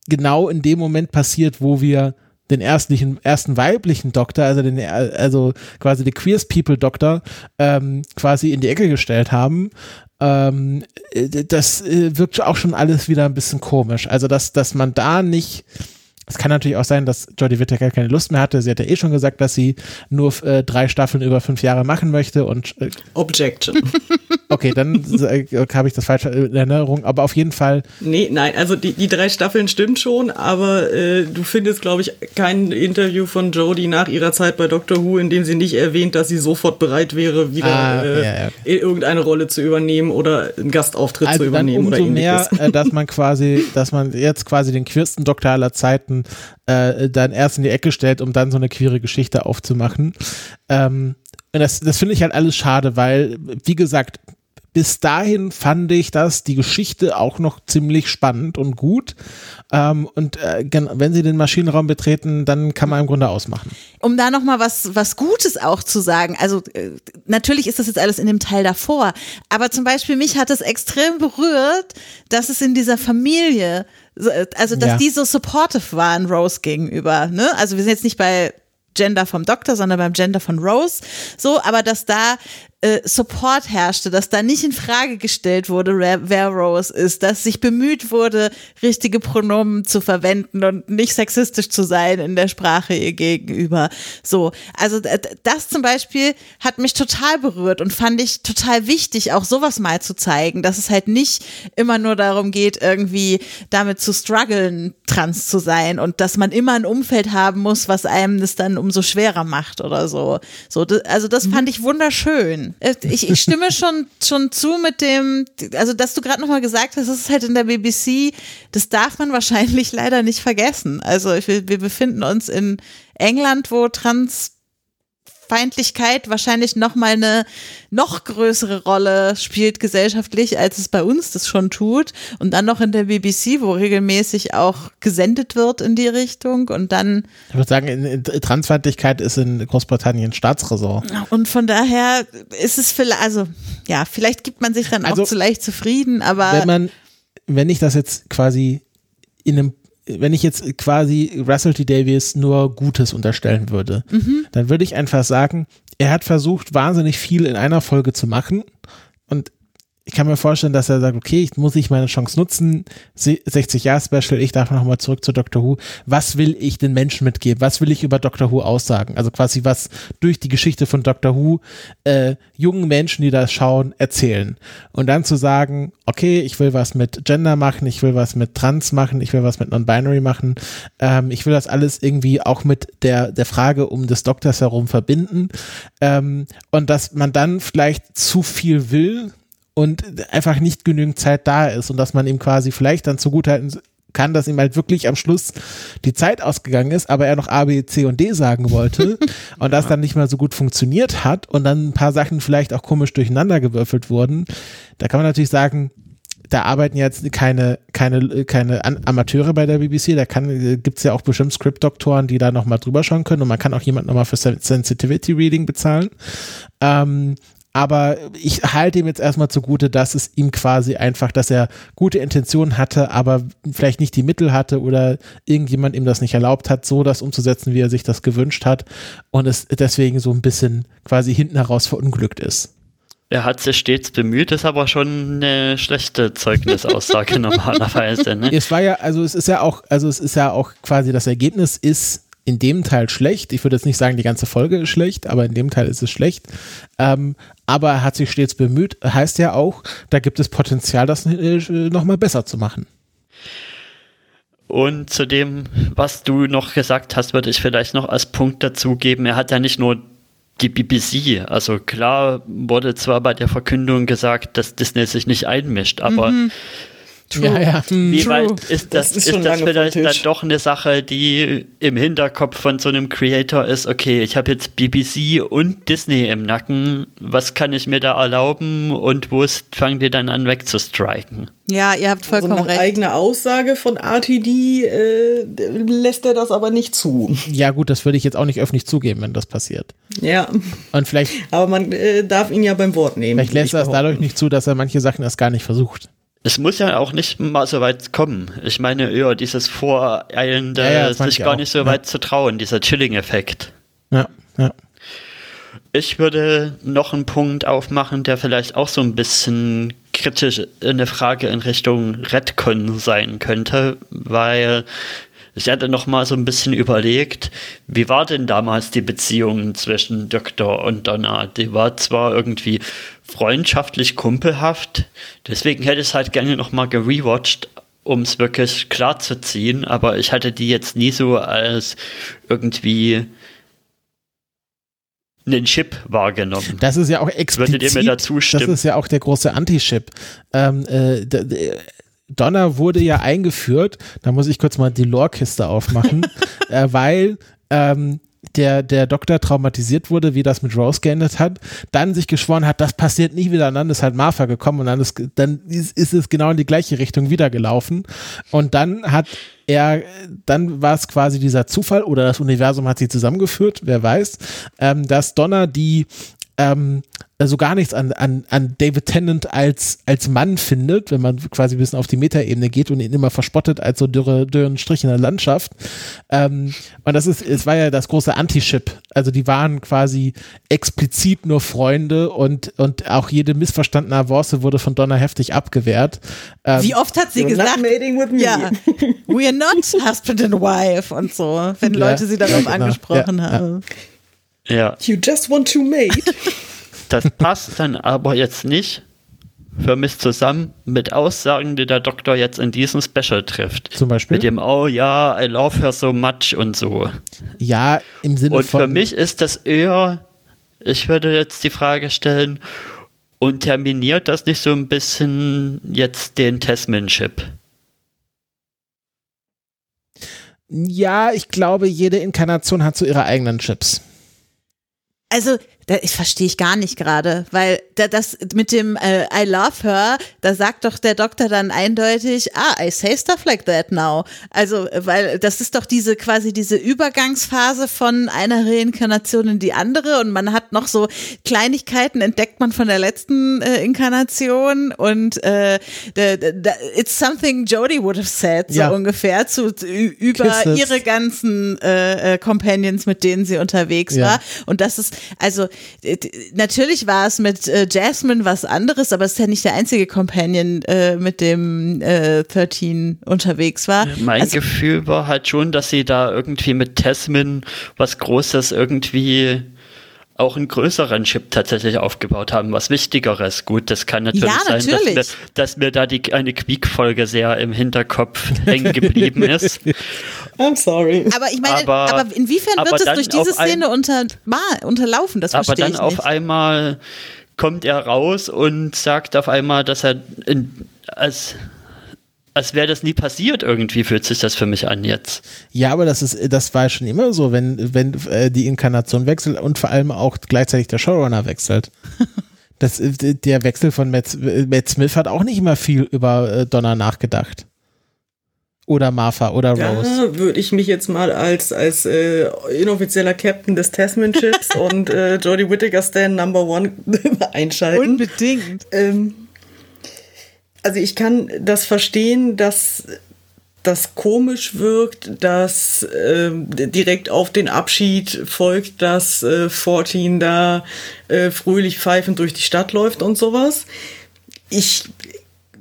[0.09, 2.15] genau in dem Moment passiert, wo wir
[2.51, 7.23] den ersten, ersten weiblichen Doktor, also den, also quasi die Queers People Doktor,
[7.59, 9.71] ähm, quasi in die Ecke gestellt haben.
[10.21, 14.09] Ähm, äh, das äh, wirkt auch schon alles wieder ein bisschen komisch.
[14.09, 15.65] Also, dass, dass man da nicht
[16.29, 18.61] es kann natürlich auch sein, dass Jodie Whittaker keine Lust mehr hatte.
[18.61, 19.77] Sie hat ja eh schon gesagt, dass sie
[20.11, 23.81] nur äh, drei Staffeln über fünf Jahre machen möchte und äh, Objection.
[24.49, 25.45] Okay, dann äh,
[25.75, 27.83] habe ich das falsch in Erinnerung, aber auf jeden Fall.
[27.99, 32.13] Nee, nein, also die, die drei Staffeln stimmt schon, aber äh, du findest, glaube ich,
[32.37, 36.15] kein Interview von Jodie nach ihrer Zeit bei Doctor Who, in dem sie nicht erwähnt,
[36.15, 40.53] dass sie sofort bereit wäre, wieder ah, äh, ja, ja, irgendeine Rolle zu übernehmen oder
[40.57, 42.53] einen Gastauftritt also zu übernehmen dann umso oder ähnliches.
[42.53, 46.25] mehr, äh, dass man quasi, dass man jetzt quasi den queersten Doktor aller Zeiten Leuten
[46.67, 50.15] äh, dann erst in die Ecke stellt, um dann so eine queere Geschichte aufzumachen.
[50.69, 51.17] Ähm,
[51.53, 54.21] und das, das finde ich halt alles schade, weil, wie gesagt,
[54.73, 59.17] bis dahin fand ich das, die Geschichte auch noch ziemlich spannend und gut.
[59.73, 63.71] Ähm, und äh, wenn sie den Maschinenraum betreten, dann kann man im Grunde ausmachen.
[64.01, 66.37] Um da nochmal was, was Gutes auch zu sagen.
[66.39, 66.91] Also äh,
[67.25, 69.15] natürlich ist das jetzt alles in dem Teil davor.
[69.49, 71.95] Aber zum Beispiel mich hat es extrem berührt,
[72.29, 73.87] dass es in dieser Familie,
[74.57, 74.97] also dass ja.
[74.97, 77.27] die so supportive waren Rose gegenüber.
[77.27, 77.51] Ne?
[77.57, 78.53] Also wir sind jetzt nicht bei
[78.95, 81.03] Gender vom Doktor, sondern beim Gender von Rose.
[81.37, 82.37] So, aber dass da
[82.87, 87.43] äh, Support herrschte, dass da nicht in Frage gestellt wurde, wer, wer Rose ist, dass
[87.43, 88.51] sich bemüht wurde,
[88.81, 93.89] richtige Pronomen zu verwenden und nicht sexistisch zu sein in der Sprache ihr gegenüber.
[94.23, 95.01] So, also
[95.43, 100.01] das zum Beispiel hat mich total berührt und fand ich total wichtig, auch sowas mal
[100.01, 101.45] zu zeigen, dass es halt nicht
[101.75, 103.41] immer nur darum geht, irgendwie
[103.71, 108.07] damit zu strugglen, trans zu sein und dass man immer ein Umfeld haben muss, was
[108.07, 110.39] einem das dann umso schwerer macht oder so.
[110.69, 112.76] So, also das fand ich wunderschön.
[112.81, 115.45] Äh, ich, ich stimme schon, schon zu mit dem,
[115.75, 118.35] also dass du gerade nochmal gesagt hast, das ist halt in der BBC,
[118.73, 121.01] das darf man wahrscheinlich leider nicht vergessen.
[121.01, 122.79] Also wir, wir befinden uns in
[123.15, 124.56] England, wo Trans
[125.49, 127.45] Feindlichkeit wahrscheinlich noch mal eine
[127.91, 132.13] noch größere Rolle spielt gesellschaftlich, als es bei uns das schon tut.
[132.39, 136.69] Und dann noch in der BBC, wo regelmäßig auch gesendet wird in die Richtung.
[136.69, 137.25] Und dann.
[137.49, 141.05] Ich würde sagen, Transfeindlichkeit ist in Großbritannien Staatsräson.
[141.31, 142.27] Und von daher
[142.63, 143.47] ist es vielleicht, also
[143.89, 146.53] ja, vielleicht gibt man sich dann also, auch zu leicht zufrieden, aber.
[146.53, 146.91] Wenn man,
[147.47, 148.83] wenn ich das jetzt quasi
[149.45, 149.75] in einem
[150.07, 151.85] wenn ich jetzt quasi Russell T.
[151.85, 154.47] Davies nur Gutes unterstellen würde, mhm.
[154.53, 155.67] dann würde ich einfach sagen,
[155.99, 158.65] er hat versucht, wahnsinnig viel in einer Folge zu machen
[159.29, 159.51] und
[160.09, 162.85] ich kann mir vorstellen, dass er sagt, okay, ich muss ich meine Chance nutzen,
[163.17, 165.79] 60 Jahre Special, ich darf nochmal zurück zu Doctor Who.
[166.07, 167.61] Was will ich den Menschen mitgeben?
[167.61, 169.17] Was will ich über Doctor Who aussagen?
[169.17, 171.61] Also quasi was durch die Geschichte von Doctor Who
[172.05, 174.57] äh, jungen Menschen, die das schauen, erzählen.
[174.93, 178.55] Und dann zu sagen, okay, ich will was mit Gender machen, ich will was mit
[178.55, 180.55] Trans machen, ich will was mit Non-Binary machen,
[181.01, 184.87] ähm, ich will das alles irgendwie auch mit der, der Frage um des Doktors herum
[184.87, 185.49] verbinden.
[186.01, 189.33] Ähm, und dass man dann vielleicht zu viel will,
[189.79, 193.79] und einfach nicht genügend Zeit da ist und dass man ihm quasi vielleicht dann zugutehalten
[194.15, 195.53] kann, dass ihm halt wirklich am Schluss
[196.07, 199.19] die Zeit ausgegangen ist, aber er noch A, B, C und D sagen wollte
[199.59, 202.73] und das dann nicht mehr so gut funktioniert hat und dann ein paar Sachen vielleicht
[202.73, 204.47] auch komisch durcheinander gewürfelt wurden.
[204.97, 205.91] Da kann man natürlich sagen,
[206.49, 211.21] da arbeiten jetzt keine, keine, keine Amateure bei der BBC, da kann, gibt's ja auch
[211.21, 214.37] bestimmt Script-Doktoren, die da nochmal drüber schauen können und man kann auch jemand nochmal für
[214.37, 216.09] Sensitivity Reading bezahlen.
[216.81, 217.35] Ähm,
[217.77, 222.17] aber ich halte ihm jetzt erstmal zugute, dass es ihm quasi einfach, dass er gute
[222.17, 226.87] Intentionen hatte, aber vielleicht nicht die Mittel hatte oder irgendjemand ihm das nicht erlaubt hat,
[226.87, 228.87] so das umzusetzen, wie er sich das gewünscht hat
[229.31, 232.73] und es deswegen so ein bisschen quasi hinten heraus verunglückt ist.
[233.29, 238.37] Er hat sich stets bemüht, ist aber schon eine schlechte Zeugnisaussage normalerweise.
[238.37, 238.55] Ne?
[238.55, 241.27] Es war ja, also es ist ja auch, also es ist ja auch quasi das
[241.27, 243.53] Ergebnis ist in dem Teil schlecht.
[243.53, 246.03] Ich würde jetzt nicht sagen, die ganze Folge ist schlecht, aber in dem Teil ist
[246.03, 246.47] es schlecht.
[246.97, 247.35] Ähm,
[247.67, 251.59] aber er hat sich stets bemüht, heißt ja auch, da gibt es Potenzial, das äh,
[251.69, 252.87] nochmal besser zu machen.
[254.69, 255.65] Und zu dem,
[255.95, 259.59] was du noch gesagt hast, würde ich vielleicht noch als Punkt dazugeben, er hat ja
[259.59, 260.03] nicht nur
[260.61, 266.01] die BBC, also klar wurde zwar bei der Verkündung gesagt, dass Disney sich nicht einmischt,
[266.01, 266.51] aber mhm
[267.29, 267.47] True.
[267.47, 267.85] Ja, ja.
[267.89, 268.33] Wie True.
[268.33, 272.57] weit ist das, das ist, ist das vielleicht dann doch eine Sache, die im Hinterkopf
[272.59, 277.55] von so einem Creator ist, okay, ich habe jetzt BBC und Disney im Nacken, was
[277.55, 281.51] kann ich mir da erlauben und wo ist, fangen die dann an wegzustriken?
[281.69, 282.81] Ja, ihr habt vollkommen also nach recht.
[282.81, 285.43] eigene Aussage von RTD äh,
[285.89, 287.37] lässt er das aber nicht zu.
[287.51, 289.95] Ja gut, das würde ich jetzt auch nicht öffentlich zugeben, wenn das passiert.
[290.21, 290.49] Ja.
[290.93, 291.33] Und vielleicht.
[291.51, 293.41] Aber man äh, darf ihn ja beim Wort nehmen.
[293.41, 296.09] Vielleicht lässt er es dadurch nicht zu, dass er manche Sachen erst gar nicht versucht.
[296.43, 298.51] Es muss ja auch nicht mal so weit kommen.
[298.63, 301.57] Ich meine eher dieses Voreilende, ja, ja, sich gar auch.
[301.57, 301.87] nicht so ja.
[301.87, 303.73] weit zu trauen, dieser Chilling-Effekt.
[304.11, 304.73] Ja, ja.
[305.93, 311.49] Ich würde noch einen Punkt aufmachen, der vielleicht auch so ein bisschen kritisch eine Frage
[311.49, 314.85] in Richtung Redcon sein könnte, weil
[315.55, 317.51] ich hatte noch mal so ein bisschen überlegt,
[317.87, 321.47] wie war denn damals die Beziehung zwischen Doktor und Donna?
[321.47, 322.81] Die war zwar irgendwie
[323.27, 325.07] freundschaftlich kumpelhaft.
[325.47, 327.69] Deswegen hätte ich es halt gerne nochmal gerewatcht,
[328.03, 329.85] um es wirklich klar zu ziehen.
[329.85, 331.97] Aber ich hatte die jetzt nie so als
[332.49, 333.27] irgendwie
[335.47, 336.77] einen Chip wahrgenommen.
[336.81, 337.75] Das ist ja auch explizit.
[337.75, 338.67] Würdet ihr mir dazu stimmen?
[338.67, 340.11] Das ist ja auch der große Anti-Chip.
[340.53, 341.25] Ähm, äh,
[342.29, 346.27] Donner wurde ja eingeführt, da muss ich kurz mal die Lore-Kiste aufmachen,
[346.69, 347.39] äh, weil
[347.71, 348.21] ähm,
[348.55, 351.59] der, der Doktor traumatisiert wurde, wie das mit Rose geendet hat,
[351.93, 354.87] dann sich geschworen hat, das passiert nie wieder, und dann ist halt Martha gekommen und
[354.87, 358.05] dann ist, dann ist, es genau in die gleiche Richtung wieder gelaufen.
[358.51, 359.27] Und dann hat
[359.67, 360.03] er,
[360.47, 364.39] dann war es quasi dieser Zufall oder das Universum hat sie zusammengeführt, wer weiß,
[364.79, 366.07] ähm, dass Donna die
[366.59, 367.03] ähm,
[367.39, 371.77] also gar nichts an, an, an David Tennant als, als Mann findet, wenn man quasi
[371.77, 375.05] ein bisschen auf die Metaebene geht und ihn immer verspottet als so dürre, dürren Strich
[375.05, 375.73] in der Landschaft.
[376.31, 376.73] Ähm,
[377.05, 378.91] und das ist, es war ja das große Anti-Ship.
[379.15, 380.33] Also die waren quasi
[380.71, 386.21] explizit nur Freunde und, und auch jede missverstandene Avance wurde von Donna heftig abgewehrt.
[386.65, 387.69] Ähm, Wie oft hat sie gesagt?
[388.41, 388.71] Ja,
[389.27, 392.85] we are not husband and wife und so, wenn Ja, Leute sie darauf ja, genau.
[392.85, 393.53] angesprochen Ja, ja.
[393.53, 393.81] haben.
[394.69, 396.23] Ja, You just want to mate.
[397.09, 399.03] das passt dann aber jetzt nicht
[399.79, 403.93] für mich zusammen mit Aussagen, die der Doktor jetzt in diesem Special trifft.
[403.93, 404.37] Zum Beispiel?
[404.37, 407.11] Mit dem, oh ja, I love her so much und so.
[407.59, 408.81] ja, im Sinne Und von.
[408.81, 410.25] für mich ist das eher,
[410.81, 412.59] ich würde jetzt die Frage stellen,
[413.39, 417.43] und terminiert das nicht so ein bisschen jetzt den Tasmanship?
[420.69, 424.01] Ja, ich glaube, jede Inkarnation hat so ihre eigenen Chips.
[425.31, 429.45] Also, da, ich verstehe ich gar nicht gerade, weil da, das mit dem äh, I
[429.49, 433.93] love her, da sagt doch der Doktor dann eindeutig, ah, I say stuff like that
[433.93, 434.25] now.
[434.51, 440.19] Also, weil das ist doch diese quasi diese Übergangsphase von einer Reinkarnation in die andere
[440.21, 441.07] und man hat noch so
[441.45, 445.79] Kleinigkeiten entdeckt man von der letzten äh, Inkarnation und äh,
[446.97, 448.89] it's something Jodie would have said, so Ja.
[448.91, 449.69] ungefähr zu,
[450.19, 450.79] über Kisses.
[450.79, 454.27] ihre ganzen äh, äh, Companions, mit denen sie unterwegs Ja.
[454.27, 454.41] war.
[454.67, 455.69] Und das ist, also
[456.55, 460.07] natürlich war es mit äh, Jasmine was anderes, aber es ist ja nicht der einzige
[460.07, 464.07] Companion, äh, mit dem äh, 13 unterwegs war.
[464.19, 467.65] Mein also, Gefühl war halt schon, dass sie da irgendwie mit Tasman
[467.97, 469.63] was Großes irgendwie
[470.39, 473.65] auch einen größeren Chip tatsächlich aufgebaut haben, was Wichtigeres.
[473.65, 475.15] Gut, das kann natürlich Ja, sein, dass natürlich.
[475.15, 475.25] mir,
[475.55, 479.81] dass mir da die, eine Quiek-Folge sehr im Hinterkopf hängen geblieben ist.
[480.59, 481.27] I'm sorry.
[481.35, 483.89] aber ich meine, aber- aber, inwiefern aber wird es dann durch diese auf ein- Szene
[483.89, 484.25] unter,
[484.83, 485.41] unterlaufen?
[485.41, 486.25] Das Aber verstehe dann ich auf nicht.
[486.25, 486.99] einmal
[487.57, 490.17] kommt er raus und sagt auf einmal, dass er
[490.47, 490.71] in,
[491.09, 491.55] als,
[492.55, 495.43] als wäre das nie passiert, irgendwie fühlt sich das für mich an jetzt.
[495.73, 499.59] Ja, aber das ist, das war schon immer so, wenn, wenn äh, die Inkarnation wechselt
[499.61, 501.91] und vor allem auch gleichzeitig der Showrunner wechselt.
[502.79, 506.53] Das, äh, der Wechsel von Matt, äh, Matt Smith hat auch nicht immer viel über
[506.53, 507.65] äh, Donna nachgedacht.
[508.87, 510.29] Oder Martha oder Rose.
[510.33, 515.37] Da würde ich mich jetzt mal als, als äh, inoffizieller Captain des Tasman-Chips und äh,
[515.37, 516.93] Jodie Whittaker Stan Number One
[517.53, 518.11] einschalten.
[518.11, 518.87] Unbedingt.
[518.93, 519.35] Ähm,
[520.85, 523.03] also ich kann das verstehen, dass
[523.83, 530.85] das komisch wirkt, dass ähm, direkt auf den Abschied folgt, dass äh, 14 da
[531.29, 533.87] äh, fröhlich pfeifend durch die Stadt läuft und sowas.
[534.71, 535.05] Ich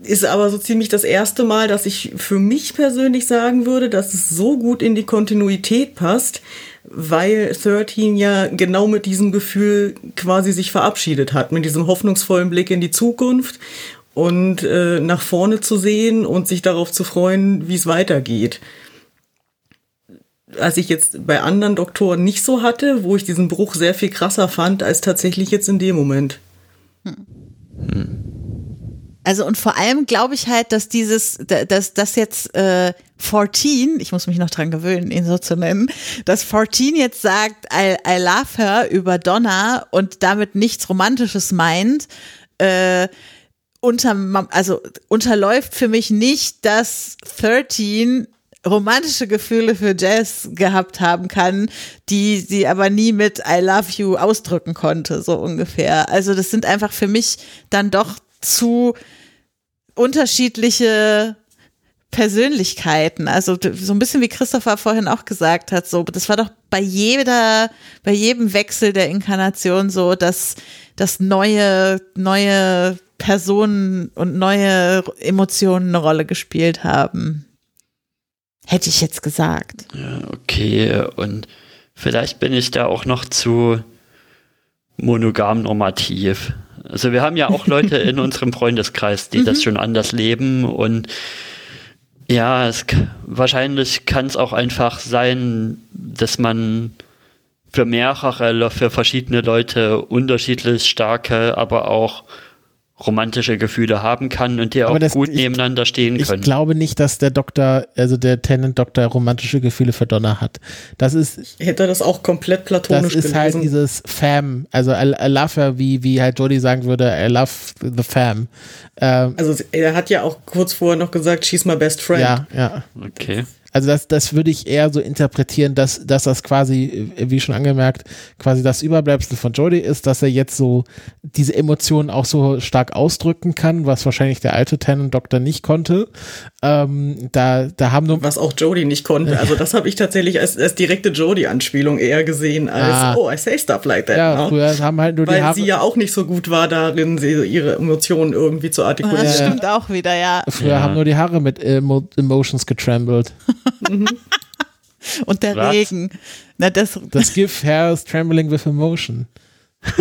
[0.06, 4.14] ist aber so ziemlich das erste Mal, dass ich für mich persönlich sagen würde, dass
[4.14, 6.42] es so gut in die Kontinuität passt,
[6.84, 12.72] weil 13 ja genau mit diesem Gefühl quasi sich verabschiedet hat, mit diesem hoffnungsvollen Blick
[12.72, 13.60] in die Zukunft
[14.14, 18.62] und äh, nach vorne zu sehen und sich darauf zu freuen, wie es weitergeht.
[20.60, 24.10] Als ich jetzt bei anderen Doktoren nicht so hatte, wo ich diesen Bruch sehr viel
[24.10, 26.40] krasser fand, als tatsächlich jetzt in dem Moment.
[29.26, 34.00] Also und vor allem glaube ich halt, dass dieses, da- dass das jetzt äh, 14,
[34.00, 35.88] ich muss mich noch dran gewöhnen, ihn so zu nennen,
[36.26, 42.08] dass 14 jetzt sagt, I, I love her über Donna und damit nichts Romantisches meint,
[42.60, 43.08] äh,
[43.82, 44.16] unter,
[44.52, 48.28] also unterläuft für mich nicht, dass 13
[48.68, 51.70] romantische Gefühle für Jazz gehabt haben kann,
[52.10, 56.10] die sie aber nie mit I love you ausdrücken konnte, so ungefähr.
[56.10, 57.38] Also das sind einfach für mich
[57.70, 58.16] dann doch
[58.46, 58.94] zu
[59.96, 61.36] unterschiedliche
[62.12, 63.28] Persönlichkeiten.
[63.28, 66.80] Also so ein bisschen wie Christopher vorhin auch gesagt hat, so das war doch bei
[66.80, 67.70] jeder,
[68.04, 70.56] bei jedem Wechsel der Inkarnation so, dass
[70.96, 77.46] dass neue neue Personen und neue Emotionen eine Rolle gespielt haben.
[78.66, 79.86] Hätte ich jetzt gesagt.
[79.94, 81.48] Ja, okay, und
[81.94, 83.84] vielleicht bin ich da auch noch zu
[84.98, 86.54] monogam normativ.
[86.90, 91.08] Also wir haben ja auch Leute in unserem Freundeskreis, die das schon anders leben und
[92.28, 92.86] ja, es,
[93.26, 96.94] wahrscheinlich kann es auch einfach sein, dass man
[97.72, 102.24] für mehrere, für verschiedene Leute unterschiedlich starke, aber auch
[103.06, 106.42] romantische Gefühle haben kann und die Aber auch das- gut ich- nebeneinander stehen Ich können.
[106.42, 110.62] glaube nicht, dass der Doktor, also der Tenant-Doktor romantische Gefühle für Donna hat.
[110.98, 113.62] Das ist, Hätte er das auch komplett das platonisch ist halt gelesen.
[113.62, 117.52] dieses Fam, also I, I love her, wie, wie halt Jodie sagen würde, I love
[117.82, 118.48] the Fam.
[119.02, 122.22] Ähm, also er hat ja auch kurz vorher noch gesagt, she's my best friend.
[122.22, 122.84] ja, ja.
[123.06, 123.44] Okay.
[123.76, 127.54] Also das, das würde ich eher so interpretieren, dass, dass das quasi, äh, wie schon
[127.54, 128.06] angemerkt,
[128.40, 130.86] quasi das Überbleibsel von Jodie ist, dass er jetzt so
[131.24, 136.08] diese Emotionen auch so stark ausdrücken kann, was wahrscheinlich der alte Tenant Doktor nicht konnte.
[136.64, 139.38] Ähm, da, da haben nur was auch Jodie nicht konnte.
[139.38, 143.16] Also das habe ich tatsächlich als, als direkte Jodie-Anspielung eher gesehen als ah.
[143.18, 144.16] oh I say stuff like that.
[144.16, 144.48] Ja, now.
[144.48, 147.18] früher haben halt nur Weil die Haare sie ja auch nicht so gut war darin,
[147.18, 149.26] sie, ihre Emotionen irgendwie zu artikulieren.
[149.26, 150.44] Das stimmt auch wieder, ja.
[150.48, 150.82] Früher Ja.
[150.82, 153.34] haben nur die Haare mit Emo Emotions getrembled.
[155.26, 155.74] Und der Was?
[155.74, 156.10] Regen.
[156.58, 159.28] Na, das, Das GIF Hair is trembling with emotion.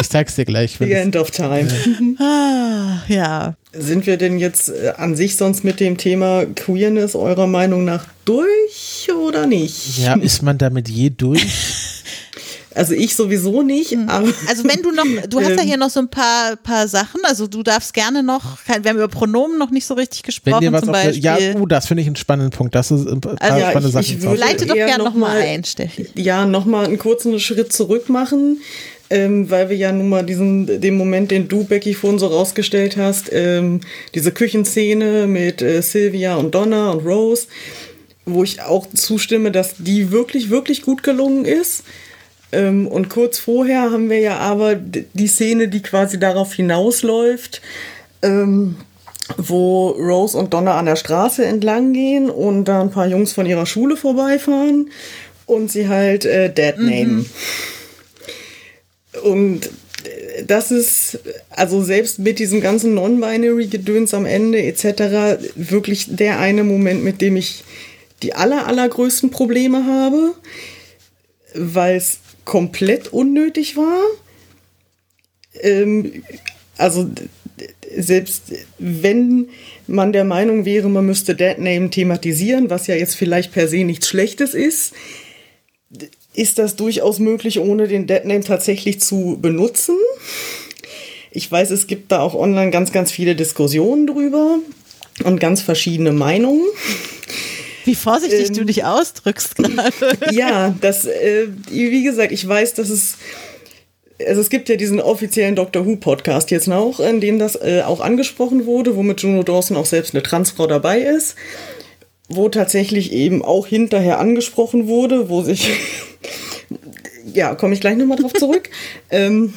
[0.00, 0.76] ich zeig's dir gleich.
[0.78, 1.68] The end of time.
[2.18, 3.56] ah, ja.
[3.72, 8.06] Sind wir denn jetzt äh, an sich sonst mit dem Thema Queerness eurer Meinung nach
[8.24, 9.98] durch oder nicht?
[9.98, 11.93] Ja, ist man damit je durch?
[12.74, 15.66] Also ich sowieso nicht, aber Also wenn du noch, du hast ja Ähm.
[15.68, 19.08] hier noch so ein paar, paar Sachen, also du darfst gerne noch, wir haben über
[19.08, 21.24] Pronomen noch nicht so richtig Wenn gesprochen dir was zum auf der, Beispiel.
[21.24, 22.74] ja, uh, das finde ich einen spannenden Punkt.
[22.74, 24.34] Das ist ein paar Also, ja, spannende ich- Sachen.
[24.34, 26.06] ich Leite doch gerne noch noch ein, Steffi.
[26.16, 28.60] ja, nochmal einen kurzen Schritt zurück machen,
[29.10, 32.96] ähm, weil wir ja nun mal diesen, den Moment, den du, Becky, vorhin so rausgestellt
[32.96, 33.80] hast, ähm,
[34.14, 37.46] diese Küchenszene mit äh, Sylvia und Donna und Rose,
[38.26, 41.84] wo ich auch zustimme, dass die wirklich, wirklich gut gelungen ist.
[42.54, 47.60] Ähm, und kurz vorher haben wir ja aber die Szene, die quasi darauf hinausläuft,
[48.22, 48.76] ähm,
[49.36, 53.46] wo Rose und Donna an der Straße entlang gehen und da ein paar Jungs von
[53.46, 54.90] ihrer Schule vorbeifahren
[55.46, 57.28] und sie halt äh, Dead nehmen.
[59.24, 61.18] Und äh, das ist,
[61.50, 67.36] also selbst mit diesem ganzen Non-Binary-Gedöns am Ende etc., wirklich der eine Moment, mit dem
[67.36, 67.64] ich
[68.22, 70.34] die aller, allergrößten Probleme habe,
[71.54, 74.02] weil es komplett unnötig war.
[75.60, 76.22] Ähm,
[76.76, 77.08] also
[77.96, 79.48] selbst wenn
[79.86, 84.08] man der Meinung wäre, man müsste Deadname thematisieren, was ja jetzt vielleicht per se nichts
[84.08, 84.94] Schlechtes ist,
[86.34, 89.96] ist das durchaus möglich, ohne den Deadname tatsächlich zu benutzen.
[91.30, 94.58] Ich weiß, es gibt da auch online ganz, ganz viele Diskussionen drüber
[95.24, 96.62] und ganz verschiedene Meinungen.
[97.84, 98.54] Wie vorsichtig Ähm.
[98.54, 99.92] du dich ausdrückst gerade.
[100.30, 103.18] ja, das, äh, wie gesagt, ich weiß, dass es.
[104.26, 107.82] Also es gibt ja diesen offiziellen Doctor Who Podcast jetzt noch, in dem das äh,
[107.84, 111.34] auch angesprochen wurde, wo mit Juno Dawson auch selbst eine Transfrau dabei ist,
[112.28, 115.68] wo tatsächlich eben auch hinterher angesprochen wurde, wo sich,
[117.34, 118.70] ja, komme ich gleich nochmal drauf zurück.
[119.10, 119.52] ähm,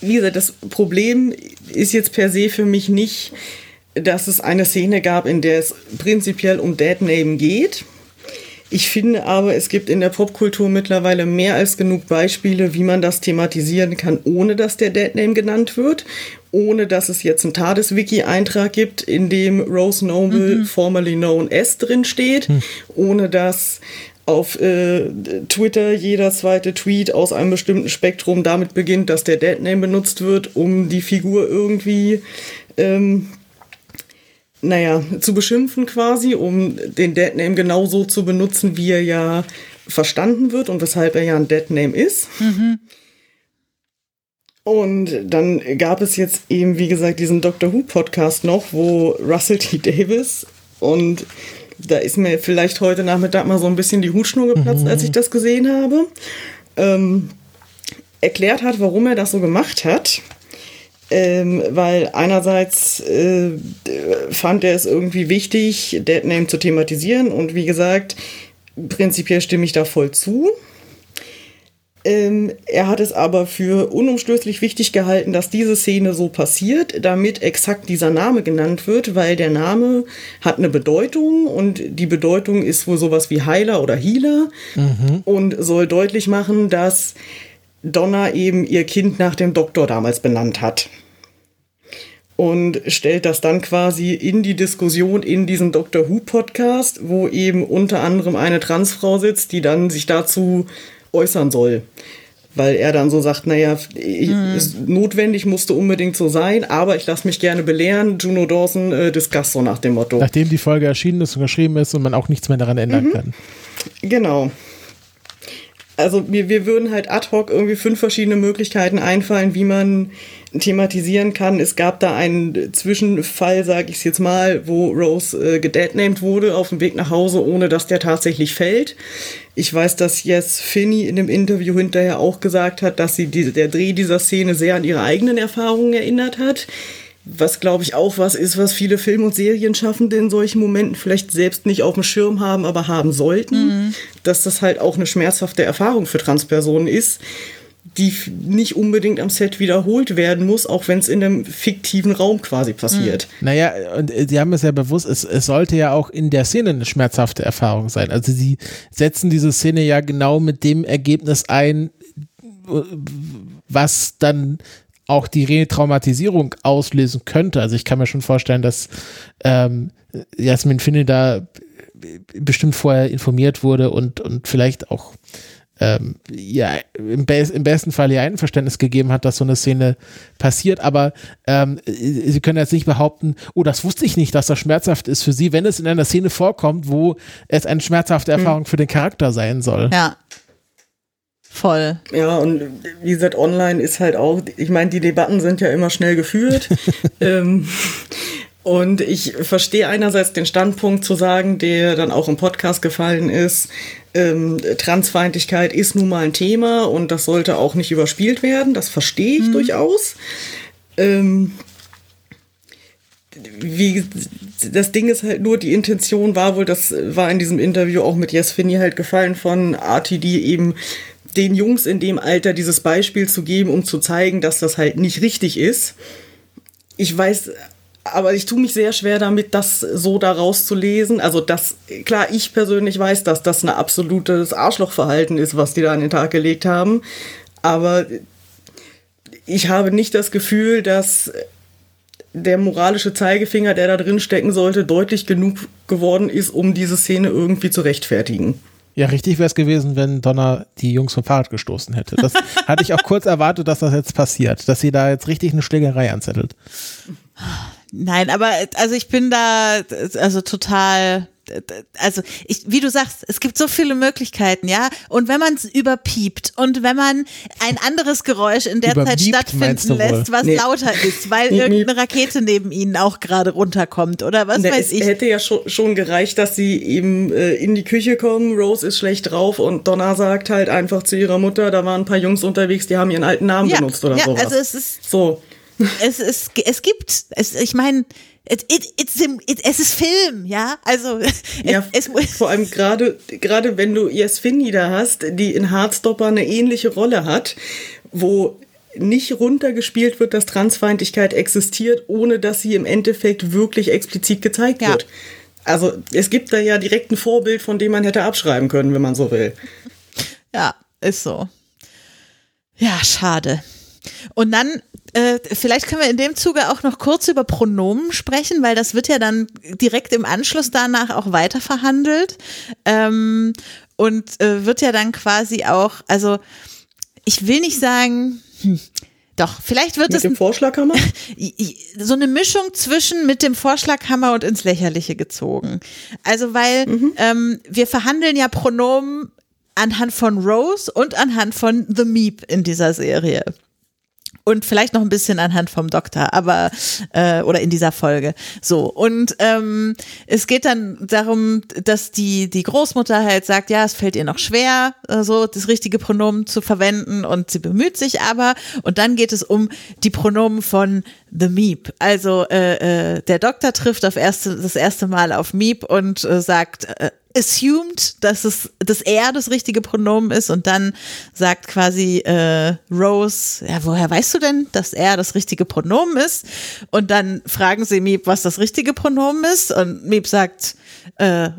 [0.00, 1.34] wie gesagt, das Problem
[1.68, 3.32] ist jetzt per se für mich nicht,
[3.94, 7.84] dass es eine Szene gab, in der es prinzipiell um Deadname geht.
[8.72, 13.02] Ich finde aber, es gibt in der Popkultur mittlerweile mehr als genug Beispiele, wie man
[13.02, 16.04] das thematisieren kann, ohne dass der Deadname genannt wird,
[16.52, 22.04] ohne dass es jetzt einen TARDIS-Wiki-Eintrag gibt, in dem Rose Noble, formerly known as, drin
[22.04, 22.48] steht,
[22.94, 23.80] ohne dass
[24.24, 25.10] auf äh,
[25.48, 30.54] Twitter jeder zweite Tweet aus einem bestimmten Spektrum damit beginnt, dass der Deadname benutzt wird,
[30.54, 32.22] um die Figur irgendwie
[32.76, 33.26] ähm,
[34.62, 39.44] naja, zu beschimpfen quasi, um den Deadname genauso zu benutzen, wie er ja
[39.88, 42.28] verstanden wird und weshalb er ja ein Deadname ist.
[44.62, 49.58] Und dann gab es jetzt eben, wie gesagt, diesen Doctor Who Podcast noch, wo Russell
[49.58, 49.78] T.
[49.78, 50.46] Davis
[50.80, 51.26] und
[51.78, 55.12] da ist mir vielleicht heute Nachmittag mal so ein bisschen die Hutschnur geplatzt, als ich
[55.12, 56.06] das gesehen habe,
[56.76, 57.30] ähm,
[58.20, 60.20] erklärt hat, warum er das so gemacht hat.
[61.12, 63.50] Ähm, weil einerseits äh,
[64.30, 68.14] fand er es irgendwie wichtig, Deadname zu thematisieren und wie gesagt,
[68.88, 70.50] prinzipiell stimme ich da voll zu.
[72.04, 77.42] Ähm, er hat es aber für unumstößlich wichtig gehalten, dass diese Szene so passiert, damit
[77.42, 80.04] exakt dieser Name genannt wird, weil der Name
[80.40, 84.48] hat eine Bedeutung und die Bedeutung ist wohl sowas wie Heiler oder Healer
[85.24, 87.14] und soll deutlich machen, dass
[87.82, 90.88] Donna eben ihr Kind nach dem Doktor damals benannt hat.
[92.40, 97.62] Und stellt das dann quasi in die Diskussion in diesem Doctor Who Podcast, wo eben
[97.62, 100.64] unter anderem eine Transfrau sitzt, die dann sich dazu
[101.12, 101.82] äußern soll.
[102.54, 107.06] Weil er dann so sagt, naja, ich, ist notwendig, musste unbedingt so sein, aber ich
[107.06, 108.16] lasse mich gerne belehren.
[108.18, 110.16] Juno Dawson äh, discuss so nach dem Motto.
[110.16, 113.12] Nachdem die Folge erschienen ist und geschrieben ist und man auch nichts mehr daran ändern
[113.12, 113.34] kann.
[114.00, 114.50] Genau.
[115.98, 120.12] Also wir, wir würden halt ad hoc irgendwie fünf verschiedene Möglichkeiten einfallen, wie man
[120.58, 121.60] thematisieren kann.
[121.60, 126.56] Es gab da einen Zwischenfall, sage ich es jetzt mal, wo Rose äh, gedeadnamed wurde
[126.56, 128.96] auf dem Weg nach Hause, ohne dass der tatsächlich fällt.
[129.54, 133.52] Ich weiß, dass Yes Finney in dem Interview hinterher auch gesagt hat, dass sie die,
[133.52, 136.66] der Dreh dieser Szene sehr an ihre eigenen Erfahrungen erinnert hat.
[137.24, 141.30] was glaube ich auch was ist, was viele Film- und Serienschaffende in solchen Momenten vielleicht
[141.30, 143.94] selbst nicht auf dem Schirm haben, aber haben sollten, mhm.
[144.22, 147.20] dass das halt auch eine schmerzhafte Erfahrung für Transpersonen ist,
[147.98, 152.40] die nicht unbedingt am Set wiederholt werden muss, auch wenn es in einem fiktiven Raum
[152.40, 153.26] quasi passiert.
[153.40, 153.44] Mhm.
[153.46, 156.44] Naja, und äh, Sie haben es ja bewusst, es, es sollte ja auch in der
[156.44, 158.10] Szene eine schmerzhafte Erfahrung sein.
[158.10, 158.58] Also Sie
[158.90, 161.90] setzen diese Szene ja genau mit dem Ergebnis ein,
[163.68, 164.58] was dann
[165.06, 167.60] auch die Retraumatisierung auslösen könnte.
[167.60, 168.88] Also ich kann mir schon vorstellen, dass
[169.42, 169.90] ähm,
[170.36, 171.46] Jasmin Finne da
[172.34, 175.12] bestimmt vorher informiert wurde und, und vielleicht auch
[175.80, 179.96] ähm, ja, im, Be im, besten Fall ihr Einverständnis gegeben hat, dass so eine Szene
[180.38, 181.12] passiert, aber
[181.46, 185.22] ähm, sie können jetzt nicht behaupten, oh, das wusste ich nicht, dass das schmerzhaft ist
[185.22, 187.16] für sie, wenn es in einer Szene vorkommt, wo
[187.48, 188.40] es eine schmerzhafte hm.
[188.40, 188.66] Erfahrung mhm.
[188.66, 189.90] für den Charakter sein soll.
[189.92, 190.16] Ja.
[191.52, 191.98] Voll.
[192.12, 192.62] Ja, und
[193.02, 196.68] wie gesagt, online ist halt auch, ich meine, die Debatten sind ja immer schnell geführt.
[197.20, 197.66] ähm,
[198.62, 203.68] und ich verstehe einerseits den Standpunkt zu sagen, der dann auch im Podcast gefallen ist,
[204.12, 208.74] ähm, Transfeindlichkeit ist nun mal ein Thema und das sollte auch nicht überspielt werden.
[208.74, 209.52] Das verstehe ich mhm.
[209.52, 210.16] durchaus.
[210.96, 211.52] Ähm,
[213.60, 214.04] wie
[214.72, 218.16] das Ding ist halt nur, die Intention war wohl, das war in diesem Interview auch
[218.16, 220.74] mit Yes Finney halt gefallen von RTD eben
[221.36, 224.98] den Jungs in dem Alter dieses Beispiel zu geben, um zu zeigen, dass das halt
[224.98, 225.94] nicht richtig ist.
[226.96, 227.52] Ich weiß,
[228.12, 231.20] aber ich tue mich sehr schwer damit, das so daraus zu lesen.
[231.20, 235.92] Also das, klar, ich persönlich weiß, dass das ein absolutes Arschlochverhalten ist, was die da
[235.92, 237.02] an den Tag gelegt haben.
[237.62, 238.06] Aber
[239.46, 241.32] ich habe nicht das Gefühl, dass
[242.32, 247.28] der moralische Zeigefinger, der da drin stecken sollte, deutlich genug geworden ist, um diese Szene
[247.28, 248.60] irgendwie zu rechtfertigen.
[248.94, 252.16] Ja, richtig wäre es gewesen, wenn Donner die Jungs vom Fahrrad gestoßen hätte.
[252.16, 252.34] Das
[252.66, 255.62] hatte ich auch kurz erwartet, dass das jetzt passiert, dass sie da jetzt richtig eine
[255.62, 256.54] Schlägerei anzettelt.
[257.92, 259.80] Nein, aber also ich bin da
[260.14, 261.28] also total
[261.98, 264.88] also ich, wie du sagst, es gibt so viele Möglichkeiten, ja.
[265.08, 267.24] Und wenn man es überpiept und wenn man
[267.60, 270.56] ein anderes Geräusch in der Zeit stattfinden lässt, was nee.
[270.56, 274.92] lauter ist, weil irgendeine Rakete neben ihnen auch gerade runterkommt oder was nee, weiß es
[274.92, 275.04] ich.
[275.04, 278.98] hätte ja schon, schon gereicht, dass sie eben äh, in die Küche kommen, Rose ist
[278.98, 282.44] schlecht drauf und Donna sagt halt einfach zu ihrer Mutter, da waren ein paar Jungs
[282.44, 284.44] unterwegs, die haben ihren alten Namen ja, benutzt oder ja, sowas.
[284.44, 285.42] Also es ist so.
[286.02, 288.04] Es, es, es gibt, es, ich meine,
[288.48, 288.94] It, it,
[289.46, 290.78] it, es ist Film, ja.
[290.84, 291.20] Also
[291.64, 296.44] ja, es, vor allem gerade gerade wenn du Yasfini da hast, die in Hardstopper eine
[296.44, 297.54] ähnliche Rolle hat,
[298.10, 298.58] wo
[298.96, 304.88] nicht runtergespielt wird, dass Transfeindlichkeit existiert, ohne dass sie im Endeffekt wirklich explizit gezeigt ja.
[304.88, 305.06] wird.
[305.64, 309.02] Also es gibt da ja direkt ein Vorbild, von dem man hätte abschreiben können, wenn
[309.02, 309.52] man so will.
[310.52, 311.48] Ja, ist so.
[312.76, 313.62] Ja, schade.
[314.34, 314.82] Und dann
[315.12, 318.94] äh, vielleicht können wir in dem Zuge auch noch kurz über Pronomen sprechen, weil das
[318.94, 322.38] wird ja dann direkt im Anschluss danach auch weiter verhandelt
[322.84, 323.52] ähm,
[323.96, 326.38] und äh, wird ja dann quasi auch, also
[327.24, 328.80] ich will nicht sagen, hm,
[329.36, 330.24] doch, vielleicht wird mit es.
[330.24, 330.94] Mit dem Vorschlaghammer?
[331.98, 335.80] So eine Mischung zwischen mit dem Vorschlaghammer und ins Lächerliche gezogen.
[336.22, 337.12] Also, weil mhm.
[337.16, 339.32] ähm, wir verhandeln ja Pronomen
[339.74, 343.42] anhand von Rose und anhand von The Meep in dieser Serie
[344.44, 346.70] und vielleicht noch ein bisschen anhand vom Doktor, aber
[347.12, 348.34] äh, oder in dieser Folge.
[348.62, 349.96] So und ähm,
[350.26, 354.38] es geht dann darum, dass die die Großmutter halt sagt, ja, es fällt ihr noch
[354.38, 358.54] schwer, äh, so das richtige Pronomen zu verwenden und sie bemüht sich aber.
[358.82, 359.68] Und dann geht es um
[360.02, 361.92] die Pronomen von The Meep.
[361.98, 366.40] Also äh, äh, der Doktor trifft auf erste das erste Mal auf Meep und äh,
[366.40, 370.94] sagt äh, assumed, dass es dass er das richtige Pronomen ist und dann
[371.32, 376.46] sagt quasi äh, Rose, ja, woher weißt du denn, dass er das richtige Pronomen ist?
[376.90, 380.74] Und dann fragen sie Miep, was das richtige Pronomen ist und Miep sagt,
[381.16, 381.50] äh,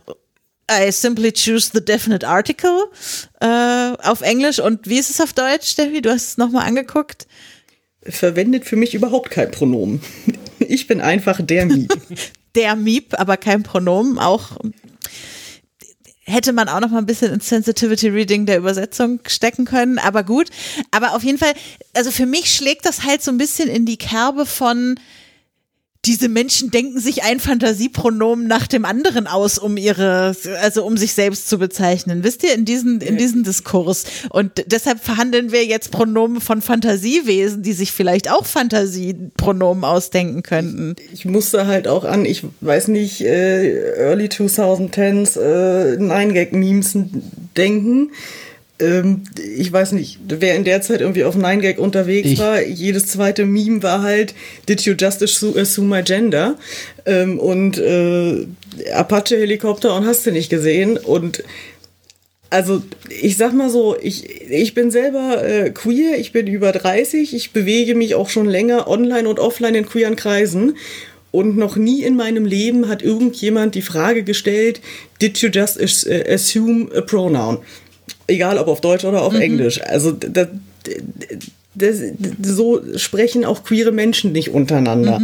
[0.71, 2.89] I simply choose the definite article
[3.41, 6.01] äh, auf Englisch und wie ist es auf Deutsch, Steffi?
[6.01, 7.27] Du hast es nochmal angeguckt.
[8.03, 10.01] Verwendet für mich überhaupt kein Pronomen.
[10.67, 11.91] Ich bin einfach der Miep.
[12.55, 14.57] der Miep, aber kein Pronomen, auch
[16.23, 20.23] hätte man auch noch mal ein bisschen ins Sensitivity Reading der Übersetzung stecken können, aber
[20.23, 20.49] gut.
[20.91, 21.53] Aber auf jeden Fall,
[21.93, 24.99] also für mich schlägt das halt so ein bisschen in die Kerbe von,
[26.05, 31.13] diese Menschen denken sich ein Fantasiepronomen nach dem anderen aus, um ihre, also um sich
[31.13, 32.23] selbst zu bezeichnen.
[32.23, 34.05] Wisst ihr, in diesen, in diesen Diskurs.
[34.29, 40.95] Und deshalb verhandeln wir jetzt Pronomen von Fantasiewesen, die sich vielleicht auch Fantasiepronomen ausdenken könnten.
[41.13, 46.97] Ich musste halt auch an, ich weiß nicht, äh, Early 2010s äh, Nine-Gag-Memes
[47.55, 48.09] denken
[48.81, 49.23] ähm,
[49.55, 52.39] ich weiß nicht, wer in der Zeit irgendwie auf 9gag unterwegs Ich.
[52.39, 54.33] war, jedes zweite Meme war halt,
[54.67, 56.57] did you just assu- assume my gender?
[57.05, 58.45] Ähm, und äh,
[58.93, 60.97] Apache-Helikopter und hast du nicht gesehen.
[60.97, 61.43] Und
[62.49, 62.81] also
[63.21, 67.51] ich sag mal so, ich, ich bin selber äh, queer, ich bin über 30, ich
[67.51, 70.75] bewege mich auch schon länger online und offline in queeren Kreisen.
[71.31, 74.81] Und noch nie in meinem Leben hat irgendjemand die Frage gestellt,
[75.21, 77.59] did you just äh, assume a pronoun?
[78.31, 79.81] Egal ob auf Deutsch oder auf Englisch.
[79.81, 80.47] Also das,
[81.75, 81.97] das,
[82.41, 85.21] so sprechen auch queere Menschen nicht untereinander.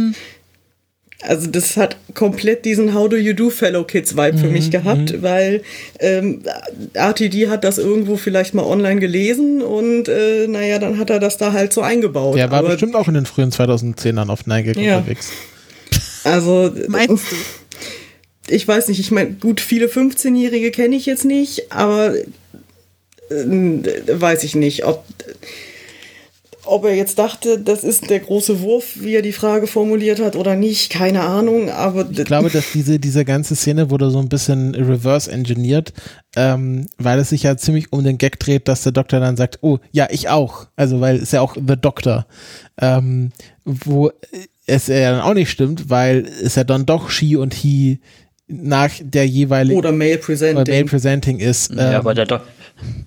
[1.22, 5.20] Also das hat komplett diesen How do you do Fellow Kids Vibe für mich gehabt,
[5.20, 5.62] weil
[5.98, 6.42] ähm,
[6.94, 11.36] RTD hat das irgendwo vielleicht mal online gelesen und äh, naja, dann hat er das
[11.36, 12.36] da halt so eingebaut.
[12.36, 14.98] Der war Aber, bestimmt auch in den frühen 2010ern auf 9gag Ja.
[14.98, 15.30] unterwegs.
[16.22, 17.36] Also Meinst du?
[18.54, 22.14] ich weiß nicht, ich meine, gut, viele 15-Jährige kenne ich jetzt nicht, aber
[23.30, 25.04] weiß ich nicht, ob,
[26.64, 30.36] ob er jetzt dachte, das ist der große Wurf, wie er die Frage formuliert hat
[30.36, 34.28] oder nicht, keine Ahnung, aber Ich glaube, dass diese, diese ganze Szene wurde so ein
[34.28, 35.92] bisschen reverse engineert,
[36.36, 39.58] ähm, weil es sich ja ziemlich um den Gag dreht, dass der Doktor dann sagt,
[39.62, 40.66] oh, ja, ich auch.
[40.76, 42.26] Also, weil es ja auch The Doctor,
[42.80, 43.30] ähm,
[43.64, 44.10] wo
[44.66, 48.00] es ja dann auch nicht stimmt, weil es ja dann doch she und he
[48.46, 50.62] nach der jeweiligen oder Male Presenting.
[50.62, 51.70] oder Male Presenting ist.
[51.70, 52.40] Ähm, Ja, aber der, Do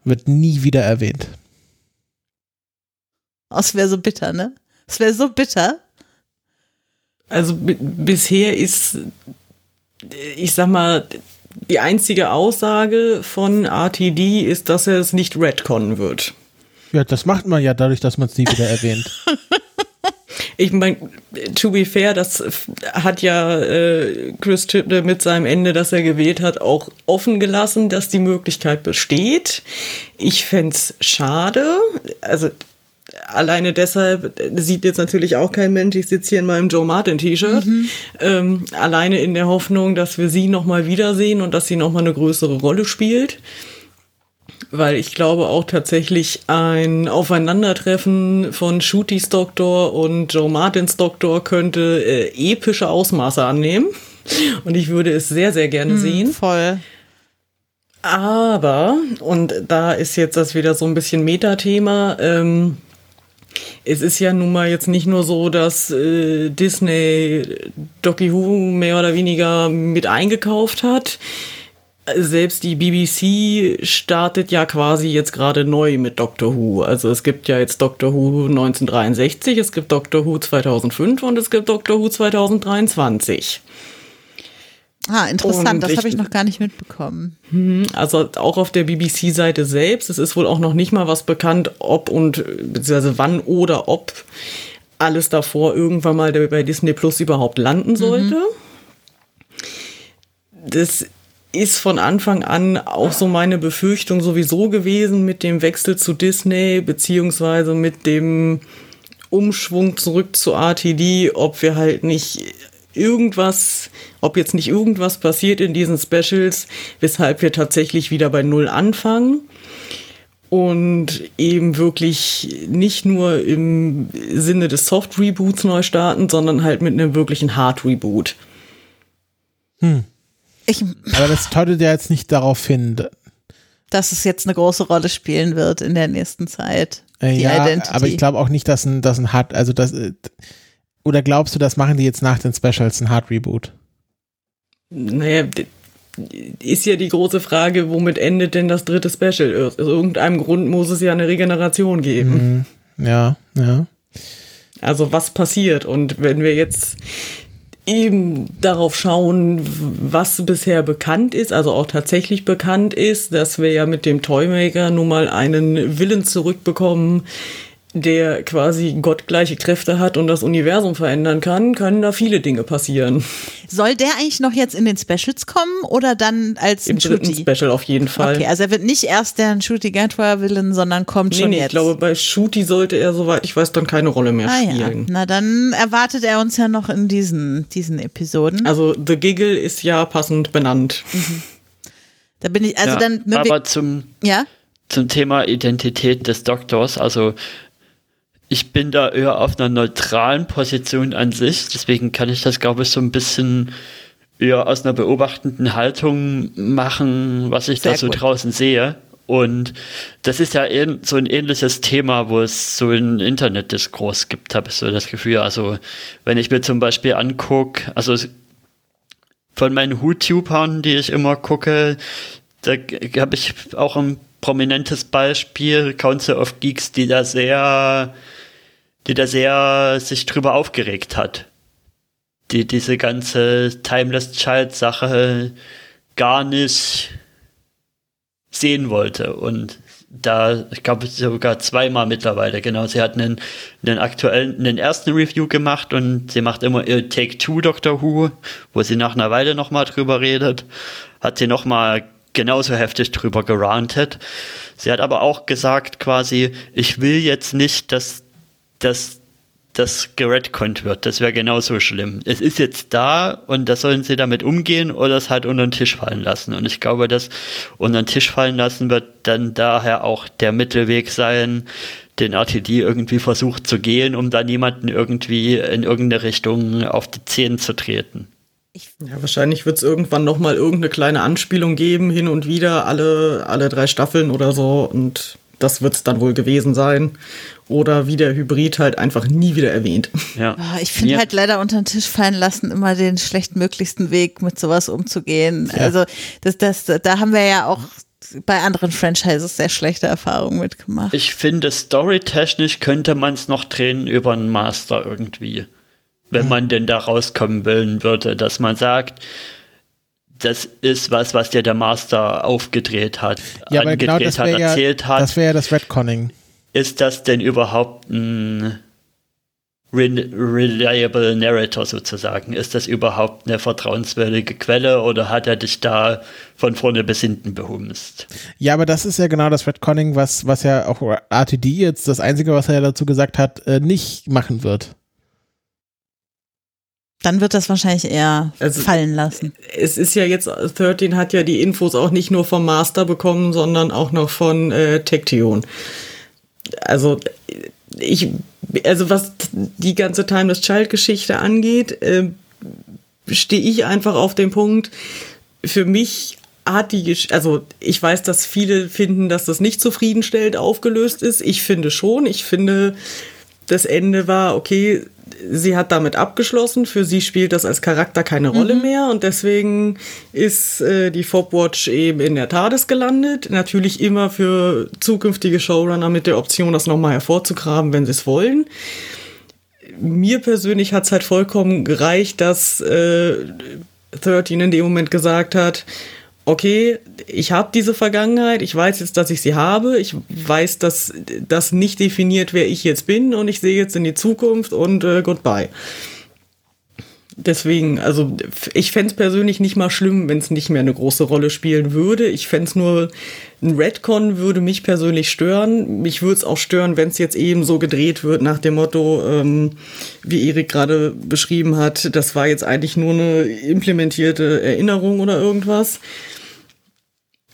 [0.04, 1.28] wird nie wieder erwähnt.
[3.50, 4.54] Das wäre so bitter, ne?
[4.86, 5.80] Das wäre so bitter.
[7.28, 8.98] Also bisher ist,
[10.36, 11.06] ich sag mal,
[11.68, 16.34] die einzige Aussage von RTD ist, dass er es nicht retconnen wird.
[16.92, 19.10] Ja, das macht man ja dadurch, dass man es nie wieder erwähnt.
[20.60, 20.96] Ich meine,
[21.54, 22.42] to be fair, das
[22.92, 27.88] hat ja äh, Chris Chibnall mit seinem Ende, das er gewählt hat, auch offen gelassen,
[27.88, 29.62] dass die Möglichkeit besteht.
[30.16, 31.78] Ich fände schade.
[32.20, 32.50] Also
[33.32, 37.18] alleine deshalb sieht jetzt natürlich auch kein Mensch, ich sitze hier in meinem Joe Martin
[37.18, 37.88] T-Shirt, mhm.
[38.20, 42.14] ähm, alleine in der Hoffnung, dass wir sie nochmal wiedersehen und dass sie nochmal eine
[42.14, 43.38] größere Rolle spielt
[44.70, 52.02] weil ich glaube auch tatsächlich ein Aufeinandertreffen von Shooties Doktor und Joe Martins Doktor könnte
[52.04, 53.86] äh, epische Ausmaße annehmen.
[54.64, 56.32] Und ich würde es sehr, sehr gerne mm, sehen.
[56.32, 56.78] Voll.
[58.02, 62.76] Aber, und da ist jetzt das wieder so ein bisschen Metathema, ähm,
[63.84, 67.42] es ist ja nun mal jetzt nicht nur so, dass äh, Disney
[68.02, 71.18] Doki Who mehr oder weniger mit eingekauft hat
[72.16, 76.82] selbst die BBC startet ja quasi jetzt gerade neu mit Doctor Who.
[76.82, 81.50] Also es gibt ja jetzt Doctor Who 1963, es gibt Doctor Who 2005 und es
[81.50, 83.60] gibt Doctor Who 2023.
[85.08, 87.36] Ah, interessant, das habe ich noch gar nicht mitbekommen.
[87.50, 91.22] Mhm, also auch auf der BBC-Seite selbst, es ist wohl auch noch nicht mal was
[91.22, 94.12] bekannt, ob und beziehungsweise wann oder ob
[94.98, 98.34] alles davor irgendwann mal bei Disney Plus überhaupt landen sollte.
[98.34, 98.42] Mhm.
[100.66, 101.06] Das
[101.52, 106.82] ist von Anfang an auch so meine Befürchtung sowieso gewesen mit dem Wechsel zu Disney,
[106.82, 108.60] beziehungsweise mit dem
[109.30, 112.42] Umschwung zurück zu RTD, ob wir halt nicht
[112.98, 116.66] irgendwas, ob jetzt nicht irgendwas passiert in diesen Specials,
[117.00, 119.42] weshalb wir tatsächlich wieder bei Null anfangen
[120.50, 126.94] und eben wirklich nicht nur im Sinne des Soft Reboots neu starten, sondern halt mit
[126.94, 128.34] einem wirklichen Hard Reboot.
[129.80, 130.04] Hm.
[130.66, 130.82] Ich,
[131.14, 132.96] aber das deutet ja jetzt nicht darauf hin,
[133.90, 137.02] dass es jetzt eine große Rolle spielen wird in der nächsten Zeit.
[137.22, 137.94] Äh, ja, Identity.
[137.94, 140.12] aber ich glaube auch nicht, dass ein, dass ein Hard, also das, äh,
[141.08, 143.72] oder glaubst du, das machen die jetzt nach den Specials ein Hard Reboot?
[144.90, 145.44] Naja,
[146.62, 149.66] ist ja die große Frage, womit endet denn das dritte Special?
[149.66, 152.64] Aus irgendeinem Grund muss es ja eine Regeneration geben.
[152.96, 153.04] Mhm.
[153.06, 153.86] Ja, ja.
[154.80, 155.84] Also was passiert?
[155.84, 156.96] Und wenn wir jetzt
[157.86, 163.86] eben darauf schauen, was bisher bekannt ist, also auch tatsächlich bekannt ist, dass wir ja
[163.86, 167.22] mit dem Toymaker nun mal einen Willen zurückbekommen,
[167.94, 173.24] der quasi gottgleiche Kräfte hat und das Universum verändern kann, können da viele Dinge passieren.
[173.66, 177.70] Soll der eigentlich noch jetzt in den Specials kommen oder dann als Im dritten Special
[177.70, 178.36] auf jeden Fall.
[178.36, 181.56] Okay, also er wird nicht erst der Shooty Gatwa Villain, sondern kommt nee, schon nee,
[181.56, 181.66] jetzt.
[181.66, 185.00] Ich glaube, bei Shooty sollte er, soweit ich weiß, dann keine Rolle mehr ah, spielen.
[185.00, 185.06] Ja.
[185.08, 188.66] Na, dann erwartet er uns ja noch in diesen, diesen Episoden.
[188.66, 191.04] Also The Giggle ist ja passend benannt.
[191.14, 191.42] Mhm.
[192.40, 193.32] Da bin ich, also ja, dann.
[193.32, 194.44] Aber zum, ja?
[194.88, 197.34] zum Thema Identität des Doktors, also
[198.48, 202.82] ich bin da eher auf einer neutralen Position an sich, deswegen kann ich das, glaube
[202.82, 203.72] ich, so ein bisschen
[204.38, 208.20] eher aus einer beobachtenden Haltung machen, was ich Sehr da so gut.
[208.20, 208.96] draußen sehe.
[209.26, 209.74] Und
[210.22, 210.64] das ist ja
[211.02, 215.38] so ein ähnliches Thema, wo es so einen Internetdiskurs gibt, habe ich so das Gefühl.
[215.38, 215.78] Also,
[216.24, 218.16] wenn ich mir zum Beispiel angucke, also
[219.54, 221.98] von meinen YouTubern, die ich immer gucke,
[222.62, 222.72] da
[223.20, 228.14] habe ich auch ein prominentes Beispiel, Council of Geeks, die da sehr
[229.08, 231.46] die da sehr sich drüber aufgeregt hat.
[232.50, 235.52] Die diese ganze Timeless Child Sache
[236.16, 237.10] gar nicht
[238.50, 239.34] sehen wollte.
[239.36, 239.78] Und
[240.10, 242.86] da, ich glaube, sogar zweimal mittlerweile, genau.
[242.86, 243.40] Sie hat einen,
[243.86, 248.30] einen aktuellen, einen ersten Review gemacht und sie macht immer ihr Take Two Doctor Who,
[248.72, 250.64] wo sie nach einer Weile nochmal drüber redet.
[251.20, 254.18] Hat sie nochmal genauso heftig drüber gerantet.
[254.76, 258.24] Sie hat aber auch gesagt quasi, ich will jetzt nicht, dass,
[258.78, 259.20] dass
[259.78, 261.06] das geredconnt wird.
[261.06, 262.20] Das wäre genauso schlimm.
[262.24, 265.70] Es ist jetzt da und da sollen sie damit umgehen oder es halt unter den
[265.70, 266.52] Tisch fallen lassen.
[266.52, 267.28] Und ich glaube, dass
[267.76, 271.64] unter den Tisch fallen lassen wird dann daher auch der Mittelweg sein,
[272.18, 277.24] den RTD irgendwie versucht zu gehen, um da niemanden irgendwie in irgendeine Richtung auf die
[277.24, 278.26] Zehen zu treten.
[278.74, 283.44] Ja, wahrscheinlich wird es irgendwann noch mal irgendeine kleine Anspielung geben, hin und wieder, alle,
[283.46, 284.88] alle drei Staffeln oder so.
[284.92, 287.12] Und das wird es dann wohl gewesen sein.
[287.68, 290.10] Oder wie der Hybrid halt einfach nie wieder erwähnt.
[290.36, 290.56] Ja.
[290.58, 291.18] Oh, ich finde ja.
[291.18, 295.70] halt leider unter den Tisch fallen lassen immer den schlechtmöglichsten Weg, mit sowas umzugehen.
[295.74, 295.82] Ja.
[295.82, 296.04] Also
[296.40, 297.80] das, das, da haben wir ja auch
[298.46, 301.14] bei anderen Franchises sehr schlechte Erfahrungen mitgemacht.
[301.14, 305.66] Ich finde, storytechnisch könnte man es noch drehen über einen Master irgendwie.
[306.30, 306.48] Wenn hm.
[306.48, 309.22] man denn da rauskommen wollen würde, dass man sagt,
[310.38, 313.40] das ist was, was dir der Master aufgedreht hat,
[313.70, 315.22] ja, angedreht genau das hat, erzählt ja, hat.
[315.22, 316.30] Das wäre ja das Redconning.
[316.72, 318.80] Ist das denn überhaupt ein
[319.92, 322.52] reliable Narrator sozusagen?
[322.52, 326.20] Ist das überhaupt eine vertrauenswürdige Quelle oder hat er dich da
[326.56, 328.26] von vorne bis hinten behumst?
[328.58, 331.00] Ja, aber das ist ja genau das Redconning, was, was ja auch
[331.30, 334.94] RTD jetzt das Einzige, was er dazu gesagt hat, äh, nicht machen wird.
[337.22, 339.52] Dann wird das wahrscheinlich eher also, fallen lassen.
[339.76, 343.52] Es ist ja jetzt, 13 hat ja die Infos auch nicht nur vom Master bekommen,
[343.52, 345.62] sondern auch noch von äh, Tektion.
[346.80, 347.18] Also
[347.98, 348.28] ich,
[348.84, 352.30] also was die ganze Timeless Child Geschichte angeht, äh,
[353.30, 354.90] stehe ich einfach auf dem Punkt,
[355.64, 361.22] für mich hat die, also ich weiß, dass viele finden, dass das nicht zufriedenstellend aufgelöst
[361.22, 361.40] ist.
[361.40, 362.26] Ich finde schon.
[362.26, 362.94] Ich finde,
[363.68, 365.04] das Ende war, okay,
[365.50, 366.86] sie hat damit abgeschlossen.
[366.86, 368.82] Für sie spielt das als Charakter keine Rolle mhm.
[368.82, 369.98] mehr und deswegen
[370.32, 373.48] ist äh, die Fobwatch eben in der TARDIS gelandet.
[373.50, 378.66] Natürlich immer für zukünftige Showrunner mit der Option, das nochmal hervorzugraben, wenn sie es wollen.
[380.00, 383.36] Mir persönlich hat es halt vollkommen gereicht, dass äh,
[384.20, 385.84] 13 in dem Moment gesagt hat,
[386.48, 390.16] okay, ich habe diese Vergangenheit, ich weiß jetzt, dass ich sie habe, ich
[390.46, 391.12] weiß, dass
[391.46, 395.04] das nicht definiert, wer ich jetzt bin und ich sehe jetzt in die Zukunft und
[395.04, 395.68] äh, goodbye.
[397.40, 398.36] Deswegen, also
[398.74, 401.92] ich fände es persönlich nicht mal schlimm, wenn es nicht mehr eine große Rolle spielen
[401.92, 402.26] würde.
[402.26, 403.10] Ich fände es nur,
[403.62, 406.02] ein Redcon würde mich persönlich stören.
[406.02, 409.22] Mich würde es auch stören, wenn es jetzt eben so gedreht wird nach dem Motto,
[409.24, 409.70] ähm,
[410.24, 416.00] wie Erik gerade beschrieben hat, das war jetzt eigentlich nur eine implementierte Erinnerung oder irgendwas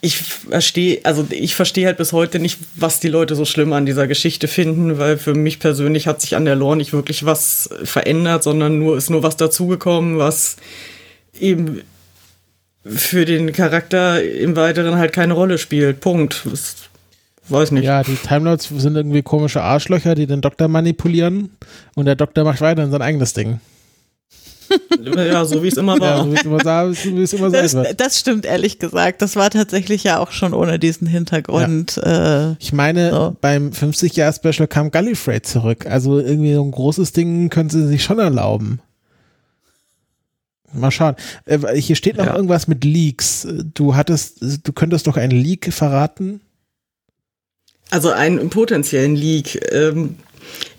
[0.04, 3.86] ich verstehe, also ich verstehe halt bis heute nicht, was die Leute so schlimm an
[3.86, 7.70] dieser Geschichte finden, weil für mich persönlich hat sich an der Lore nicht wirklich was
[7.84, 10.56] verändert, sondern nur ist nur was dazugekommen, was
[11.38, 11.80] eben
[12.84, 16.00] für den Charakter im Weiteren halt keine Rolle spielt.
[16.00, 16.42] Punkt.
[16.50, 16.76] Das,
[17.48, 17.84] weiß nicht.
[17.84, 21.50] Ja, die Timelords sind irgendwie komische Arschlöcher, die den Doktor manipulieren
[21.94, 23.60] und der Doktor macht weiter in sein eigenes Ding
[25.16, 26.18] ja, so wie es immer war.
[26.18, 28.00] Ja, so wie es immer, so wie es immer das, sein wird.
[28.00, 29.22] Das stimmt, ehrlich gesagt.
[29.22, 31.96] Das war tatsächlich ja auch schon ohne diesen Hintergrund.
[31.96, 32.50] Ja.
[32.50, 33.36] Äh, ich meine, so.
[33.40, 35.86] beim 50-Jahr-Special kam Gallifrey zurück.
[35.86, 38.80] Also irgendwie so ein großes Ding können sie sich schon erlauben.
[40.72, 41.14] Mal schauen.
[41.44, 42.34] Äh, hier steht noch ja.
[42.34, 43.46] irgendwas mit Leaks.
[43.74, 46.40] Du hattest, du könntest doch einen Leak verraten?
[47.90, 49.60] Also einen potenziellen Leak.
[49.72, 50.16] Ähm,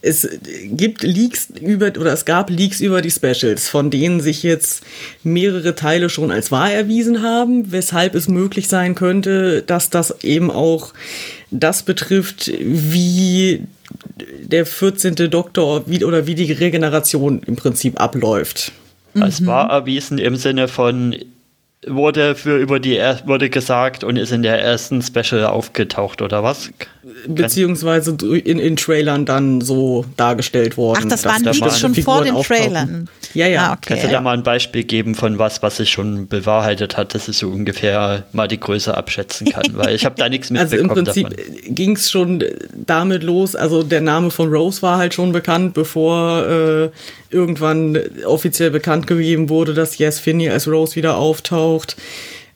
[0.01, 0.27] es
[0.63, 4.83] gibt Leaks über, oder es gab Leaks über die Specials, von denen sich jetzt
[5.23, 10.51] mehrere Teile schon als wahr erwiesen haben, weshalb es möglich sein könnte, dass das eben
[10.51, 10.93] auch
[11.51, 13.63] das betrifft, wie
[14.41, 15.15] der 14.
[15.29, 18.71] Doktor wie, oder wie die Regeneration im Prinzip abläuft.
[19.13, 21.15] Es war erwiesen im Sinne von
[21.87, 26.69] wurde für über die wurde gesagt und ist in der ersten Special aufgetaucht oder was?
[27.27, 31.01] Beziehungsweise in, in Trailern dann so dargestellt worden.
[31.03, 33.07] Ach, das waren Leaks schon vor den Trailern.
[33.33, 33.67] Ja, ja.
[33.67, 33.79] Ah, okay.
[33.89, 37.27] Kannst du da mal ein Beispiel geben von was, was sich schon bewahrheitet hat, dass
[37.27, 39.65] ich so ungefähr mal die Größe abschätzen kann?
[39.73, 42.43] Weil ich habe da nichts mitbekommen Also im Prinzip ging es schon
[42.73, 46.89] damit los, also der Name von Rose war halt schon bekannt, bevor äh,
[47.35, 51.97] irgendwann offiziell bekannt gegeben wurde, dass Yes Finney als Rose wieder auftaucht.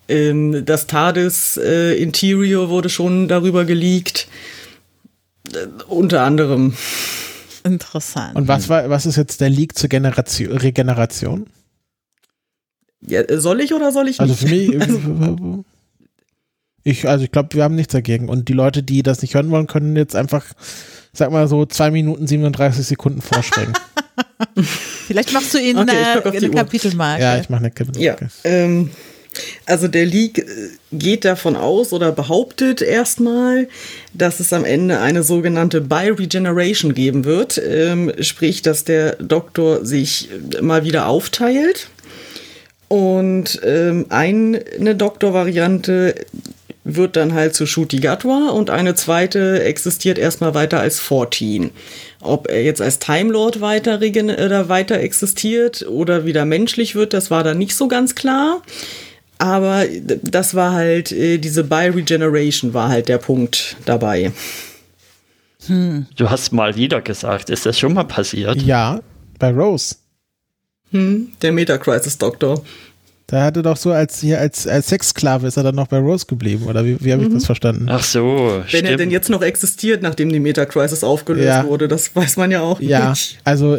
[0.07, 4.27] Ähm, das TARDIS äh, Interior wurde schon darüber geleakt.
[5.53, 6.73] Äh, unter anderem.
[7.63, 8.35] Interessant.
[8.35, 11.47] Und was war, was ist jetzt der Leak zur Generation, Regeneration?
[13.01, 14.81] Ja, soll ich oder soll ich also nicht?
[14.81, 15.65] Also für mich.
[16.83, 18.29] Ich, also ich glaube, wir haben nichts dagegen.
[18.29, 20.45] Und die Leute, die das nicht hören wollen, können jetzt einfach,
[21.13, 23.73] sag mal so, zwei Minuten 37 Sekunden vorspringen.
[25.07, 26.49] Vielleicht machst du ihnen Okay, ich eine, eine.
[26.49, 27.21] Kapitelmarke.
[27.21, 27.99] ja, ich mache eine Kippe.
[27.99, 28.91] Ja, ähm,
[29.65, 30.43] also der Leak äh,
[30.91, 33.67] geht davon aus oder behauptet erstmal,
[34.13, 37.61] dass es am Ende eine sogenannte Bi-Regeneration geben wird.
[37.63, 41.89] Ähm, sprich, dass der Doktor sich äh, mal wieder aufteilt.
[42.87, 46.15] Und ähm, eine Doktorvariante
[46.95, 51.71] wird dann halt zu Shuti Gatwa und eine zweite existiert erstmal weiter als 14.
[52.21, 57.13] Ob er jetzt als Time Lord weiter, regen- oder weiter existiert oder wieder menschlich wird,
[57.13, 58.61] das war dann nicht so ganz klar.
[59.37, 64.31] Aber d- das war halt, äh, diese Bi-Regeneration war halt der Punkt dabei.
[65.67, 68.61] Du hast mal wieder gesagt, ist das schon mal passiert?
[68.61, 69.01] Ja,
[69.37, 69.95] bei Rose.
[70.91, 72.63] Der Meta-Crisis-Doktor.
[73.29, 76.25] Da hatte doch so als hier als, als Sexsklave ist er dann noch bei Rose
[76.25, 77.85] geblieben, oder wie, wie habe ich das verstanden?
[77.87, 79.11] Ach so, Wenn er denn stimmt.
[79.11, 81.65] jetzt noch existiert, nachdem die Meta-Crisis aufgelöst Ja.
[81.67, 83.37] wurde, das weiß man ja auch Ja, nicht.
[83.43, 83.77] also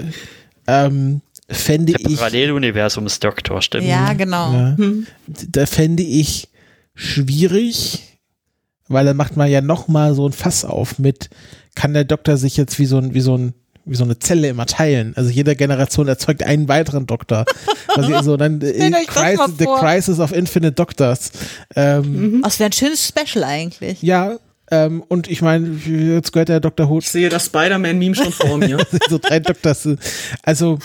[0.68, 3.86] ähm, fände Der ich, Paralleluniversumsdoktor, stimmt.
[3.88, 4.52] Ja, genau.
[4.52, 4.76] ja,
[5.26, 6.48] da fände ich
[6.94, 8.18] schwierig,
[8.88, 11.28] weil dann macht man ja noch mal so ein Fass auf mit,
[11.74, 13.54] kann der Doktor sich jetzt wie so ein, wie so ein
[13.84, 15.12] wie so eine Zelle immer teilen.
[15.16, 17.44] Also jede Generation erzeugt einen weiteren Doktor.
[17.88, 19.64] Also so dann äh, Crisis, The.
[19.66, 21.32] Crisis of Infinite Doctors.
[21.74, 24.02] Ähm, Das wäre ein schönes Special eigentlich.
[24.02, 24.36] Ja,
[24.70, 26.88] ähm, und ich meine, jetzt gehört der Dr.
[26.88, 28.78] Who Ich sehe das Spider-Man-Meme schon vor mir.
[29.08, 29.88] so drei Doktors.
[30.42, 30.78] Also,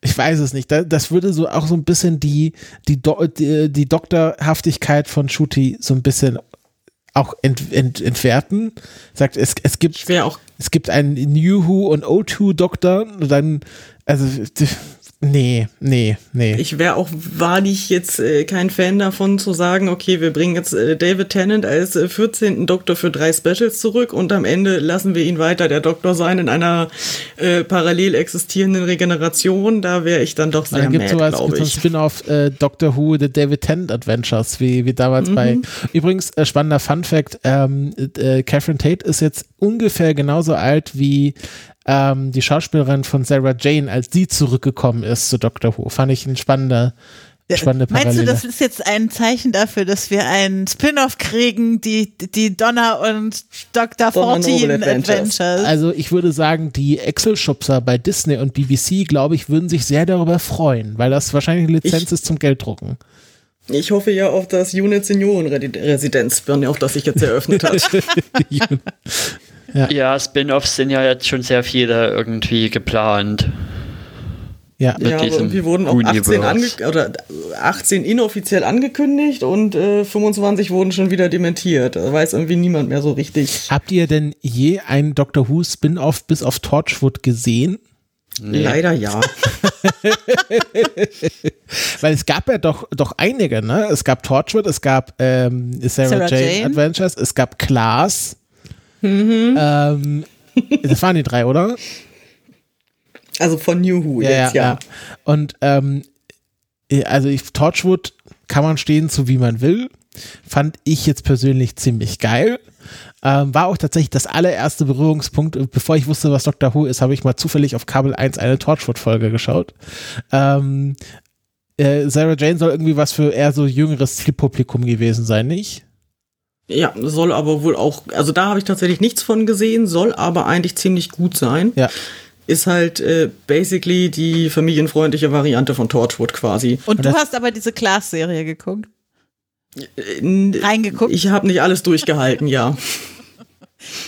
[0.00, 0.70] ich weiß es nicht.
[0.70, 2.52] Da- Das würde so auch so ein bisschen die,
[2.86, 6.38] die, Do die, die Doktorhaftigkeit von Shuti so ein bisschen
[7.14, 8.72] auch ent, ent, entwerten.
[9.14, 13.06] Sagt, es, es gibt, Ich wäre auch es gibt einen New Who und O2 Doktor
[13.20, 13.60] dann,
[14.04, 14.26] also,
[15.20, 16.56] nee, nee, nee.
[16.56, 20.72] Ich wäre auch wahrlich jetzt äh, kein Fan davon zu sagen, okay, wir bringen jetzt
[20.72, 22.66] äh, David Tennant als äh, 14.
[22.66, 26.38] Doktor für drei Specials zurück und am Ende lassen wir ihn weiter der Doktor sein
[26.38, 26.88] in einer
[27.36, 29.82] äh, parallel existierenden Regeneration.
[29.82, 31.72] Da wäre ich dann doch sehr dann gibt sowas, glaube ich.
[31.72, 35.58] Spin-off äh, Doctor Who, The David Tennant Adventures, wie, wie damals bei.
[35.92, 41.34] Übrigens, äh, spannender Fun Fact: ähm, äh, Catherine Tate ist jetzt ungefähr genauso alt wie
[41.86, 45.88] ähm, die Schauspielerin von Sarah Jane, als die zurückgekommen ist zu Doctor Who.
[45.88, 46.94] Fand ich ein spannender,
[47.54, 48.26] spannende Meinst du, Parallele.
[48.26, 53.44] das ist jetzt ein Zeichen dafür, dass wir einen Spin-off kriegen, die, die Donna und
[53.72, 54.10] Dr.
[54.10, 55.40] Donna 14 Noble Adventures?
[55.40, 55.64] Adventures.
[55.64, 60.06] also ich würde sagen, die Excel-Schubser bei Disney und BBC, glaube ich, würden sich sehr
[60.06, 62.96] darüber freuen, weil das wahrscheinlich eine Lizenz Ich- ist zum Gelddrucken.
[63.68, 67.72] Ich hoffe ja auf das Unit Seniorenresidenz, auf das sich jetzt eröffnet hat.
[69.90, 73.50] Ja, Spin-offs sind ja jetzt schon sehr viele irgendwie geplant.
[74.78, 74.94] ja.
[74.98, 76.88] Mit ja, aber diesem irgendwie wurden auch 18, ange Universe.
[76.88, 77.12] oder
[77.60, 81.96] 18 inoffiziell angekündigt und äh, 25 wurden schon wieder dementiert.
[81.96, 83.68] Da weiß irgendwie niemand mehr so richtig.
[83.70, 87.78] Habt ihr denn je einen Doctor Who Spin-off bis auf Torchwood gesehen?
[88.40, 88.62] Nee.
[88.62, 89.20] Leider ja.
[92.00, 93.88] Weil es gab ja doch, doch einige, ne?
[93.90, 96.66] Es gab Torchwood, es gab ähm, Sarah, Sarah Jane, Jane.
[96.66, 98.36] Adventures, es gab Class.
[99.02, 100.24] Ähm,
[100.82, 101.76] das waren die drei, oder?
[103.38, 104.78] Also von New Who jetzt, ja.
[105.24, 106.02] Und ähm,
[107.04, 108.14] also ich, Torchwood
[108.48, 109.90] kann man stehen, so wie man will.
[110.48, 112.58] Fand ich jetzt persönlich ziemlich geil.
[113.22, 115.58] Ähm, war auch tatsächlich das allererste Berührungspunkt.
[115.72, 118.58] Bevor ich wusste, was Doctor Who ist, habe ich mal zufällig auf Kabel 1 eine
[118.58, 119.74] Torchwood-Folge geschaut.
[120.32, 120.96] Ähm,
[121.76, 125.84] äh, Sarah Jane soll irgendwie was für eher so jüngeres Zielpublikum gewesen sein, nicht?
[126.68, 130.46] Ja, soll aber wohl auch, also da habe ich tatsächlich nichts von gesehen, soll aber
[130.46, 131.72] eigentlich ziemlich gut sein.
[131.76, 131.88] Ja.
[132.48, 136.78] Ist halt äh, basically die familienfreundliche Variante von Torchwood quasi.
[136.86, 138.88] Und du hast aber diese Class-Serie geguckt.
[139.96, 141.12] Äh, Reingeguckt.
[141.12, 142.76] Ich habe nicht alles durchgehalten, ja.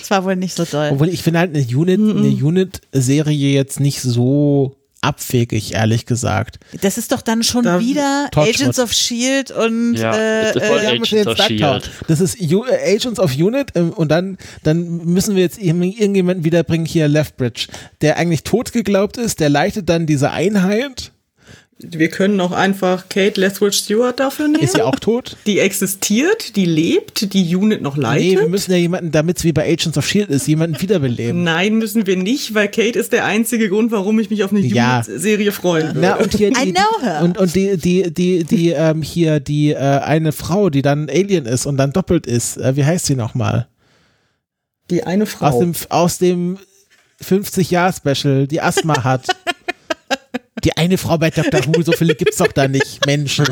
[0.01, 0.91] Das war wohl nicht so doll.
[0.93, 6.59] Obwohl ich finde halt eine Unit, eine Unit-Serie jetzt nicht so abwegig, ehrlich gesagt.
[6.83, 8.55] Das ist doch dann schon Da- wieder Torchwood.
[8.55, 11.47] Agents of Shield und Ja, äh, das ist voll äh, Agents müssen wir jetzt of.
[11.47, 11.91] Shield.
[12.09, 15.83] Das ist U äh, Agents of Unit ähm, und dann, dann müssen wir jetzt irg-
[15.99, 17.67] irgendjemanden wiederbringen, hier Leftbridge,
[18.01, 21.13] der eigentlich tot geglaubt ist, der leitet dann diese Einheit,
[21.81, 24.65] Wir können auch einfach Kate Lethbridge Stewart dafür nehmen.
[24.65, 25.37] ist ja auch tot.
[25.47, 28.41] Die existiert, die lebt, die Unit noch Nee, leitet.
[28.41, 31.45] wir müssen ja jemanden, damit es wie bei Agents of Shield ist, jemanden wiederbeleben.
[31.45, 34.59] Nein, müssen wir nicht, weil Kate ist der einzige Grund, warum ich mich auf eine
[34.59, 35.05] Ja.
[35.07, 36.01] Unit-Serie freuen würde.
[36.01, 37.21] Na, und hier die, I know her.
[37.23, 41.47] und, und die, die, die, die, ähm, hier, die, äh, eine Frau, die dann Alien
[41.47, 43.69] ist und dann doppelt ist, äh, wie heißt sie nochmal?
[44.91, 45.47] Die eine Frau.
[45.47, 46.59] Aus dem, aus dem
[47.23, 49.27] 50-Jahr-Special, die Asthma hat.
[50.65, 51.61] Die eine Frau bei Dr.
[51.67, 53.47] Who, so viele gibt's doch da nicht, Menschen.